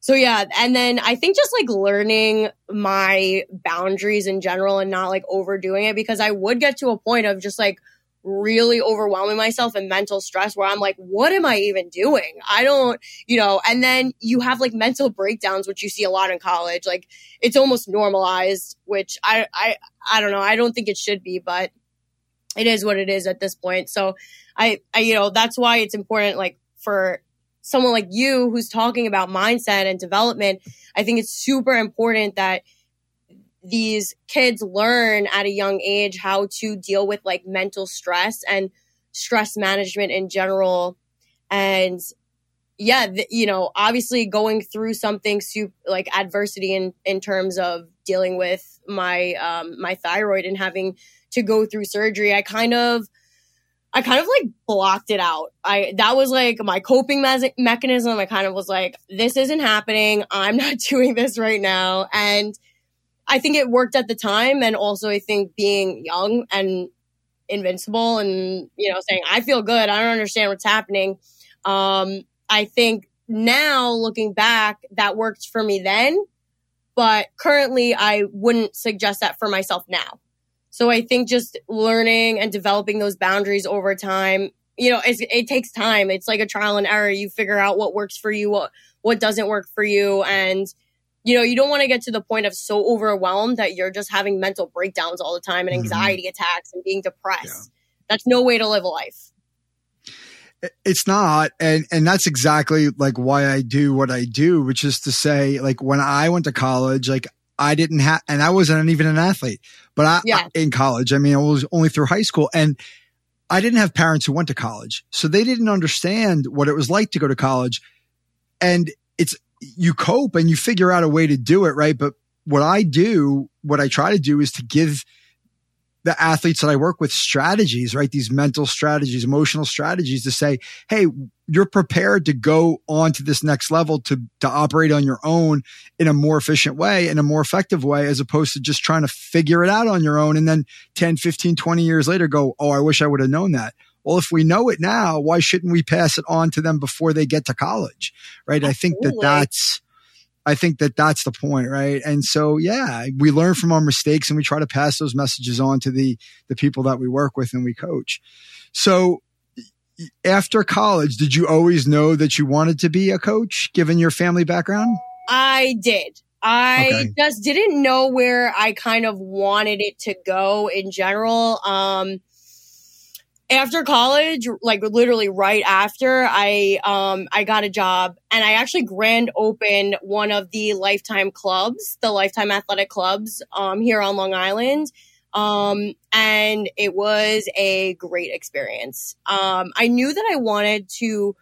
so 0.01 0.15
yeah, 0.15 0.45
and 0.57 0.77
then 0.77 1.01
I 1.01 1.17
think 1.17 1.37
just 1.37 1.53
like 1.59 1.69
learning 1.69 2.51
my 2.71 3.45
boundaries 3.51 4.27
in 4.27 4.41
general 4.41 4.79
and 4.79 4.91
not 4.91 5.09
like 5.09 5.25
overdoing 5.29 5.85
it 5.85 5.97
because 5.97 6.21
I 6.21 6.31
would 6.31 6.61
get 6.61 6.77
to 6.79 6.91
a 6.91 6.99
point 6.99 7.27
of 7.27 7.41
just 7.41 7.59
like 7.59 7.79
really 8.29 8.81
overwhelming 8.81 9.37
myself 9.37 9.75
and 9.75 9.89
mental 9.89 10.21
stress 10.21 10.57
where 10.57 10.69
I'm 10.69 10.79
like, 10.79 10.97
what 10.97 11.33
am 11.33 11.47
I 11.47 11.57
even 11.57 11.89
doing? 11.89 12.39
I 12.49 12.63
don't, 12.63 13.01
you 13.27 13.39
know, 13.39 13.61
and 13.67 13.83
then 13.83 14.13
you 14.21 14.41
have 14.41 14.61
like 14.61 14.75
mental 14.75 15.09
breakdowns, 15.11 15.67
which 15.67 15.83
you 15.83 15.89
see 15.89 16.05
a 16.05 16.11
lot 16.11 16.31
in 16.31 16.39
college. 16.39 16.87
Like 16.87 17.09
it's 17.41 17.57
almost 17.57 17.89
normalized, 17.89 18.77
which 18.85 19.19
I, 19.25 19.47
I, 19.55 19.77
I 20.13 20.21
don't 20.21 20.31
know. 20.33 20.41
I 20.41 20.57
don't 20.57 20.73
think 20.73 20.89
it 20.89 20.99
should 20.99 21.23
be, 21.23 21.39
but 21.39 21.71
it 22.57 22.67
is 22.67 22.85
what 22.85 22.99
it 22.99 23.09
is 23.09 23.27
at 23.27 23.41
this 23.41 23.55
point. 23.55 23.89
So 23.89 24.15
I, 24.57 24.81
I, 24.93 25.01
you 25.01 25.15
know, 25.15 25.31
that's 25.31 25.57
why 25.57 25.79
it's 25.79 25.95
important, 25.95 26.37
like 26.37 26.59
for 26.79 27.23
someone 27.63 27.93
like 27.93 28.09
you 28.11 28.51
who's 28.51 28.69
talking 28.69 29.07
about 29.07 29.29
mindset 29.29 29.85
and 29.85 29.99
development, 29.99 30.61
I 30.97 31.05
think 31.05 31.19
it's 31.19 31.31
super 31.31 31.75
important 31.75 32.37
that 32.37 32.63
these 33.69 34.15
kids 34.29 34.63
learn 34.63 35.27
at 35.33 35.47
a 35.47 35.51
young 35.51 35.81
age 35.81 36.19
how 36.19 36.49
to 36.59 36.77
deal 36.77 37.07
with 37.07 37.21
like 37.25 37.47
mental 37.47 37.87
stress 37.87 38.43
and 38.49 38.71
stress 39.13 39.57
management 39.57 40.13
in 40.13 40.29
general. 40.29 40.97
And 41.51 42.01
yeah, 42.79 43.07
th- 43.07 43.27
you 43.31 43.47
know, 43.47 43.71
obviously 43.75 44.27
going 44.27 44.63
through 44.63 44.95
something 44.95 45.41
super, 45.41 45.75
like 45.87 46.09
adversity 46.17 46.75
in, 46.75 46.95
in 47.05 47.21
terms 47.21 47.59
of 47.59 47.89
dealing 48.05 48.39
with 48.39 48.79
my, 48.87 49.35
um, 49.35 49.81
my 49.81 49.95
thyroid 49.97 50.45
and 50.45 50.57
having 50.57 50.97
to 51.33 51.43
go 51.43 51.67
through 51.67 51.85
surgery, 51.85 52.33
I 52.33 52.43
kind 52.43 52.73
of, 52.73 53.07
I 53.93 54.03
kind 54.03 54.21
of 54.21 54.27
like 54.27 54.51
blocked 54.67 55.11
it 55.11 55.19
out. 55.19 55.53
I 55.65 55.95
that 55.97 56.15
was 56.15 56.31
like 56.31 56.59
my 56.61 56.79
coping 56.79 57.23
me- 57.23 57.55
mechanism. 57.57 58.19
I 58.19 58.27
kind 58.27 58.47
of 58.47 58.53
was 58.53 58.69
like, 58.69 58.97
this 59.09 59.37
isn't 59.37 59.61
happening. 59.61 60.25
I'm 60.31 60.57
not 60.57 60.77
doing 60.89 61.15
this 61.15 61.39
right 61.39 61.61
now. 61.61 62.07
And 62.13 62.55
I 63.29 63.39
think 63.39 63.57
it 63.57 63.71
worked 63.71 63.95
at 63.95 64.09
the 64.09 64.15
time. 64.15 64.63
And 64.63 64.75
also, 64.75 65.09
I 65.09 65.19
think 65.19 65.55
being 65.55 66.05
young 66.05 66.47
and 66.51 66.89
invincible 67.49 68.19
and, 68.19 68.71
you 68.77 68.93
know, 68.93 69.01
saying, 69.09 69.23
I 69.31 69.41
feel 69.43 69.63
good. 69.63 69.89
I 69.89 70.01
don't 70.01 70.13
understand 70.13 70.51
what's 70.51 70.65
happening. 70.65 71.19
Um, 71.65 72.23
I 72.49 72.65
think 72.65 73.09
now 73.29 73.91
looking 73.93 74.33
back, 74.33 74.79
that 74.93 75.17
worked 75.17 75.49
for 75.53 75.63
me 75.63 75.81
then. 75.81 76.25
But 76.95 77.27
currently, 77.37 77.95
I 77.95 78.25
wouldn't 78.33 78.75
suggest 78.75 79.21
that 79.21 79.39
for 79.39 79.49
myself 79.49 79.85
now. 79.89 80.19
So 80.71 80.91
I 80.91 81.03
think 81.03 81.29
just 81.29 81.59
learning 81.69 82.41
and 82.41 82.51
developing 82.51 82.99
those 82.99 83.17
boundaries 83.17 83.67
over 83.67 83.95
time, 83.95 84.51
you 84.77 84.91
know, 84.91 85.01
it 85.05 85.47
takes 85.47 85.71
time. 85.73 86.11
It's 86.11 86.29
like 86.29 86.41
a 86.41 86.47
trial 86.47 86.77
and 86.77 86.87
error. 86.87 87.11
You 87.11 87.29
figure 87.29 87.59
out 87.59 87.79
what 87.79 87.95
works 87.95 88.17
for 88.17 88.31
you, 88.31 88.51
what 88.51 88.71
what 89.03 89.21
doesn't 89.21 89.47
work 89.47 89.69
for 89.75 89.85
you, 89.85 90.23
and 90.25 90.67
you 91.29 91.37
know, 91.37 91.43
you 91.43 91.55
don't 91.55 91.69
want 91.69 91.83
to 91.83 91.89
get 91.89 92.01
to 92.03 92.11
the 92.11 92.23
point 92.23 92.47
of 92.47 92.55
so 92.55 92.91
overwhelmed 92.91 93.59
that 93.59 93.75
you're 93.75 93.91
just 93.91 94.11
having 94.11 94.41
mental 94.41 94.67
breakdowns 94.67 95.21
all 95.21 95.35
the 95.35 95.41
time 95.41 95.69
and 95.69 95.77
mm-hmm. 95.77 95.85
anxiety 95.85 96.23
mm-hmm. 96.23 96.29
attacks 96.29 96.73
and 96.73 96.83
being 96.83 97.03
depressed. 97.03 97.71
Yeah. 97.71 98.07
That's 98.09 98.27
no 98.27 98.43
way 98.43 98.57
to 98.57 98.67
live 98.67 98.85
a 98.85 98.89
life. 98.89 99.31
It's 100.85 101.07
not. 101.07 101.51
And, 101.61 101.85
and 101.93 102.07
that's 102.07 102.27
exactly 102.27 102.89
like 102.97 103.19
why 103.19 103.47
I 103.47 103.61
do 103.61 103.95
what 103.95 104.11
I 104.11 104.25
do, 104.25 104.63
which 104.63 104.83
is 104.85 105.01
to 105.01 105.13
say, 105.13 105.61
like 105.61 105.83
when 105.83 106.01
I 106.01 106.31
went 106.31 106.47
to 106.47 106.53
college, 106.53 107.11
like 107.11 107.27
I 107.59 107.75
didn't 107.75 107.99
have, 108.01 108.23
and 108.27 108.43
I 108.43 108.49
wasn't 108.51 108.89
even 108.89 109.07
an 109.07 109.19
athlete, 109.19 109.61
but 109.95 110.07
I, 110.07 110.21
yeah. 110.25 110.37
I, 110.39 110.59
in 110.59 110.71
college, 110.71 111.13
I 111.13 111.19
mean, 111.19 111.35
I 111.35 111.39
was 111.39 111.67
only 111.71 111.91
through 111.91 112.07
high 112.07 112.23
school 112.23 112.49
and 112.55 112.81
I 113.51 113.61
didn't 113.61 113.79
have 113.79 113.93
parents 113.93 114.25
who 114.25 114.33
went 114.33 114.49
to 114.49 114.55
college. 114.55 115.05
So 115.11 115.29
they 115.29 115.45
didn't 115.45 115.69
understand 115.69 116.47
what 116.49 116.69
it 116.69 116.75
was 116.75 116.89
like 116.89 117.11
to 117.11 117.19
go 117.19 117.29
to 117.29 117.37
college. 117.37 117.83
And 118.61 118.91
you 119.61 119.95
cope 119.95 120.35
and 120.35 120.49
you 120.49 120.57
figure 120.57 120.93
out 120.93 121.03
a 121.03 121.09
way 121.09 121.27
to 121.27 121.37
do 121.37 121.65
it. 121.67 121.73
Right. 121.73 121.97
But 121.97 122.15
what 122.45 122.63
I 122.63 122.83
do, 122.83 123.51
what 123.63 123.81
I 123.81 123.89
try 123.89 124.13
to 124.13 124.19
do 124.19 124.41
is 124.41 124.53
to 124.53 124.65
give 124.65 125.05
the 126.05 126.21
athletes 126.23 126.63
that 126.63 126.71
I 126.71 126.77
work 126.77 127.01
with 127.01 127.13
strategies, 127.13 127.95
right? 127.95 128.11
These 128.11 128.31
mental 128.31 128.65
strategies, 128.67 129.25
emotional 129.25 129.67
strategies 129.67 130.23
to 130.25 130.31
say, 130.31 130.59
Hey, 130.89 131.07
you're 131.47 131.67
prepared 131.67 132.25
to 132.27 132.33
go 132.33 132.79
on 132.89 133.13
to 133.13 133.23
this 133.23 133.43
next 133.43 133.71
level 133.71 134.01
to, 134.03 134.19
to 134.41 134.49
operate 134.49 134.93
on 134.93 135.05
your 135.05 135.19
own 135.25 135.63
in 135.99 136.09
a 136.09 136.15
more 136.15 136.39
efficient 136.39 136.77
way, 136.77 137.09
in 137.09 137.19
a 137.19 137.23
more 137.23 137.41
effective 137.41 137.85
way, 137.85 138.07
as 138.07 138.21
opposed 138.21 138.55
to 138.55 138.61
just 138.61 138.83
trying 138.83 139.03
to 139.03 139.09
figure 139.09 139.65
it 139.65 139.71
out 139.71 139.89
on 139.89 140.03
your 140.03 140.19
own. 140.19 140.37
And 140.37 140.49
then 140.49 140.65
10, 140.95 141.17
15, 141.17 141.57
20 141.57 141.83
years 141.83 142.09
later 142.09 142.29
go, 142.29 142.55
Oh, 142.59 142.71
I 142.71 142.81
wish 142.81 143.03
I 143.03 143.07
would 143.07 143.21
have 143.21 143.31
known 143.31 143.53
that. 143.53 143.75
Well, 144.09 144.17
if 144.17 144.33
we 144.33 144.43
know 144.43 144.71
it 144.71 144.81
now, 144.81 145.21
why 145.21 145.39
shouldn't 145.39 145.71
we 145.71 145.83
pass 145.83 146.17
it 146.17 146.25
on 146.27 146.51
to 146.53 146.63
them 146.63 146.79
before 146.79 147.13
they 147.13 147.27
get 147.27 147.45
to 147.45 147.55
college? 147.55 148.15
Right. 148.47 148.65
Absolutely. 148.65 148.71
I 148.71 148.73
think 148.73 148.97
that 149.03 149.21
that's, 149.21 149.83
I 150.47 150.55
think 150.55 150.79
that 150.79 150.97
that's 150.97 151.25
the 151.25 151.31
point, 151.31 151.69
right? 151.69 152.01
And 152.07 152.25
so, 152.25 152.57
yeah, 152.57 153.09
we 153.19 153.31
learn 153.31 153.53
from 153.53 153.71
our 153.71 153.83
mistakes 153.83 154.31
and 154.31 154.39
we 154.39 154.43
try 154.43 154.61
to 154.61 154.67
pass 154.67 154.99
those 154.99 155.15
messages 155.15 155.61
on 155.61 155.79
to 155.81 155.91
the 155.91 156.17
the 156.49 156.57
people 156.57 156.85
that 156.85 156.99
we 156.99 157.07
work 157.07 157.37
with 157.37 157.53
and 157.53 157.63
we 157.63 157.75
coach. 157.75 158.23
So, 158.73 159.19
after 160.25 160.65
college, 160.65 161.19
did 161.19 161.35
you 161.35 161.47
always 161.47 161.87
know 161.87 162.17
that 162.17 162.39
you 162.39 162.47
wanted 162.47 162.79
to 162.79 162.89
be 162.89 163.11
a 163.11 163.19
coach, 163.19 163.69
given 163.75 163.99
your 163.99 164.11
family 164.11 164.45
background? 164.45 164.97
I 165.29 165.75
did. 165.83 166.23
I 166.43 166.93
okay. 166.95 167.13
just 167.19 167.45
didn't 167.45 167.83
know 167.83 168.09
where 168.09 168.55
I 168.57 168.73
kind 168.73 169.05
of 169.05 169.19
wanted 169.19 169.83
it 169.83 169.99
to 170.01 170.15
go 170.25 170.71
in 170.71 170.93
general. 170.93 171.59
Um, 171.63 172.21
after 173.51 173.83
college, 173.83 174.47
like 174.63 174.83
literally 174.83 175.29
right 175.29 175.63
after, 175.67 176.27
I 176.31 176.81
um 176.85 177.29
I 177.33 177.45
got 177.45 177.65
a 177.65 177.71
job 177.71 178.17
and 178.31 178.45
I 178.45 178.53
actually 178.53 178.83
grand 178.83 179.31
opened 179.37 179.97
one 180.03 180.33
of 180.33 180.51
the 180.51 180.75
lifetime 180.75 181.31
clubs, 181.31 181.97
the 182.03 182.11
lifetime 182.13 182.51
athletic 182.51 182.91
clubs 182.91 183.43
um 183.57 183.81
here 183.81 184.03
on 184.03 184.17
Long 184.17 184.35
Island. 184.35 184.89
Um 185.33 185.95
and 186.13 186.71
it 186.77 186.95
was 186.95 187.49
a 187.57 187.95
great 187.95 188.33
experience. 188.33 189.17
Um 189.27 189.73
I 189.77 189.89
knew 189.89 190.13
that 190.13 190.31
I 190.33 190.37
wanted 190.37 190.89
to 190.99 191.35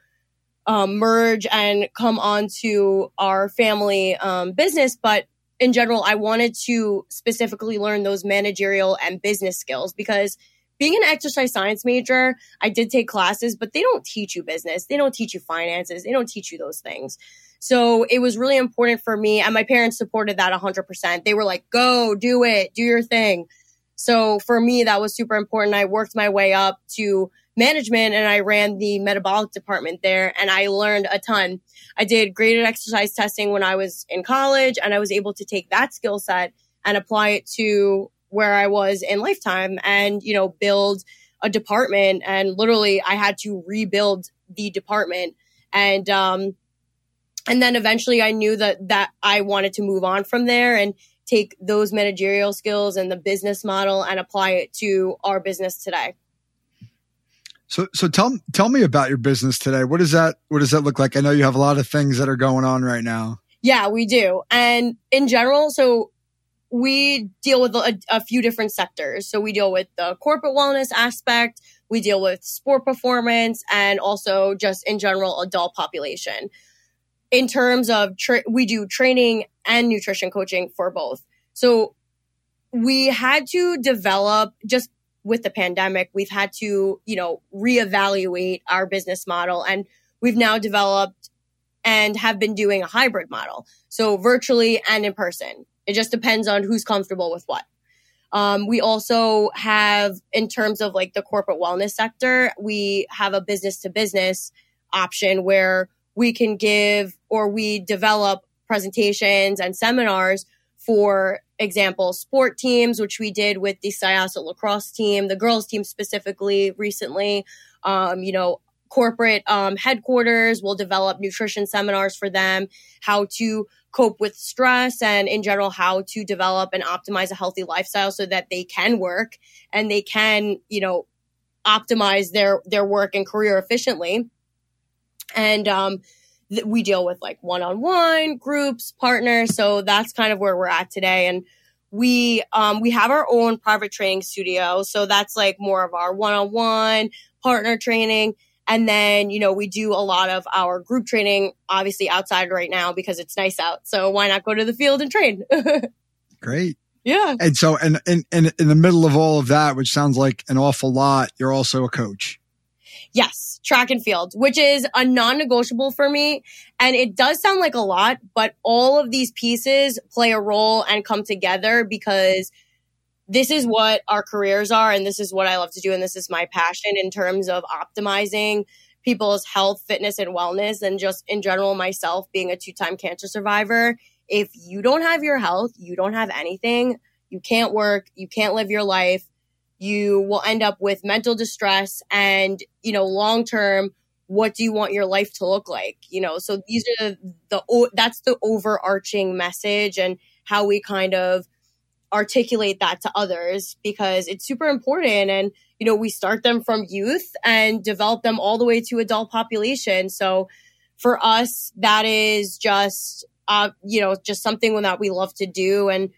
um, 0.66 0.96
merge 0.98 1.46
and 1.50 1.88
come 1.96 2.18
onto 2.18 3.08
our 3.18 3.48
family 3.48 4.16
um, 4.16 4.52
business, 4.52 4.96
but 5.00 5.26
in 5.58 5.72
general, 5.72 6.02
I 6.06 6.16
wanted 6.16 6.54
to 6.66 7.06
specifically 7.08 7.78
learn 7.78 8.02
those 8.02 8.24
managerial 8.24 8.98
and 9.02 9.22
business 9.22 9.58
skills 9.58 9.92
because 9.94 10.36
being 10.78 10.94
an 10.96 11.04
exercise 11.04 11.52
science 11.52 11.84
major, 11.84 12.36
I 12.60 12.68
did 12.68 12.90
take 12.90 13.08
classes, 13.08 13.56
but 13.56 13.72
they 13.72 13.82
don't 13.82 14.04
teach 14.04 14.36
you 14.36 14.42
business. 14.42 14.86
They 14.86 14.96
don't 14.96 15.14
teach 15.14 15.34
you 15.34 15.40
finances. 15.40 16.04
They 16.04 16.12
don't 16.12 16.28
teach 16.28 16.52
you 16.52 16.58
those 16.58 16.80
things. 16.80 17.18
So 17.58 18.04
it 18.04 18.20
was 18.20 18.36
really 18.36 18.56
important 18.56 19.02
for 19.02 19.16
me. 19.16 19.40
And 19.40 19.54
my 19.54 19.64
parents 19.64 19.98
supported 19.98 20.36
that 20.36 20.52
100%. 20.52 21.24
They 21.24 21.34
were 21.34 21.44
like, 21.44 21.64
go 21.70 22.14
do 22.14 22.44
it, 22.44 22.74
do 22.74 22.82
your 22.82 23.02
thing. 23.02 23.46
So 23.96 24.38
for 24.40 24.60
me, 24.60 24.84
that 24.84 25.00
was 25.00 25.16
super 25.16 25.36
important. 25.36 25.74
I 25.74 25.86
worked 25.86 26.14
my 26.14 26.28
way 26.28 26.52
up 26.52 26.80
to 26.96 27.30
management 27.56 28.14
and 28.14 28.28
I 28.28 28.40
ran 28.40 28.76
the 28.76 28.98
metabolic 28.98 29.50
department 29.52 30.00
there 30.02 30.34
and 30.38 30.50
I 30.50 30.68
learned 30.68 31.08
a 31.10 31.18
ton. 31.18 31.60
I 31.96 32.04
did 32.04 32.34
graded 32.34 32.66
exercise 32.66 33.14
testing 33.14 33.52
when 33.52 33.62
I 33.62 33.76
was 33.76 34.04
in 34.10 34.22
college 34.22 34.78
and 34.82 34.92
I 34.92 34.98
was 34.98 35.11
able 35.11 35.32
to 35.34 35.44
take 35.44 35.70
that 35.70 35.94
skill 35.94 36.18
set 36.18 36.53
and 36.84 36.98
apply 36.98 37.30
it 37.30 37.46
to 37.57 38.11
where 38.29 38.55
I 38.55 38.66
was 38.66 39.03
in 39.03 39.20
Lifetime 39.20 39.79
and, 39.83 40.22
you 40.22 40.35
know, 40.35 40.49
build 40.49 41.05
a 41.43 41.51
department. 41.51 42.22
And 42.27 42.57
literally, 42.57 43.03
I 43.03 43.14
had 43.14 43.39
to 43.39 43.62
rebuild 43.66 44.31
the 44.49 44.70
department. 44.70 45.35
And, 45.72 46.09
um, 46.11 46.57
and 47.49 47.62
then 47.62 47.77
eventually 47.77 48.22
I 48.22 48.33
knew 48.33 48.57
that, 48.57 48.89
that 48.89 49.11
I 49.22 49.43
wanted 49.43 49.72
to 49.74 49.83
move 49.83 50.05
on 50.05 50.24
from 50.24 50.47
there 50.47 50.77
and 50.77 50.95
take 51.27 51.57
those 51.61 51.93
managerial 51.93 52.53
skills 52.53 52.97
and 52.97 53.11
the 53.11 53.16
business 53.16 53.64
model 53.64 54.03
and 54.03 54.18
apply 54.18 54.51
it 54.51 54.72
to 54.74 55.16
our 55.24 55.41
business 55.41 55.83
today. 55.83 56.14
So, 57.68 57.89
so 57.93 58.07
tell 58.07 58.39
tell 58.53 58.68
me 58.68 58.83
about 58.83 59.09
your 59.09 59.18
business 59.18 59.59
today. 59.59 59.83
What 59.83 59.99
does 59.99 60.12
that 60.12 60.37
What 60.49 60.61
does 60.61 60.70
that 60.70 60.83
look 60.83 61.01
like? 61.01 61.16
I 61.16 61.20
know 61.20 61.33
you 61.33 61.43
have 61.43 61.57
a 61.57 61.61
lot 61.61 61.79
of 61.79 61.89
things 61.89 62.18
that 62.18 62.29
are 62.29 62.37
going 62.37 62.64
on 62.64 62.85
right 62.85 63.03
now. 63.03 63.41
Yeah, 63.61 63.89
we 63.89 64.07
do. 64.07 64.43
And 64.51 64.97
in 65.11 65.27
general, 65.27 65.70
so 65.70 66.12
we 66.70 67.30
deal 67.42 67.60
with 67.60 67.74
a, 67.74 67.98
a, 68.10 68.20
few 68.20 68.42
different 68.42 68.72
sectors. 68.72 69.26
So 69.28 69.40
we 69.40 69.52
deal 69.52 69.70
with 69.70 69.86
the 69.96 70.16
corporate 70.16 70.54
wellness 70.54 70.90
aspect, 70.92 71.60
we 71.88 72.00
deal 72.00 72.20
with 72.20 72.42
sport 72.42 72.84
performance, 72.84 73.62
and 73.72 74.00
also 74.00 74.54
just 74.54 74.86
in 74.86 74.98
general 74.98 75.40
adult 75.40 75.74
population. 75.74 76.50
In 77.30 77.46
terms 77.46 77.88
of 77.88 78.16
tra- 78.16 78.42
we 78.48 78.66
do 78.66 78.86
training 78.86 79.44
and 79.64 79.88
nutrition 79.88 80.30
coaching 80.30 80.70
for 80.76 80.90
both. 80.90 81.24
So 81.52 81.94
we 82.72 83.06
had 83.06 83.46
to 83.48 83.78
develop 83.78 84.54
just 84.66 84.90
with 85.26 85.42
the 85.42 85.50
pandemic, 85.50 86.08
we've 86.12 86.30
had 86.30 86.52
to, 86.52 87.00
you 87.04 87.16
know, 87.16 87.42
reevaluate 87.52 88.62
our 88.70 88.86
business 88.86 89.26
model 89.26 89.64
and 89.64 89.84
we've 90.20 90.36
now 90.36 90.56
developed 90.56 91.30
and 91.84 92.16
have 92.16 92.38
been 92.38 92.54
doing 92.54 92.82
a 92.82 92.86
hybrid 92.86 93.28
model. 93.28 93.66
So 93.88 94.16
virtually 94.16 94.80
and 94.88 95.04
in 95.04 95.14
person. 95.14 95.66
It 95.87 95.95
just 95.95 96.11
depends 96.11 96.49
on 96.49 96.62
who's 96.62 96.84
comfortable 96.84 97.30
with 97.32 97.45
what. 97.47 97.64
Um, 98.32 98.66
we 98.66 98.80
also 98.80 99.51
have, 99.55 100.20
in 100.32 100.49
terms 100.49 100.80
of 100.80 100.95
like 100.95 101.14
the 101.14 101.22
corporate 101.22 101.61
wellness 101.61 101.93
sector, 101.93 102.53
we 102.61 103.07
have 103.11 103.34
a 103.34 103.41
business 103.41 103.80
to 103.82 103.91
business 103.91 104.53
option 104.93 105.45
where 105.45 105.89
we 106.14 106.32
can 106.32 106.57
give 106.57 107.16
or 107.28 107.49
we 107.49 107.78
develop 107.78 108.45
presentations 108.66 109.61
and 109.61 109.76
seminars 109.76 110.45
for 110.87 111.41
example, 111.59 112.12
sport 112.12 112.57
teams, 112.57 113.01
which 113.01 113.18
we 113.18 113.32
did 113.32 113.59
with 113.59 113.80
the 113.80 113.91
Syosset 113.91 114.45
lacrosse 114.45 114.93
team, 114.93 115.26
the 115.26 115.37
girls 115.37 115.66
team 115.66 115.82
specifically 115.82 116.70
recently. 116.72 117.45
Um, 117.82 118.22
you 118.22 118.32
know, 118.32 118.61
corporate 118.89 119.43
um, 119.47 119.76
headquarters. 119.76 120.62
Will 120.62 120.74
develop 120.74 121.20
nutrition 121.20 121.66
seminars 121.66 122.16
for 122.16 122.30
them, 122.30 122.68
how 123.01 123.26
to 123.37 123.66
cope 123.93 124.20
with 124.20 124.34
stress, 124.34 125.01
and 125.01 125.28
in 125.28 125.43
general, 125.43 125.70
how 125.70 126.03
to 126.09 126.24
develop 126.24 126.70
and 126.72 126.82
optimize 126.82 127.30
a 127.30 127.34
healthy 127.34 127.64
lifestyle 127.64 128.12
so 128.12 128.26
that 128.26 128.49
they 128.51 128.64
can 128.64 128.99
work 128.99 129.39
and 129.72 129.91
they 129.91 130.03
can, 130.03 130.59
you 130.68 130.80
know, 130.80 131.07
optimize 131.64 132.32
their 132.32 132.62
their 132.64 132.84
work 132.84 133.14
and 133.14 133.26
career 133.26 133.59
efficiently. 133.59 134.28
And 135.34 135.66
um, 135.66 136.03
we 136.64 136.82
deal 136.82 137.05
with 137.05 137.18
like 137.20 137.39
one-on-one 137.41 138.37
groups 138.37 138.93
partners. 139.01 139.55
So 139.55 139.82
that's 139.82 140.12
kind 140.12 140.32
of 140.32 140.39
where 140.39 140.57
we're 140.57 140.68
at 140.68 140.91
today. 140.91 141.26
And 141.26 141.45
we 141.91 142.43
um 142.53 142.80
we 142.80 142.91
have 142.91 143.11
our 143.11 143.26
own 143.30 143.59
private 143.59 143.93
training 143.93 144.22
studio. 144.22 144.82
So 144.82 145.07
that's 145.07 145.37
like 145.37 145.57
more 145.59 145.84
of 145.84 145.95
our 145.95 146.12
one-on-one 146.14 147.11
partner 147.43 147.76
training 147.76 148.34
and 148.68 148.88
then 148.88 149.30
you 149.30 149.40
know 149.40 149.52
we 149.52 149.66
do 149.66 149.92
a 149.92 150.02
lot 150.02 150.28
of 150.28 150.46
our 150.52 150.80
group 150.80 151.06
training 151.06 151.52
obviously 151.68 152.08
outside 152.08 152.50
right 152.50 152.70
now 152.70 152.92
because 152.92 153.18
it's 153.18 153.36
nice 153.36 153.58
out. 153.58 153.86
So 153.86 154.10
why 154.10 154.28
not 154.28 154.44
go 154.44 154.54
to 154.54 154.64
the 154.64 154.72
field 154.72 155.02
and 155.02 155.10
train? 155.10 155.42
Great. 156.40 156.76
Yeah. 157.04 157.36
And 157.38 157.56
so 157.56 157.76
and 157.76 158.00
in, 158.06 158.24
in 158.32 158.50
in 158.58 158.68
the 158.68 158.74
middle 158.74 159.06
of 159.06 159.16
all 159.16 159.38
of 159.38 159.48
that 159.48 159.76
which 159.76 159.92
sounds 159.92 160.16
like 160.16 160.44
an 160.48 160.58
awful 160.58 160.92
lot 160.92 161.30
you're 161.38 161.52
also 161.52 161.84
a 161.84 161.88
coach. 161.88 162.40
Yes, 163.12 163.60
track 163.64 163.90
and 163.90 164.02
field, 164.02 164.32
which 164.34 164.58
is 164.58 164.86
a 164.94 165.04
non 165.04 165.38
negotiable 165.38 165.90
for 165.90 166.10
me. 166.10 166.42
And 166.78 166.94
it 166.94 167.14
does 167.14 167.40
sound 167.40 167.60
like 167.60 167.74
a 167.74 167.80
lot, 167.80 168.18
but 168.34 168.56
all 168.62 168.98
of 168.98 169.10
these 169.10 169.32
pieces 169.32 169.98
play 170.12 170.32
a 170.32 170.40
role 170.40 170.82
and 170.82 171.04
come 171.04 171.24
together 171.24 171.84
because 171.84 172.52
this 173.29 173.51
is 173.51 173.64
what 173.66 174.03
our 174.09 174.22
careers 174.22 174.70
are. 174.70 174.93
And 174.93 175.07
this 175.07 175.18
is 175.18 175.33
what 175.33 175.47
I 175.47 175.59
love 175.59 175.70
to 175.72 175.81
do. 175.81 175.93
And 175.93 176.03
this 176.03 176.16
is 176.16 176.31
my 176.31 176.49
passion 176.53 176.93
in 176.97 177.11
terms 177.11 177.49
of 177.49 177.64
optimizing 177.64 178.64
people's 179.05 179.45
health, 179.47 179.83
fitness, 179.87 180.18
and 180.18 180.35
wellness. 180.35 180.83
And 180.83 180.99
just 180.99 181.24
in 181.27 181.43
general, 181.43 181.74
myself 181.74 182.27
being 182.33 182.51
a 182.51 182.57
two 182.57 182.72
time 182.72 182.97
cancer 182.97 183.27
survivor. 183.27 183.99
If 184.29 184.51
you 184.55 184.83
don't 184.83 185.03
have 185.03 185.22
your 185.22 185.39
health, 185.39 185.72
you 185.77 185.97
don't 185.97 186.14
have 186.14 186.31
anything. 186.31 186.99
You 187.31 187.41
can't 187.41 187.72
work. 187.72 188.07
You 188.14 188.29
can't 188.29 188.55
live 188.55 188.70
your 188.70 188.85
life 188.85 189.24
you 189.79 190.22
will 190.22 190.43
end 190.47 190.62
up 190.62 190.81
with 190.81 191.05
mental 191.05 191.35
distress 191.35 192.03
and, 192.11 192.61
you 192.83 192.93
know, 192.93 193.05
long 193.05 193.45
term, 193.45 193.91
what 194.27 194.55
do 194.55 194.64
you 194.64 194.72
want 194.72 194.93
your 194.93 195.07
life 195.07 195.33
to 195.35 195.47
look 195.47 195.68
like? 195.68 195.99
You 196.09 196.20
know, 196.20 196.39
so 196.39 196.62
these 196.66 196.85
are 197.01 197.11
the, 197.11 197.18
the, 197.51 197.91
that's 197.95 198.20
the 198.22 198.37
overarching 198.43 199.37
message 199.37 199.99
and 199.99 200.18
how 200.45 200.66
we 200.66 200.81
kind 200.81 201.14
of 201.14 201.47
articulate 202.12 202.80
that 202.80 203.00
to 203.02 203.11
others 203.14 203.76
because 203.82 204.28
it's 204.28 204.46
super 204.46 204.66
important. 204.68 205.30
And, 205.30 205.52
you 205.78 205.86
know, 205.86 205.94
we 205.94 206.09
start 206.09 206.42
them 206.42 206.62
from 206.62 206.84
youth 206.88 207.32
and 207.44 207.82
develop 207.82 208.22
them 208.22 208.38
all 208.38 208.59
the 208.59 208.64
way 208.64 208.80
to 208.88 208.98
adult 208.98 209.30
population. 209.30 210.09
So 210.09 210.48
for 210.96 211.18
us, 211.24 211.72
that 211.76 212.04
is 212.04 212.59
just, 212.59 213.26
uh, 213.48 213.70
you 213.82 214.00
know, 214.00 214.16
just 214.24 214.42
something 214.42 214.80
that 214.82 215.00
we 215.00 215.11
love 215.11 215.34
to 215.34 215.46
do. 215.46 215.88
And, 215.88 216.11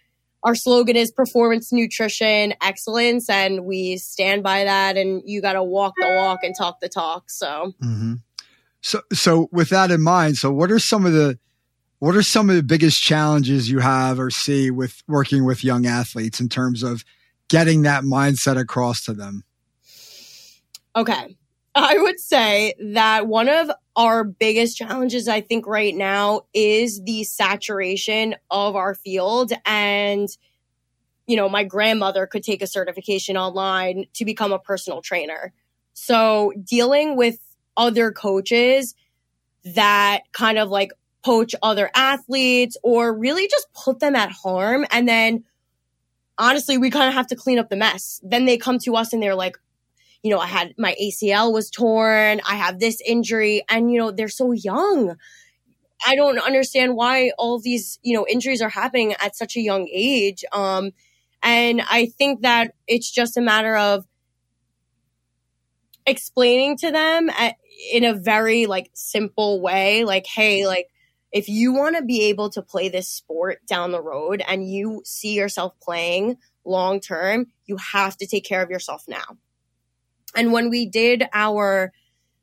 our 0.44 0.54
slogan 0.54 0.96
is 0.96 1.10
performance 1.10 1.72
nutrition 1.72 2.54
excellence 2.62 3.28
and 3.28 3.64
we 3.64 3.96
stand 3.96 4.42
by 4.42 4.64
that 4.64 4.96
and 4.96 5.22
you 5.24 5.42
got 5.42 5.54
to 5.54 5.62
walk 5.62 5.94
the 5.98 6.06
walk 6.06 6.40
and 6.42 6.54
talk 6.56 6.80
the 6.80 6.88
talk 6.88 7.28
so 7.30 7.72
mm-hmm. 7.82 8.14
so 8.80 9.00
so 9.12 9.48
with 9.52 9.70
that 9.70 9.90
in 9.90 10.00
mind 10.00 10.36
so 10.36 10.52
what 10.52 10.70
are 10.70 10.78
some 10.78 11.04
of 11.04 11.12
the 11.12 11.38
what 11.98 12.16
are 12.16 12.22
some 12.22 12.48
of 12.48 12.56
the 12.56 12.62
biggest 12.62 13.02
challenges 13.02 13.70
you 13.70 13.80
have 13.80 14.20
or 14.20 14.30
see 14.30 14.70
with 14.70 15.02
working 15.08 15.44
with 15.44 15.64
young 15.64 15.86
athletes 15.86 16.40
in 16.40 16.48
terms 16.48 16.82
of 16.82 17.04
getting 17.48 17.82
that 17.82 18.04
mindset 18.04 18.58
across 18.58 19.04
to 19.04 19.12
them 19.12 19.44
okay 20.96 21.36
I 21.78 21.96
would 21.98 22.18
say 22.18 22.74
that 22.92 23.28
one 23.28 23.48
of 23.48 23.70
our 23.94 24.24
biggest 24.24 24.76
challenges, 24.76 25.28
I 25.28 25.40
think, 25.40 25.66
right 25.66 25.94
now 25.94 26.42
is 26.52 27.00
the 27.04 27.22
saturation 27.22 28.34
of 28.50 28.74
our 28.74 28.94
field. 28.94 29.52
And, 29.64 30.28
you 31.28 31.36
know, 31.36 31.48
my 31.48 31.62
grandmother 31.62 32.26
could 32.26 32.42
take 32.42 32.62
a 32.62 32.66
certification 32.66 33.36
online 33.36 34.06
to 34.14 34.24
become 34.24 34.52
a 34.52 34.58
personal 34.58 35.02
trainer. 35.02 35.52
So 35.92 36.52
dealing 36.64 37.16
with 37.16 37.38
other 37.76 38.10
coaches 38.10 38.96
that 39.64 40.22
kind 40.32 40.58
of 40.58 40.70
like 40.70 40.90
poach 41.24 41.54
other 41.62 41.90
athletes 41.94 42.76
or 42.82 43.16
really 43.16 43.48
just 43.48 43.66
put 43.72 44.00
them 44.00 44.14
at 44.14 44.30
harm. 44.30 44.86
And 44.90 45.08
then 45.08 45.44
honestly, 46.38 46.78
we 46.78 46.90
kind 46.90 47.08
of 47.08 47.14
have 47.14 47.26
to 47.28 47.36
clean 47.36 47.58
up 47.58 47.68
the 47.68 47.76
mess. 47.76 48.20
Then 48.22 48.44
they 48.44 48.56
come 48.56 48.78
to 48.80 48.96
us 48.96 49.12
and 49.12 49.22
they're 49.22 49.34
like, 49.34 49.58
you 50.22 50.30
know, 50.30 50.38
I 50.38 50.46
had 50.46 50.74
my 50.78 50.96
ACL 51.00 51.52
was 51.52 51.70
torn, 51.70 52.40
I 52.48 52.56
have 52.56 52.80
this 52.80 53.00
injury, 53.06 53.62
and, 53.68 53.90
you 53.90 53.98
know, 53.98 54.10
they're 54.10 54.28
so 54.28 54.52
young. 54.52 55.16
I 56.06 56.16
don't 56.16 56.38
understand 56.38 56.96
why 56.96 57.32
all 57.38 57.60
these, 57.60 57.98
you 58.02 58.14
know, 58.14 58.26
injuries 58.28 58.62
are 58.62 58.68
happening 58.68 59.14
at 59.20 59.36
such 59.36 59.56
a 59.56 59.60
young 59.60 59.88
age. 59.92 60.44
Um, 60.52 60.90
and 61.42 61.82
I 61.88 62.06
think 62.06 62.42
that 62.42 62.74
it's 62.86 63.10
just 63.10 63.36
a 63.36 63.40
matter 63.40 63.76
of 63.76 64.06
explaining 66.06 66.76
to 66.78 66.90
them 66.90 67.30
at, 67.30 67.56
in 67.92 68.04
a 68.04 68.14
very 68.14 68.66
like 68.66 68.90
simple 68.94 69.60
way, 69.60 70.04
like, 70.04 70.26
hey, 70.26 70.66
like, 70.66 70.88
if 71.32 71.48
you 71.48 71.72
want 71.72 71.96
to 71.96 72.02
be 72.02 72.24
able 72.24 72.50
to 72.50 72.62
play 72.62 72.88
this 72.88 73.08
sport 73.08 73.58
down 73.66 73.92
the 73.92 74.02
road 74.02 74.42
and 74.46 74.68
you 74.68 75.02
see 75.04 75.34
yourself 75.34 75.74
playing 75.80 76.36
long 76.64 77.00
term, 77.00 77.46
you 77.66 77.76
have 77.92 78.16
to 78.18 78.26
take 78.26 78.44
care 78.44 78.62
of 78.62 78.70
yourself 78.70 79.04
now. 79.08 79.36
And 80.34 80.52
when 80.52 80.70
we 80.70 80.86
did 80.86 81.24
our 81.32 81.92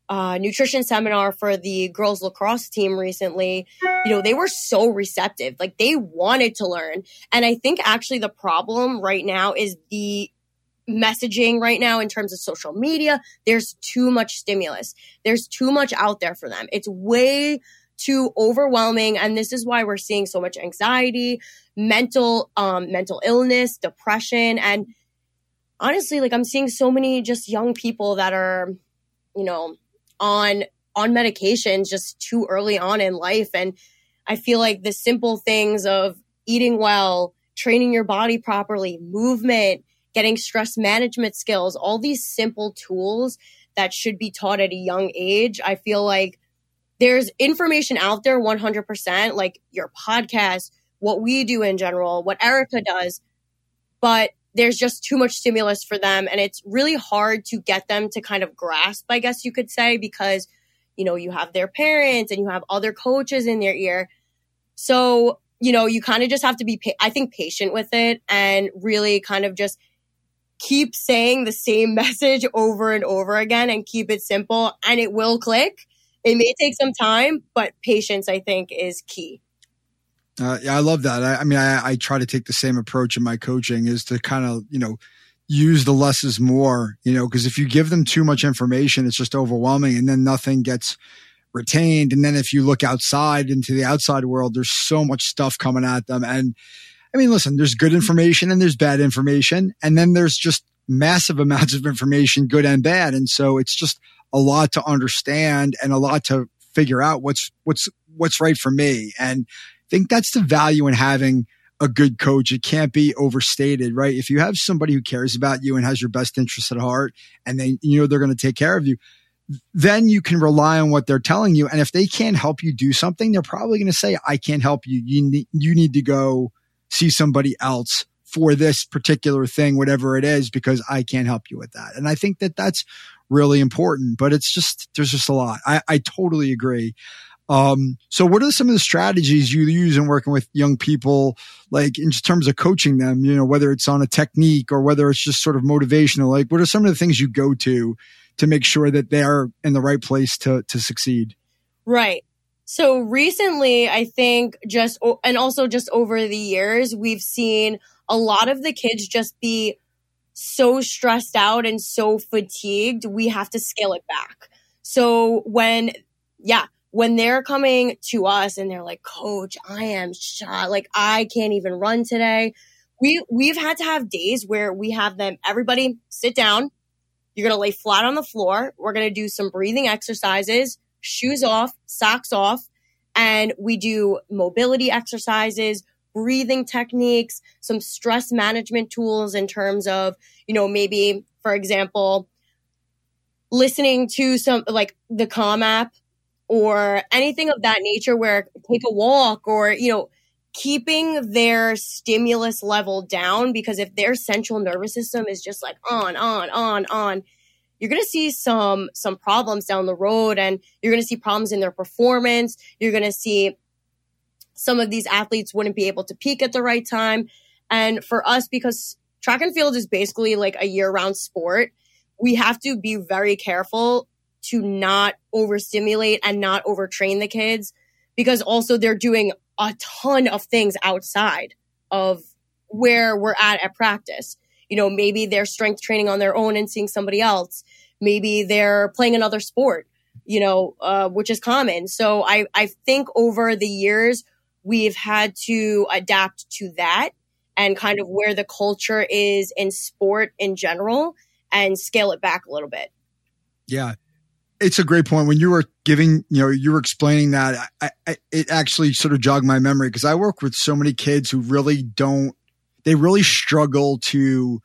uh, 0.08 0.38
nutrition 0.38 0.84
seminar 0.84 1.32
for 1.32 1.58
the 1.58 1.90
girls 1.90 2.22
lacrosse 2.22 2.70
team 2.70 2.98
recently, 2.98 3.66
you 4.06 4.12
know, 4.12 4.22
they 4.22 4.34
were 4.34 4.48
so 4.48 4.88
receptive. 4.88 5.56
Like 5.60 5.78
they 5.78 5.96
wanted 5.96 6.56
to 6.56 6.68
learn. 6.68 7.04
And 7.32 7.46
I 7.46 7.56
think 7.56 7.80
actually 7.84 8.20
the 8.20 8.30
problem 8.30 9.02
right 9.02 9.26
now 9.26 9.54
is 9.54 9.78
the 9.90 10.30
messaging 10.88 11.60
right 11.60 11.80
now 11.80 12.00
in 12.00 12.08
terms 12.08 12.32
of 12.32 12.40
social 12.40 12.74
media. 12.74 13.22
There's 13.46 13.76
too 13.82 14.12
much 14.12 14.36
stimulus. 14.36 14.94
There's 15.24 15.48
too 15.48 15.72
much 15.72 15.94
out 15.94 16.20
there 16.20 16.36
for 16.36 16.50
them. 16.50 16.68
It's 16.72 16.88
way 16.88 17.62
too 17.98 18.32
overwhelming. 18.38 19.18
And 19.18 19.38
this 19.38 19.54
is 19.54 19.66
why 19.66 19.84
we're 19.84 19.98
seeing 19.98 20.26
so 20.26 20.42
much 20.42 20.58
anxiety, 20.58 21.42
mental, 21.76 22.52
um, 22.58 22.92
mental 22.92 23.22
illness, 23.26 23.78
depression, 23.78 24.60
and 24.60 24.88
honestly, 25.80 26.22
like 26.22 26.34
I'm 26.34 26.44
seeing 26.44 26.68
so 26.68 26.92
many 26.92 27.22
just 27.22 27.48
young 27.48 27.74
people 27.74 28.16
that 28.16 28.34
are, 28.34 28.74
you 29.36 29.44
know, 29.44 29.76
on 30.20 30.64
on 30.96 31.12
medications 31.12 31.90
just 31.90 32.20
too 32.20 32.48
early 32.50 32.80
on 32.80 33.02
in 33.02 33.14
life. 33.14 33.50
And 33.54 33.78
I 34.28 34.38
feel 34.38 34.60
like 34.60 34.84
the 34.84 34.94
simple 34.94 35.38
things 35.38 35.86
of 35.86 36.18
eating 36.46 36.78
well, 36.78 37.34
training 37.56 37.94
your 37.94 38.06
body 38.06 38.38
properly, 38.38 38.98
movement, 39.02 39.84
getting 40.14 40.38
stress 40.38 40.78
management 40.78 41.36
skills, 41.36 41.76
all 41.76 42.00
these 42.00 42.26
simple 42.26 42.72
tools 42.72 43.38
that 43.76 43.94
should 43.94 44.18
be 44.18 44.32
taught 44.32 44.62
at 44.62 44.72
a 44.72 44.76
young 44.76 45.12
age. 45.14 45.60
I 45.64 45.76
feel 45.76 46.06
like 46.06 46.40
there's 47.00 47.30
information 47.40 47.98
out 47.98 48.24
there 48.24 48.40
100%, 48.40 49.34
like 49.34 49.62
your 49.72 49.92
podcast, 50.08 50.72
what 51.00 51.22
we 51.22 51.44
do 51.44 51.62
in 51.62 51.78
general, 51.78 52.24
what 52.24 52.44
Erica 52.44 52.82
does. 52.82 53.22
But 54.02 54.32
there's 54.54 54.78
just 54.78 55.04
too 55.04 55.18
much 55.18 55.34
stimulus 55.34 55.84
for 55.84 55.98
them 55.98 56.30
and 56.32 56.40
it's 56.40 56.62
really 56.66 56.96
hard 56.96 57.44
to 57.44 57.60
get 57.60 57.90
them 57.90 58.08
to 58.10 58.22
kind 58.22 58.42
of 58.42 58.56
grasp 58.56 59.04
i 59.10 59.20
guess 59.20 59.44
you 59.44 59.52
could 59.52 59.70
say 59.70 59.98
because 59.98 60.48
you 60.96 61.04
know 61.04 61.16
you 61.16 61.30
have 61.30 61.52
their 61.52 61.68
parents 61.68 62.32
and 62.32 62.40
you 62.40 62.48
have 62.48 62.64
other 62.70 62.94
coaches 62.94 63.48
in 63.48 63.60
their 63.60 63.76
ear 63.76 64.08
so 64.76 65.40
you 65.60 65.72
know, 65.72 65.86
you 65.86 66.02
kind 66.02 66.24
of 66.24 66.30
just 66.30 66.44
have 66.44 66.58
to 66.58 66.66
be, 66.66 66.80
I 67.00 67.10
think, 67.10 67.34
patient 67.34 67.74
with 67.74 67.90
it 67.94 68.22
and 68.28 68.70
really 68.76 69.20
kind 69.20 69.46
of 69.46 69.56
just 69.56 69.80
keep 70.60 70.96
saying 70.96 71.44
the 71.44 71.52
same 71.52 71.96
message 71.96 72.46
over 72.54 72.94
and 72.94 73.04
over 73.04 73.38
again 73.38 73.70
and 73.70 73.86
keep 73.86 74.12
it 74.12 74.22
simple 74.22 74.74
and 74.88 75.00
it 75.00 75.12
will 75.12 75.40
click. 75.40 75.88
It 76.26 76.36
may 76.36 76.54
take 76.60 76.74
some 76.76 76.92
time, 76.92 77.44
but 77.54 77.74
patience, 77.84 78.28
I 78.28 78.40
think, 78.40 78.70
is 78.72 79.04
key. 79.08 79.42
Uh, 80.42 80.58
yeah, 80.62 80.76
I 80.76 80.80
love 80.80 81.04
that. 81.04 81.24
I, 81.24 81.36
I 81.36 81.44
mean, 81.46 81.60
I, 81.60 81.92
I, 81.92 81.96
try 81.96 82.18
to 82.18 82.26
take 82.26 82.44
the 82.46 82.52
same 82.52 82.78
approach 82.78 83.16
in 83.16 83.24
my 83.24 83.38
coaching 83.38 83.88
is 83.88 84.04
to 84.06 84.20
kind 84.20 84.44
of, 84.44 84.64
you 84.70 84.80
know, 84.80 84.98
use 85.48 85.86
the 85.86 85.94
less 85.94 86.26
is 86.26 86.40
more, 86.40 86.98
you 87.04 87.14
know, 87.14 87.28
because 87.28 87.46
if 87.46 87.58
you 87.58 87.68
give 87.68 87.90
them 87.90 88.04
too 88.04 88.26
much 88.26 88.44
information, 88.44 89.06
it's 89.06 89.16
just 89.16 89.34
overwhelming 89.36 89.98
and 89.98 90.10
then 90.10 90.26
nothing 90.26 90.62
gets 90.62 90.98
retained. 91.54 92.12
And 92.12 92.26
then 92.26 92.36
if 92.36 92.52
you 92.52 92.64
look 92.64 92.84
outside 92.84 93.50
into 93.50 93.74
the 93.74 93.86
outside 93.86 94.26
world, 94.26 94.56
there's 94.56 94.72
so 94.72 95.06
much 95.06 95.24
stuff 95.24 95.58
coming 95.58 95.86
at 95.86 96.08
them. 96.08 96.24
And 96.24 96.54
I 97.14 97.18
mean, 97.18 97.32
listen, 97.32 97.56
there's 97.56 97.76
good 97.76 97.94
information 97.94 98.52
and 98.52 98.62
there's 98.62 98.76
bad 98.76 99.00
information. 99.00 99.74
And 99.82 99.98
then 99.98 100.14
there's 100.14 100.36
just 100.36 100.66
massive 100.88 101.40
amounts 101.40 101.74
of 101.74 101.86
information, 101.86 102.48
good 102.48 102.66
and 102.66 102.84
bad. 102.84 103.14
And 103.14 103.30
so 103.30 103.58
it's 103.58 103.76
just 103.76 104.00
a 104.34 104.40
lot 104.40 104.72
to 104.74 104.86
understand 104.86 105.76
and 105.82 105.94
a 105.94 105.98
lot 105.98 106.24
to 106.26 106.50
figure 106.74 107.02
out 107.02 107.22
what's, 107.22 107.52
what's, 107.64 107.88
what's 108.16 108.42
right 108.42 108.58
for 108.58 108.72
me. 108.72 109.14
And 109.20 109.46
I 109.50 109.86
think 109.90 110.10
that's 110.10 110.32
the 110.32 110.42
value 110.42 110.88
in 110.88 110.94
having 110.94 111.46
a 111.80 111.88
good 111.88 112.18
coach. 112.18 112.52
It 112.52 112.64
can't 112.64 112.94
be 112.94 113.14
overstated, 113.16 113.96
right? 113.96 114.16
If 114.16 114.30
you 114.30 114.40
have 114.40 114.56
somebody 114.56 114.94
who 114.94 115.02
cares 115.02 115.36
about 115.36 115.60
you 115.62 115.76
and 115.76 115.86
has 115.86 116.02
your 116.02 116.10
best 116.10 116.38
interests 116.38 116.72
at 116.72 116.78
heart 116.78 117.14
and 117.46 117.60
they, 117.60 117.78
you 117.82 118.00
know, 118.00 118.08
they're 118.08 118.20
going 118.20 118.32
to 118.32 118.36
take 118.36 118.56
care 118.56 118.78
of 118.78 118.88
you, 118.88 118.98
then 119.74 120.10
you 120.10 120.22
can 120.22 120.40
rely 120.40 120.80
on 120.80 120.90
what 120.90 121.06
they're 121.06 121.20
telling 121.20 121.56
you. 121.56 121.68
And 121.68 121.80
if 121.80 121.92
they 121.92 122.08
can't 122.08 122.38
help 122.38 122.64
you 122.64 122.74
do 122.74 122.94
something, 122.94 123.32
they're 123.32 123.42
probably 123.42 123.78
going 123.78 123.92
to 123.92 123.94
say, 123.94 124.18
I 124.28 124.38
can't 124.38 124.64
help 124.64 124.88
you. 124.88 125.02
You 125.06 125.30
need, 125.30 125.48
you 125.52 125.76
need 125.76 125.94
to 125.94 126.02
go 126.02 126.52
see 126.90 127.10
somebody 127.10 127.56
else 127.60 128.06
for 128.24 128.56
this 128.56 128.86
particular 128.86 129.46
thing, 129.46 129.78
whatever 129.78 130.18
it 130.18 130.26
is, 130.26 130.50
because 130.50 130.84
I 130.90 131.04
can't 131.04 131.28
help 131.28 131.52
you 131.52 131.58
with 131.58 131.72
that. 131.74 131.96
And 131.96 132.08
I 132.08 132.16
think 132.16 132.40
that 132.40 132.56
that's 132.56 132.84
really 133.30 133.60
important, 133.60 134.18
but 134.18 134.34
it's 134.34 134.54
just, 134.54 134.90
there's 134.96 135.12
just 135.12 135.30
a 135.30 135.34
lot. 135.34 135.60
I, 135.66 135.82
I 135.88 135.98
totally 136.00 136.52
agree. 136.52 136.94
Um, 137.48 137.98
so 138.10 138.26
what 138.26 138.42
are 138.42 138.52
some 138.52 138.70
of 138.70 138.74
the 138.74 138.80
strategies 138.80 139.54
you 139.54 139.66
use 139.66 139.98
in 139.98 140.08
working 140.08 140.34
with 140.34 140.48
young 140.54 140.78
people, 140.78 141.38
like 141.70 142.00
in 142.00 142.10
terms 142.10 142.48
of 142.48 142.56
coaching 142.56 142.98
them, 142.98 143.24
you 143.24 143.36
know, 143.36 143.46
whether 143.46 143.72
it's 143.72 143.88
on 143.88 144.02
a 144.02 144.08
technique 144.08 144.72
or 144.72 144.82
whether 144.82 145.10
it's 145.10 145.24
just 145.24 145.44
sort 145.44 145.56
of 145.56 145.62
motivational, 145.62 146.30
like 146.30 146.48
what 146.50 146.60
are 146.60 146.66
some 146.66 146.86
of 146.86 146.92
the 146.92 146.98
things 146.98 147.20
you 147.20 147.30
go 147.30 147.54
to 147.54 147.96
to 148.38 148.48
make 148.48 148.66
sure 148.66 148.90
that 148.90 149.12
they're 149.12 149.50
in 149.64 149.74
the 149.74 149.82
right 149.82 150.02
place 150.02 150.38
to, 150.40 150.64
to 150.64 150.80
succeed? 150.80 151.36
Right. 151.86 152.26
So 152.66 152.98
recently, 152.98 153.88
I 153.88 154.06
think 154.06 154.58
just, 154.68 154.98
and 155.24 155.38
also 155.38 155.68
just 155.68 155.88
over 155.92 156.28
the 156.28 156.36
years, 156.36 156.96
we've 156.96 157.22
seen 157.22 157.78
a 158.10 158.18
lot 158.18 158.50
of 158.50 158.64
the 158.64 158.74
kids 158.74 159.08
just 159.08 159.40
be 159.40 159.78
so 160.36 160.82
stressed 160.82 161.36
out 161.36 161.66
and 161.66 161.82
so 161.82 162.20
fatigued. 162.20 163.06
We 163.06 163.30
have 163.30 163.50
to 163.52 163.60
scale 163.60 163.94
it 163.94 164.04
back. 164.08 164.50
So 164.84 165.42
when, 165.46 165.94
yeah, 166.38 166.66
when 166.92 167.16
they're 167.16 167.42
coming 167.42 167.98
to 168.10 168.28
us 168.28 168.58
and 168.58 168.70
they're 168.70 168.84
like, 168.84 169.02
coach, 169.02 169.58
I 169.68 169.86
am 169.86 170.14
shot. 170.14 170.70
Like 170.70 170.88
I 170.94 171.28
can't 171.34 171.54
even 171.54 171.74
run 171.74 172.04
today. 172.04 172.54
We, 173.02 173.24
we've 173.32 173.58
had 173.58 173.78
to 173.78 173.84
have 173.84 174.10
days 174.10 174.46
where 174.46 174.72
we 174.72 174.92
have 174.92 175.18
them, 175.18 175.38
everybody 175.46 175.98
sit 176.10 176.36
down. 176.36 176.70
You're 177.34 177.50
going 177.50 177.58
to 177.58 177.62
lay 177.62 177.72
flat 177.72 178.06
on 178.06 178.16
the 178.16 178.24
floor. 178.24 178.74
We're 178.78 178.94
going 178.94 179.08
to 179.08 179.14
do 179.14 179.28
some 179.28 179.50
breathing 179.50 179.88
exercises 179.88 180.78
shoes 181.06 181.44
off, 181.44 181.72
socks 181.86 182.34
off, 182.34 182.68
and 183.16 183.54
we 183.60 183.78
do 183.78 184.20
mobility 184.30 184.90
exercises, 184.90 185.84
breathing 186.16 186.66
techniques, 186.66 187.42
some 187.60 187.82
stress 187.82 188.32
management 188.32 188.90
tools 188.90 189.36
in 189.36 189.46
terms 189.46 189.86
of, 189.86 190.16
you 190.48 190.56
know, 190.56 190.68
maybe, 190.68 191.26
for 191.44 191.54
example, 191.54 192.28
listening 193.52 194.08
to 194.08 194.38
some 194.38 194.64
like 194.68 194.96
the 195.10 195.28
Calm 195.28 195.62
app 195.62 195.94
or 196.48 197.04
anything 197.12 197.50
of 197.50 197.62
that 197.62 197.80
nature 197.82 198.16
where 198.16 198.48
take 198.72 198.82
a 198.88 198.94
walk 198.94 199.48
or, 199.48 199.72
you 199.72 199.92
know, 199.92 200.10
keeping 200.54 201.34
their 201.34 201.76
stimulus 201.76 202.64
level 202.64 203.02
down 203.02 203.52
because 203.52 203.78
if 203.78 203.94
their 203.96 204.16
central 204.16 204.60
nervous 204.60 204.94
system 204.94 205.26
is 205.28 205.44
just 205.44 205.62
like 205.62 205.76
on, 205.92 206.16
on, 206.16 206.50
on, 206.50 206.86
on, 206.86 207.24
you're 207.78 207.90
going 207.90 208.02
to 208.02 208.08
see 208.08 208.32
some 208.32 208.90
some 208.94 209.18
problems 209.18 209.66
down 209.66 209.86
the 209.86 209.94
road 209.94 210.40
and 210.40 210.62
you're 210.82 210.94
going 210.94 211.02
to 211.02 211.08
see 211.08 211.18
problems 211.18 211.52
in 211.52 211.60
their 211.60 211.72
performance. 211.72 212.56
You're 212.80 212.94
going 212.94 213.04
to 213.04 213.12
see 213.12 213.58
some 214.56 214.80
of 214.80 214.90
these 214.90 215.06
athletes 215.08 215.54
wouldn't 215.54 215.76
be 215.76 215.88
able 215.88 216.04
to 216.04 216.16
peak 216.16 216.42
at 216.42 216.52
the 216.52 216.64
right 216.64 216.88
time 216.88 217.28
and 217.70 218.04
for 218.04 218.28
us 218.28 218.48
because 218.48 218.98
track 219.22 219.42
and 219.42 219.54
field 219.54 219.76
is 219.76 219.88
basically 219.88 220.36
like 220.36 220.56
a 220.60 220.66
year 220.66 220.90
round 220.90 221.16
sport 221.16 221.72
we 222.20 222.36
have 222.36 222.60
to 222.60 222.78
be 222.78 222.96
very 222.96 223.36
careful 223.36 224.08
to 224.42 224.62
not 224.62 225.16
overstimulate 225.34 226.20
and 226.24 226.40
not 226.40 226.64
overtrain 226.66 227.20
the 227.20 227.28
kids 227.28 227.74
because 228.16 228.42
also 228.42 228.78
they're 228.78 228.96
doing 228.96 229.32
a 229.60 229.76
ton 229.80 230.28
of 230.28 230.44
things 230.44 230.76
outside 230.84 231.54
of 231.92 232.22
where 232.68 233.16
we're 233.18 233.36
at 233.40 233.64
at 233.64 233.76
practice 233.76 234.38
you 234.70 234.78
know, 234.78 234.90
maybe 234.90 235.26
they're 235.26 235.46
strength 235.46 235.82
training 235.82 236.10
on 236.10 236.20
their 236.20 236.36
own 236.36 236.56
and 236.56 236.70
seeing 236.70 236.88
somebody 236.88 237.22
else. 237.22 237.64
Maybe 238.02 238.44
they're 238.44 238.90
playing 238.96 239.16
another 239.16 239.40
sport, 239.40 239.88
you 240.26 240.40
know, 240.40 240.76
uh, 240.82 241.10
which 241.10 241.30
is 241.30 241.40
common. 241.40 241.88
So 241.88 242.24
I, 242.24 242.46
I 242.54 242.68
think 242.86 243.08
over 243.16 243.56
the 243.56 243.68
years, 243.68 244.24
we've 244.66 244.96
had 244.96 245.36
to 245.46 245.88
adapt 245.92 246.50
to 246.50 246.74
that 246.76 247.12
and 247.56 247.78
kind 247.78 248.02
of 248.02 248.10
where 248.10 248.34
the 248.34 248.44
culture 248.44 249.06
is 249.10 249.54
in 249.56 249.72
sport 249.72 250.34
in 250.38 250.58
general 250.58 251.16
and 251.52 251.80
scale 251.80 252.12
it 252.12 252.20
back 252.20 252.46
a 252.46 252.52
little 252.52 252.68
bit. 252.68 252.92
Yeah. 253.68 253.94
It's 254.60 254.80
a 254.80 254.84
great 254.84 255.06
point. 255.06 255.28
When 255.28 255.38
you 255.38 255.52
were 255.52 255.64
giving, 255.84 256.26
you 256.30 256.42
know, 256.42 256.50
you 256.50 256.72
were 256.72 256.80
explaining 256.80 257.32
that, 257.32 257.70
I, 257.82 257.90
I, 258.08 258.16
it 258.32 258.50
actually 258.50 258.94
sort 258.94 259.14
of 259.14 259.22
jogged 259.22 259.46
my 259.46 259.60
memory 259.60 259.90
because 259.90 260.06
I 260.06 260.16
work 260.16 260.42
with 260.42 260.56
so 260.56 260.76
many 260.76 260.94
kids 260.94 261.30
who 261.30 261.40
really 261.40 261.84
don't 261.84 262.36
they 262.86 262.96
really 262.96 263.24
struggle 263.24 264.00
to 264.08 264.60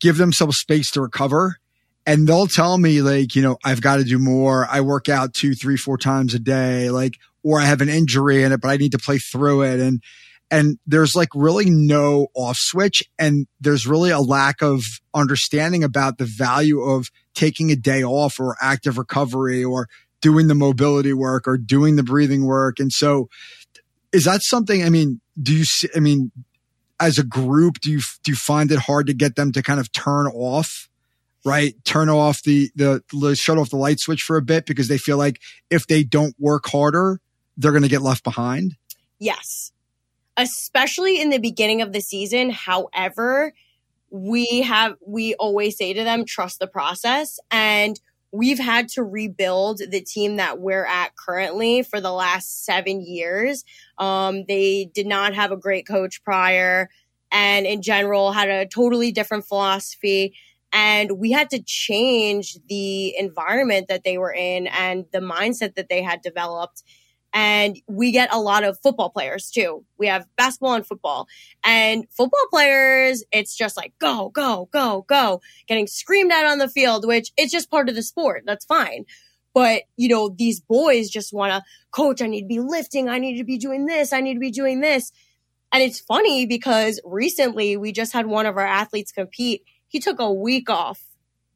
give 0.00 0.18
themselves 0.18 0.58
space 0.58 0.90
to 0.90 1.00
recover. 1.00 1.56
And 2.04 2.28
they'll 2.28 2.46
tell 2.46 2.76
me 2.76 3.02
like, 3.02 3.34
you 3.34 3.42
know, 3.42 3.56
I've 3.64 3.80
got 3.80 3.96
to 3.96 4.04
do 4.04 4.18
more. 4.18 4.66
I 4.70 4.80
work 4.80 5.08
out 5.08 5.32
two, 5.32 5.54
three, 5.54 5.76
four 5.76 5.96
times 5.96 6.34
a 6.34 6.38
day, 6.38 6.90
like, 6.90 7.14
or 7.46 7.60
I 7.60 7.66
have 7.66 7.80
an 7.80 7.88
injury 7.88 8.42
in 8.42 8.50
it, 8.50 8.60
but 8.60 8.70
I 8.70 8.76
need 8.76 8.90
to 8.90 8.98
play 8.98 9.18
through 9.18 9.62
it. 9.62 9.78
And, 9.78 10.02
and 10.50 10.78
there's 10.84 11.14
like 11.14 11.28
really 11.32 11.70
no 11.70 12.26
off 12.34 12.56
switch. 12.56 13.04
And 13.20 13.46
there's 13.60 13.86
really 13.86 14.10
a 14.10 14.18
lack 14.18 14.62
of 14.62 14.82
understanding 15.14 15.84
about 15.84 16.18
the 16.18 16.24
value 16.24 16.80
of 16.80 17.06
taking 17.34 17.70
a 17.70 17.76
day 17.76 18.02
off 18.02 18.40
or 18.40 18.56
active 18.60 18.98
recovery 18.98 19.62
or 19.62 19.86
doing 20.20 20.48
the 20.48 20.56
mobility 20.56 21.12
work 21.12 21.46
or 21.46 21.56
doing 21.56 21.94
the 21.94 22.02
breathing 22.02 22.46
work. 22.46 22.80
And 22.80 22.92
so 22.92 23.28
is 24.10 24.24
that 24.24 24.42
something, 24.42 24.82
I 24.82 24.90
mean, 24.90 25.20
do 25.40 25.54
you 25.54 25.64
see, 25.64 25.88
I 25.94 26.00
mean, 26.00 26.32
as 26.98 27.16
a 27.16 27.24
group, 27.24 27.78
do 27.80 27.92
you 27.92 28.00
do 28.24 28.32
you 28.32 28.36
find 28.36 28.72
it 28.72 28.80
hard 28.80 29.06
to 29.06 29.14
get 29.14 29.36
them 29.36 29.52
to 29.52 29.62
kind 29.62 29.78
of 29.78 29.92
turn 29.92 30.26
off, 30.28 30.88
right? 31.44 31.74
Turn 31.84 32.08
off 32.08 32.42
the 32.42 32.70
the, 32.74 33.04
the 33.12 33.36
shut 33.36 33.58
off 33.58 33.70
the 33.70 33.76
light 33.76 34.00
switch 34.00 34.22
for 34.22 34.36
a 34.36 34.42
bit 34.42 34.66
because 34.66 34.88
they 34.88 34.98
feel 34.98 35.18
like 35.18 35.40
if 35.70 35.86
they 35.86 36.02
don't 36.02 36.34
work 36.40 36.66
harder, 36.66 37.20
they're 37.56 37.72
going 37.72 37.82
to 37.82 37.88
get 37.88 38.02
left 38.02 38.24
behind. 38.24 38.76
Yes, 39.18 39.72
especially 40.36 41.20
in 41.20 41.30
the 41.30 41.38
beginning 41.38 41.82
of 41.82 41.92
the 41.92 42.00
season. 42.00 42.50
However, 42.50 43.52
we 44.10 44.62
have 44.62 44.94
we 45.06 45.34
always 45.34 45.76
say 45.76 45.92
to 45.92 46.04
them, 46.04 46.24
trust 46.24 46.58
the 46.58 46.66
process 46.66 47.38
and 47.50 47.98
we've 48.32 48.58
had 48.58 48.88
to 48.88 49.02
rebuild 49.02 49.78
the 49.78 50.00
team 50.00 50.36
that 50.36 50.58
we're 50.58 50.84
at 50.84 51.16
currently 51.16 51.82
for 51.82 52.00
the 52.00 52.12
last 52.12 52.64
seven 52.64 53.00
years. 53.00 53.64
Um, 53.98 54.44
they 54.46 54.90
did 54.94 55.06
not 55.06 55.34
have 55.34 55.52
a 55.52 55.56
great 55.56 55.86
coach 55.86 56.22
prior 56.22 56.90
and 57.32 57.66
in 57.66 57.82
general 57.82 58.32
had 58.32 58.48
a 58.48 58.66
totally 58.66 59.12
different 59.12 59.46
philosophy. 59.46 60.34
And 60.72 61.12
we 61.12 61.30
had 61.30 61.50
to 61.50 61.62
change 61.62 62.58
the 62.68 63.16
environment 63.16 63.88
that 63.88 64.04
they 64.04 64.18
were 64.18 64.32
in 64.32 64.66
and 64.66 65.06
the 65.12 65.20
mindset 65.20 65.74
that 65.76 65.88
they 65.88 66.02
had 66.02 66.20
developed 66.20 66.82
and 67.36 67.78
we 67.86 68.12
get 68.12 68.32
a 68.32 68.40
lot 68.40 68.64
of 68.64 68.78
football 68.82 69.10
players 69.10 69.50
too. 69.50 69.84
We 69.98 70.06
have 70.06 70.26
basketball 70.38 70.72
and 70.72 70.86
football. 70.86 71.28
And 71.62 72.06
football 72.08 72.46
players, 72.50 73.22
it's 73.30 73.54
just 73.54 73.76
like 73.76 73.92
go, 73.98 74.30
go, 74.30 74.70
go, 74.72 75.04
go, 75.06 75.42
getting 75.68 75.86
screamed 75.86 76.32
at 76.32 76.46
on 76.46 76.56
the 76.56 76.66
field, 76.66 77.06
which 77.06 77.32
it's 77.36 77.52
just 77.52 77.70
part 77.70 77.90
of 77.90 77.94
the 77.94 78.02
sport. 78.02 78.44
That's 78.46 78.64
fine. 78.64 79.04
But, 79.52 79.82
you 79.98 80.08
know, 80.08 80.30
these 80.30 80.60
boys 80.60 81.10
just 81.10 81.30
want 81.30 81.52
to 81.52 81.62
coach. 81.90 82.22
I 82.22 82.26
need 82.26 82.40
to 82.40 82.46
be 82.46 82.60
lifting. 82.60 83.10
I 83.10 83.18
need 83.18 83.36
to 83.36 83.44
be 83.44 83.58
doing 83.58 83.84
this. 83.84 84.14
I 84.14 84.22
need 84.22 84.34
to 84.34 84.40
be 84.40 84.50
doing 84.50 84.80
this. 84.80 85.12
And 85.72 85.82
it's 85.82 86.00
funny 86.00 86.46
because 86.46 87.02
recently 87.04 87.76
we 87.76 87.92
just 87.92 88.14
had 88.14 88.26
one 88.26 88.46
of 88.46 88.56
our 88.56 88.66
athletes 88.66 89.12
compete. 89.12 89.62
He 89.88 90.00
took 90.00 90.20
a 90.20 90.32
week 90.32 90.70
off 90.70 91.04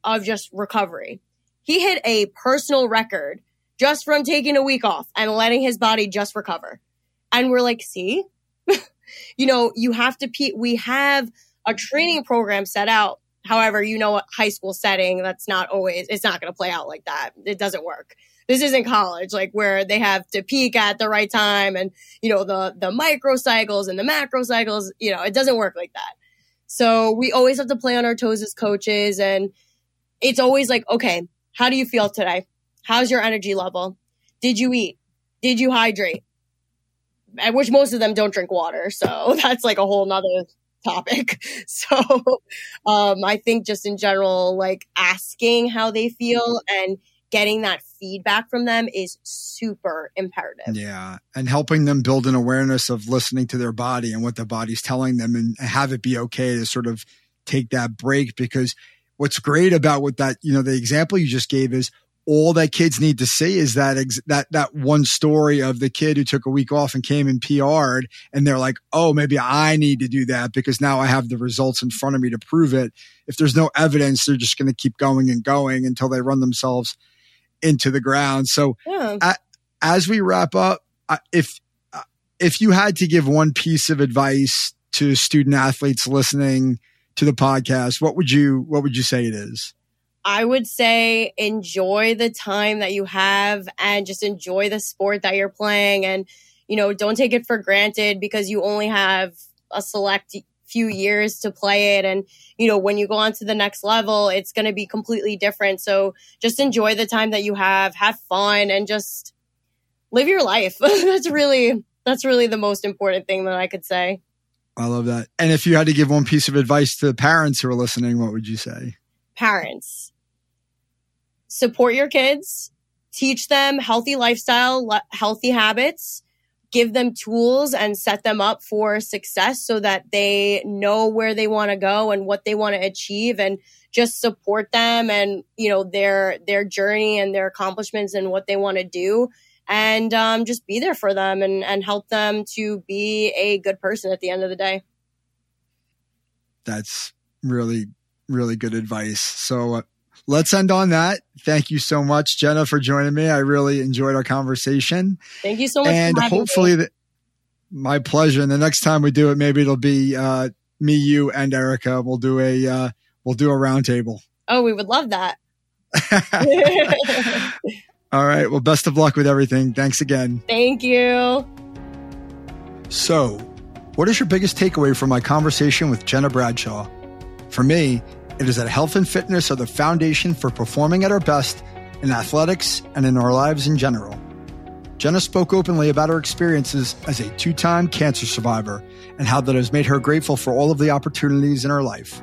of 0.03 0.23
just 0.25 0.51
recovery. 0.53 1.21
He 1.63 1.79
hit 1.79 2.03
a 2.05 2.27
personal 2.27 2.87
record 2.87 3.41
just 3.81 4.05
from 4.05 4.21
taking 4.23 4.55
a 4.57 4.61
week 4.61 4.85
off 4.85 5.07
and 5.15 5.31
letting 5.31 5.59
his 5.59 5.79
body 5.79 6.07
just 6.07 6.35
recover. 6.35 6.79
And 7.31 7.49
we're 7.49 7.61
like, 7.61 7.81
see, 7.81 8.23
you 9.37 9.47
know, 9.47 9.71
you 9.75 9.91
have 9.91 10.15
to, 10.19 10.27
pe- 10.27 10.51
we 10.55 10.75
have 10.75 11.31
a 11.65 11.73
training 11.73 12.23
program 12.23 12.67
set 12.67 12.87
out. 12.87 13.21
However, 13.43 13.81
you 13.81 13.97
know, 13.97 14.21
high 14.37 14.49
school 14.49 14.75
setting, 14.75 15.23
that's 15.23 15.47
not 15.47 15.69
always, 15.69 16.05
it's 16.11 16.23
not 16.23 16.39
going 16.39 16.53
to 16.53 16.55
play 16.55 16.69
out 16.69 16.87
like 16.87 17.05
that. 17.05 17.31
It 17.43 17.57
doesn't 17.57 17.83
work. 17.83 18.13
This 18.47 18.61
isn't 18.61 18.83
college, 18.83 19.33
like 19.33 19.49
where 19.53 19.83
they 19.83 19.97
have 19.97 20.27
to 20.27 20.43
peak 20.43 20.75
at 20.75 20.99
the 20.99 21.09
right 21.09 21.31
time 21.31 21.75
and, 21.75 21.89
you 22.21 22.29
know, 22.29 22.43
the, 22.43 22.75
the 22.77 22.91
micro 22.91 23.35
cycles 23.35 23.87
and 23.87 23.97
the 23.97 24.03
macro 24.03 24.43
cycles, 24.43 24.93
you 24.99 25.09
know, 25.09 25.23
it 25.23 25.33
doesn't 25.33 25.57
work 25.57 25.73
like 25.75 25.93
that. 25.93 26.13
So 26.67 27.13
we 27.13 27.31
always 27.31 27.57
have 27.57 27.67
to 27.69 27.75
play 27.75 27.97
on 27.97 28.05
our 28.05 28.13
toes 28.13 28.43
as 28.43 28.53
coaches. 28.53 29.19
And 29.19 29.49
it's 30.21 30.39
always 30.39 30.69
like, 30.69 30.87
okay, 30.87 31.27
how 31.53 31.71
do 31.71 31.75
you 31.75 31.85
feel 31.87 32.07
today? 32.07 32.45
How's 32.83 33.11
your 33.11 33.21
energy 33.21 33.55
level? 33.55 33.97
Did 34.41 34.59
you 34.59 34.73
eat? 34.73 34.97
Did 35.41 35.59
you 35.59 35.71
hydrate? 35.71 36.23
Which 37.51 37.71
most 37.71 37.93
of 37.93 37.99
them 37.99 38.13
don't 38.13 38.33
drink 38.33 38.51
water. 38.51 38.89
So 38.89 39.37
that's 39.41 39.63
like 39.63 39.77
a 39.77 39.85
whole 39.85 40.05
nother 40.05 40.45
topic. 40.83 41.43
So 41.67 41.95
um, 42.85 43.23
I 43.23 43.37
think 43.43 43.65
just 43.65 43.85
in 43.85 43.97
general, 43.97 44.55
like 44.55 44.87
asking 44.95 45.69
how 45.69 45.91
they 45.91 46.09
feel 46.09 46.61
and 46.69 46.97
getting 47.31 47.61
that 47.61 47.81
feedback 47.99 48.49
from 48.49 48.65
them 48.65 48.87
is 48.93 49.17
super 49.23 50.11
imperative. 50.15 50.75
Yeah. 50.75 51.17
And 51.35 51.49
helping 51.49 51.85
them 51.85 52.01
build 52.01 52.27
an 52.27 52.35
awareness 52.35 52.89
of 52.89 53.07
listening 53.07 53.47
to 53.47 53.57
their 53.57 53.71
body 53.71 54.13
and 54.13 54.21
what 54.21 54.35
the 54.35 54.45
body's 54.45 54.81
telling 54.81 55.17
them 55.17 55.35
and 55.35 55.57
have 55.59 55.91
it 55.91 56.01
be 56.01 56.17
okay 56.17 56.55
to 56.55 56.65
sort 56.65 56.87
of 56.87 57.05
take 57.45 57.69
that 57.69 57.97
break 57.97 58.35
because 58.35 58.75
what's 59.17 59.39
great 59.39 59.73
about 59.73 60.01
what 60.01 60.17
that, 60.17 60.37
you 60.41 60.53
know, 60.53 60.61
the 60.61 60.75
example 60.75 61.17
you 61.17 61.27
just 61.27 61.49
gave 61.49 61.73
is 61.73 61.89
all 62.27 62.53
that 62.53 62.71
kids 62.71 62.99
need 62.99 63.17
to 63.17 63.25
see 63.25 63.57
is 63.57 63.73
that 63.73 63.97
ex- 63.97 64.21
that 64.27 64.47
that 64.51 64.75
one 64.75 65.03
story 65.05 65.59
of 65.61 65.79
the 65.79 65.89
kid 65.89 66.17
who 66.17 66.23
took 66.23 66.45
a 66.45 66.51
week 66.51 66.71
off 66.71 66.93
and 66.93 67.03
came 67.03 67.27
and 67.27 67.41
PR'd, 67.41 68.07
and 68.31 68.45
they're 68.45 68.59
like, 68.59 68.77
"Oh, 68.93 69.13
maybe 69.13 69.39
I 69.39 69.75
need 69.75 69.99
to 69.99 70.07
do 70.07 70.25
that 70.27 70.53
because 70.53 70.79
now 70.79 70.99
I 70.99 71.07
have 71.07 71.29
the 71.29 71.37
results 71.37 71.81
in 71.81 71.89
front 71.89 72.15
of 72.15 72.21
me 72.21 72.29
to 72.29 72.39
prove 72.39 72.73
it." 72.73 72.93
If 73.27 73.37
there's 73.37 73.55
no 73.55 73.71
evidence, 73.75 74.25
they're 74.25 74.37
just 74.37 74.57
going 74.57 74.67
to 74.67 74.75
keep 74.75 74.97
going 74.97 75.29
and 75.29 75.43
going 75.43 75.85
until 75.85 76.09
they 76.09 76.21
run 76.21 76.41
themselves 76.41 76.95
into 77.61 77.89
the 77.89 78.01
ground. 78.01 78.47
So, 78.47 78.77
yeah. 78.85 79.17
as 79.81 80.07
we 80.07 80.21
wrap 80.21 80.53
up, 80.53 80.85
if 81.31 81.59
uh, 81.91 82.03
if 82.39 82.61
you 82.61 82.71
had 82.71 82.95
to 82.97 83.07
give 83.07 83.27
one 83.27 83.51
piece 83.53 83.89
of 83.89 83.99
advice 83.99 84.73
to 84.93 85.15
student 85.15 85.55
athletes 85.55 86.07
listening 86.07 86.79
to 87.15 87.25
the 87.25 87.33
podcast, 87.33 88.01
what 88.01 88.15
would 88.15 88.29
you 88.29 88.63
what 88.67 88.83
would 88.83 88.95
you 88.95 89.03
say 89.03 89.25
it 89.25 89.33
is? 89.33 89.73
I 90.23 90.45
would 90.45 90.67
say 90.67 91.33
enjoy 91.37 92.15
the 92.15 92.29
time 92.29 92.79
that 92.79 92.93
you 92.93 93.05
have 93.05 93.67
and 93.79 94.05
just 94.05 94.23
enjoy 94.23 94.69
the 94.69 94.79
sport 94.79 95.23
that 95.23 95.35
you're 95.35 95.49
playing. 95.49 96.05
And 96.05 96.27
you 96.67 96.77
know 96.77 96.93
don't 96.93 97.15
take 97.15 97.33
it 97.33 97.45
for 97.45 97.57
granted 97.57 98.19
because 98.19 98.49
you 98.49 98.63
only 98.63 98.87
have 98.87 99.33
a 99.71 99.81
select 99.81 100.35
few 100.65 100.87
years 100.87 101.39
to 101.39 101.51
play 101.51 101.97
it. 101.97 102.05
And 102.05 102.23
you 102.57 102.67
know 102.67 102.77
when 102.77 102.97
you 102.97 103.07
go 103.07 103.15
on 103.15 103.33
to 103.33 103.45
the 103.45 103.55
next 103.55 103.83
level 103.83 104.29
it's 104.29 104.51
going 104.51 104.65
to 104.65 104.73
be 104.73 104.85
completely 104.85 105.35
different. 105.35 105.81
So 105.81 106.13
just 106.41 106.59
enjoy 106.59 106.95
the 106.95 107.05
time 107.05 107.31
that 107.31 107.43
you 107.43 107.55
have 107.55 107.95
have 107.95 108.19
fun 108.29 108.69
and 108.69 108.87
just 108.87 109.33
live 110.11 110.27
your 110.27 110.43
life. 110.43 110.77
That's 110.79 111.29
really 111.29 111.83
that's 112.03 112.25
really 112.25 112.47
the 112.47 112.57
most 112.57 112.83
important 112.83 113.27
thing 113.27 113.45
that 113.45 113.53
i 113.53 113.67
could 113.67 113.85
say. 113.85 114.21
I 114.77 114.87
love 114.87 115.05
that. 115.05 115.27
And 115.37 115.51
if 115.51 115.67
you 115.67 115.75
had 115.75 115.87
to 115.87 115.93
give 115.93 116.09
one 116.09 116.25
piece 116.25 116.47
of 116.47 116.55
advice 116.55 116.95
to 116.97 117.05
the 117.05 117.13
parents 117.13 117.61
who 117.61 117.69
are 117.69 117.75
listening 117.75 118.17
what 118.19 118.31
would 118.31 118.47
you 118.47 118.57
say? 118.57 118.95
Parents 119.35 120.10
support 121.51 121.93
your 121.93 122.07
kids, 122.07 122.71
teach 123.11 123.49
them 123.49 123.77
healthy 123.77 124.15
lifestyle, 124.15 124.87
le- 124.87 125.03
healthy 125.11 125.49
habits, 125.49 126.23
give 126.71 126.93
them 126.93 127.13
tools 127.13 127.73
and 127.73 127.97
set 127.97 128.23
them 128.23 128.39
up 128.39 128.63
for 128.63 129.01
success 129.01 129.61
so 129.61 129.77
that 129.77 130.05
they 130.13 130.63
know 130.65 131.07
where 131.07 131.35
they 131.35 131.47
want 131.47 131.69
to 131.69 131.75
go 131.75 132.11
and 132.11 132.25
what 132.25 132.45
they 132.45 132.55
want 132.55 132.73
to 132.73 132.79
achieve 132.79 133.37
and 133.37 133.59
just 133.91 134.21
support 134.21 134.71
them 134.71 135.09
and 135.09 135.43
you 135.57 135.67
know 135.67 135.83
their 135.83 136.37
their 136.47 136.63
journey 136.63 137.19
and 137.19 137.35
their 137.35 137.47
accomplishments 137.47 138.13
and 138.13 138.31
what 138.31 138.47
they 138.47 138.55
want 138.55 138.77
to 138.77 138.85
do 138.85 139.27
and 139.67 140.13
um, 140.13 140.45
just 140.45 140.65
be 140.65 140.79
there 140.79 140.95
for 140.95 141.13
them 141.13 141.41
and 141.41 141.65
and 141.65 141.83
help 141.83 142.07
them 142.07 142.45
to 142.45 142.79
be 142.87 143.33
a 143.35 143.57
good 143.57 143.81
person 143.81 144.09
at 144.09 144.21
the 144.21 144.29
end 144.29 144.43
of 144.43 144.49
the 144.49 144.55
day. 144.55 144.83
That's 146.63 147.11
really 147.43 147.87
really 148.29 148.55
good 148.55 148.73
advice. 148.73 149.19
So 149.19 149.73
uh, 149.73 149.81
let's 150.27 150.53
end 150.53 150.71
on 150.71 150.89
that. 150.89 151.21
Thank 151.41 151.71
you 151.71 151.79
so 151.79 152.03
much, 152.03 152.37
Gena, 152.37 152.65
for 152.65 152.79
joining 152.79 153.13
me. 153.13 153.29
I 153.29 153.37
really 153.39 153.81
enjoyed 153.81 154.15
our 154.15 154.23
conversation. 154.23 155.17
Thank 155.41 155.59
you 155.59 155.67
so 155.67 155.83
much. 155.83 155.93
And 155.93 156.17
hopefully, 156.17 156.75
the, 156.75 156.89
my 157.71 157.99
pleasure. 157.99 158.41
And 158.41 158.51
the 158.51 158.57
next 158.57 158.81
time 158.81 159.01
we 159.01 159.11
do 159.11 159.31
it, 159.31 159.37
maybe 159.37 159.61
it'll 159.61 159.77
be 159.77 160.15
uh, 160.15 160.49
me, 160.79 160.95
you, 160.95 161.31
and 161.31 161.53
Erica. 161.53 162.01
We'll 162.01 162.17
do 162.17 162.39
a 162.39 162.67
uh, 162.67 162.89
we'll 163.23 163.35
do 163.35 163.49
a 163.49 163.55
roundtable. 163.55 164.19
Oh, 164.47 164.61
we 164.61 164.73
would 164.73 164.87
love 164.87 165.09
that. 165.09 165.37
All 168.11 168.25
right. 168.25 168.49
Well, 168.51 168.59
best 168.59 168.87
of 168.87 168.97
luck 168.97 169.15
with 169.15 169.27
everything. 169.27 169.73
Thanks 169.73 170.01
again. 170.01 170.43
Thank 170.47 170.83
you. 170.83 171.47
So, 172.89 173.37
what 173.95 174.09
is 174.09 174.19
your 174.19 174.27
biggest 174.27 174.57
takeaway 174.57 174.95
from 174.95 175.09
my 175.09 175.21
conversation 175.21 175.89
with 175.89 176.05
Gena 176.05 176.29
Bradshaw? 176.29 176.89
For 177.49 177.63
me, 177.63 178.01
it 178.41 178.49
is 178.49 178.55
that 178.55 178.67
health 178.67 178.95
and 178.95 179.07
fitness 179.07 179.51
are 179.51 179.55
the 179.55 179.67
foundation 179.67 180.33
for 180.33 180.49
performing 180.49 181.03
at 181.03 181.11
our 181.11 181.19
best 181.19 181.63
in 182.01 182.09
athletics 182.09 182.81
and 182.95 183.05
in 183.05 183.15
our 183.15 183.31
lives 183.31 183.67
in 183.67 183.77
general. 183.77 184.19
Gena 184.97 185.21
spoke 185.21 185.53
openly 185.53 185.89
about 185.89 186.09
her 186.09 186.17
experiences 186.17 186.95
as 187.07 187.19
a 187.19 187.29
two 187.37 187.53
time 187.53 187.87
cancer 187.87 188.25
survivor 188.25 188.83
and 189.19 189.27
how 189.27 189.41
that 189.41 189.53
has 189.53 189.71
made 189.71 189.85
her 189.85 189.99
grateful 189.99 190.35
for 190.35 190.53
all 190.53 190.71
of 190.71 190.79
the 190.79 190.89
opportunities 190.89 191.65
in 191.65 191.69
her 191.69 191.83
life. 191.83 192.19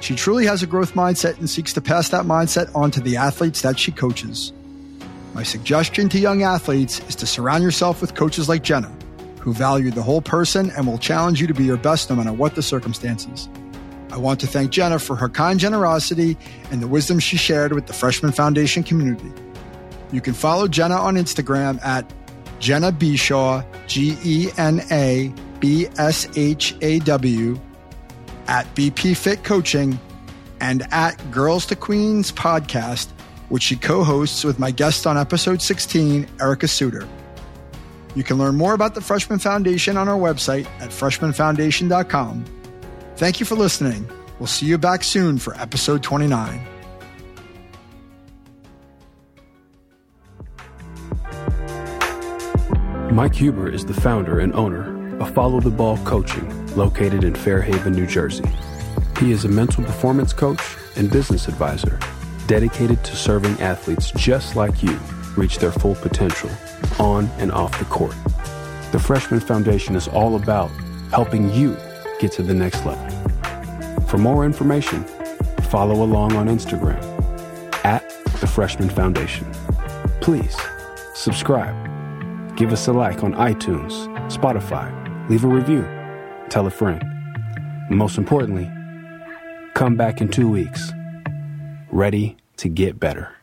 She 0.00 0.14
truly 0.14 0.44
has 0.44 0.62
a 0.62 0.66
growth 0.66 0.92
mindset 0.92 1.38
and 1.38 1.48
seeks 1.48 1.72
to 1.72 1.80
pass 1.80 2.10
that 2.10 2.26
mindset 2.26 2.70
on 2.76 2.90
to 2.90 3.00
the 3.00 3.16
athletes 3.16 3.62
that 3.62 3.78
she 3.78 3.90
coaches. 3.90 4.52
My 5.32 5.44
suggestion 5.44 6.10
to 6.10 6.18
young 6.18 6.42
athletes 6.42 7.00
is 7.08 7.16
to 7.16 7.26
surround 7.26 7.64
yourself 7.64 8.02
with 8.02 8.14
coaches 8.14 8.50
like 8.50 8.62
Gena, 8.62 8.94
who 9.40 9.54
value 9.54 9.90
the 9.90 10.02
whole 10.02 10.20
person 10.20 10.70
and 10.72 10.86
will 10.86 10.98
challenge 10.98 11.40
you 11.40 11.46
to 11.46 11.54
be 11.54 11.64
your 11.64 11.78
best 11.78 12.10
no 12.10 12.16
matter 12.16 12.34
what 12.34 12.54
the 12.54 12.62
circumstances. 12.62 13.48
I 14.10 14.16
want 14.16 14.40
to 14.40 14.46
thank 14.46 14.70
Gena 14.70 14.98
for 14.98 15.16
her 15.16 15.28
kind 15.28 15.60
generosity 15.60 16.36
and 16.70 16.82
the 16.82 16.88
wisdom 16.88 17.18
she 17.18 17.36
shared 17.36 17.72
with 17.72 17.86
the 17.86 17.92
Freshman 17.92 18.32
Foundation 18.32 18.82
community. 18.82 19.32
You 20.12 20.20
can 20.20 20.34
follow 20.34 20.68
Gena 20.68 20.94
on 20.94 21.16
Instagram 21.16 21.82
at 21.84 22.10
Gena 22.58 22.90
Bshaw, 22.90 23.64
G 23.86 24.16
E 24.24 24.48
N 24.56 24.82
A 24.90 25.32
B 25.60 25.86
S 25.98 26.26
H 26.36 26.74
A 26.80 26.98
W, 27.00 27.60
at 28.46 28.74
BP 28.74 29.16
Fit 29.16 29.44
Coaching, 29.44 29.98
and 30.60 30.86
at 30.90 31.30
Girls 31.30 31.66
to 31.66 31.76
Queens 31.76 32.32
podcast, 32.32 33.08
which 33.50 33.64
she 33.64 33.76
co 33.76 34.02
hosts 34.02 34.44
with 34.44 34.58
my 34.58 34.70
guest 34.70 35.06
on 35.06 35.18
episode 35.18 35.60
16, 35.60 36.26
Erica 36.40 36.66
Suter. 36.66 37.06
You 38.14 38.24
can 38.24 38.38
learn 38.38 38.56
more 38.56 38.72
about 38.72 38.94
the 38.94 39.02
Freshman 39.02 39.38
Foundation 39.38 39.98
on 39.98 40.08
our 40.08 40.18
website 40.18 40.66
at 40.80 40.90
freshmanfoundation.com 40.90 42.57
Thank 43.18 43.40
you 43.40 43.46
for 43.46 43.56
listening. 43.56 44.08
We'll 44.38 44.46
see 44.46 44.66
you 44.66 44.78
back 44.78 45.02
soon 45.02 45.38
for 45.38 45.52
episode 45.56 46.04
29. 46.04 46.64
Mike 53.10 53.34
Huber 53.34 53.68
is 53.68 53.84
the 53.84 53.92
founder 53.92 54.38
and 54.38 54.54
owner 54.54 55.18
of 55.18 55.34
Follow 55.34 55.58
the 55.58 55.68
Ball 55.68 55.96
Coaching, 56.04 56.76
located 56.76 57.24
in 57.24 57.34
Fair 57.34 57.60
Haven, 57.60 57.92
New 57.92 58.06
Jersey. 58.06 58.48
He 59.18 59.32
is 59.32 59.44
a 59.44 59.48
mental 59.48 59.82
performance 59.82 60.32
coach 60.32 60.76
and 60.94 61.10
business 61.10 61.48
advisor 61.48 61.98
dedicated 62.46 63.02
to 63.02 63.16
serving 63.16 63.60
athletes 63.60 64.12
just 64.12 64.54
like 64.54 64.80
you 64.80 64.96
reach 65.36 65.58
their 65.58 65.72
full 65.72 65.96
potential 65.96 66.50
on 67.00 67.26
and 67.38 67.50
off 67.50 67.76
the 67.80 67.84
court. 67.86 68.14
The 68.92 69.00
Freshman 69.00 69.40
Foundation 69.40 69.96
is 69.96 70.06
all 70.06 70.36
about 70.36 70.70
helping 71.10 71.52
you 71.52 71.76
get 72.18 72.32
to 72.32 72.42
the 72.42 72.54
next 72.54 72.84
level. 72.84 73.08
For 74.06 74.18
more 74.18 74.44
information, 74.44 75.04
follow 75.70 76.02
along 76.02 76.34
on 76.34 76.48
Instagram 76.48 77.02
at 77.84 78.08
the 78.40 78.46
Freshman 78.46 78.88
Foundation. 78.88 79.46
Please 80.20 80.56
subscribe, 81.14 81.74
give 82.56 82.72
us 82.72 82.86
a 82.88 82.92
like 82.92 83.22
on 83.22 83.34
iTunes, 83.34 83.92
Spotify, 84.30 84.90
leave 85.28 85.44
a 85.44 85.48
review, 85.48 85.82
tell 86.48 86.66
a 86.66 86.70
friend. 86.70 87.02
Most 87.90 88.18
importantly, 88.18 88.70
come 89.74 89.96
back 89.96 90.20
in 90.20 90.28
two 90.28 90.48
weeks, 90.48 90.92
ready 91.90 92.36
to 92.56 92.68
get 92.68 92.98
better. 92.98 93.37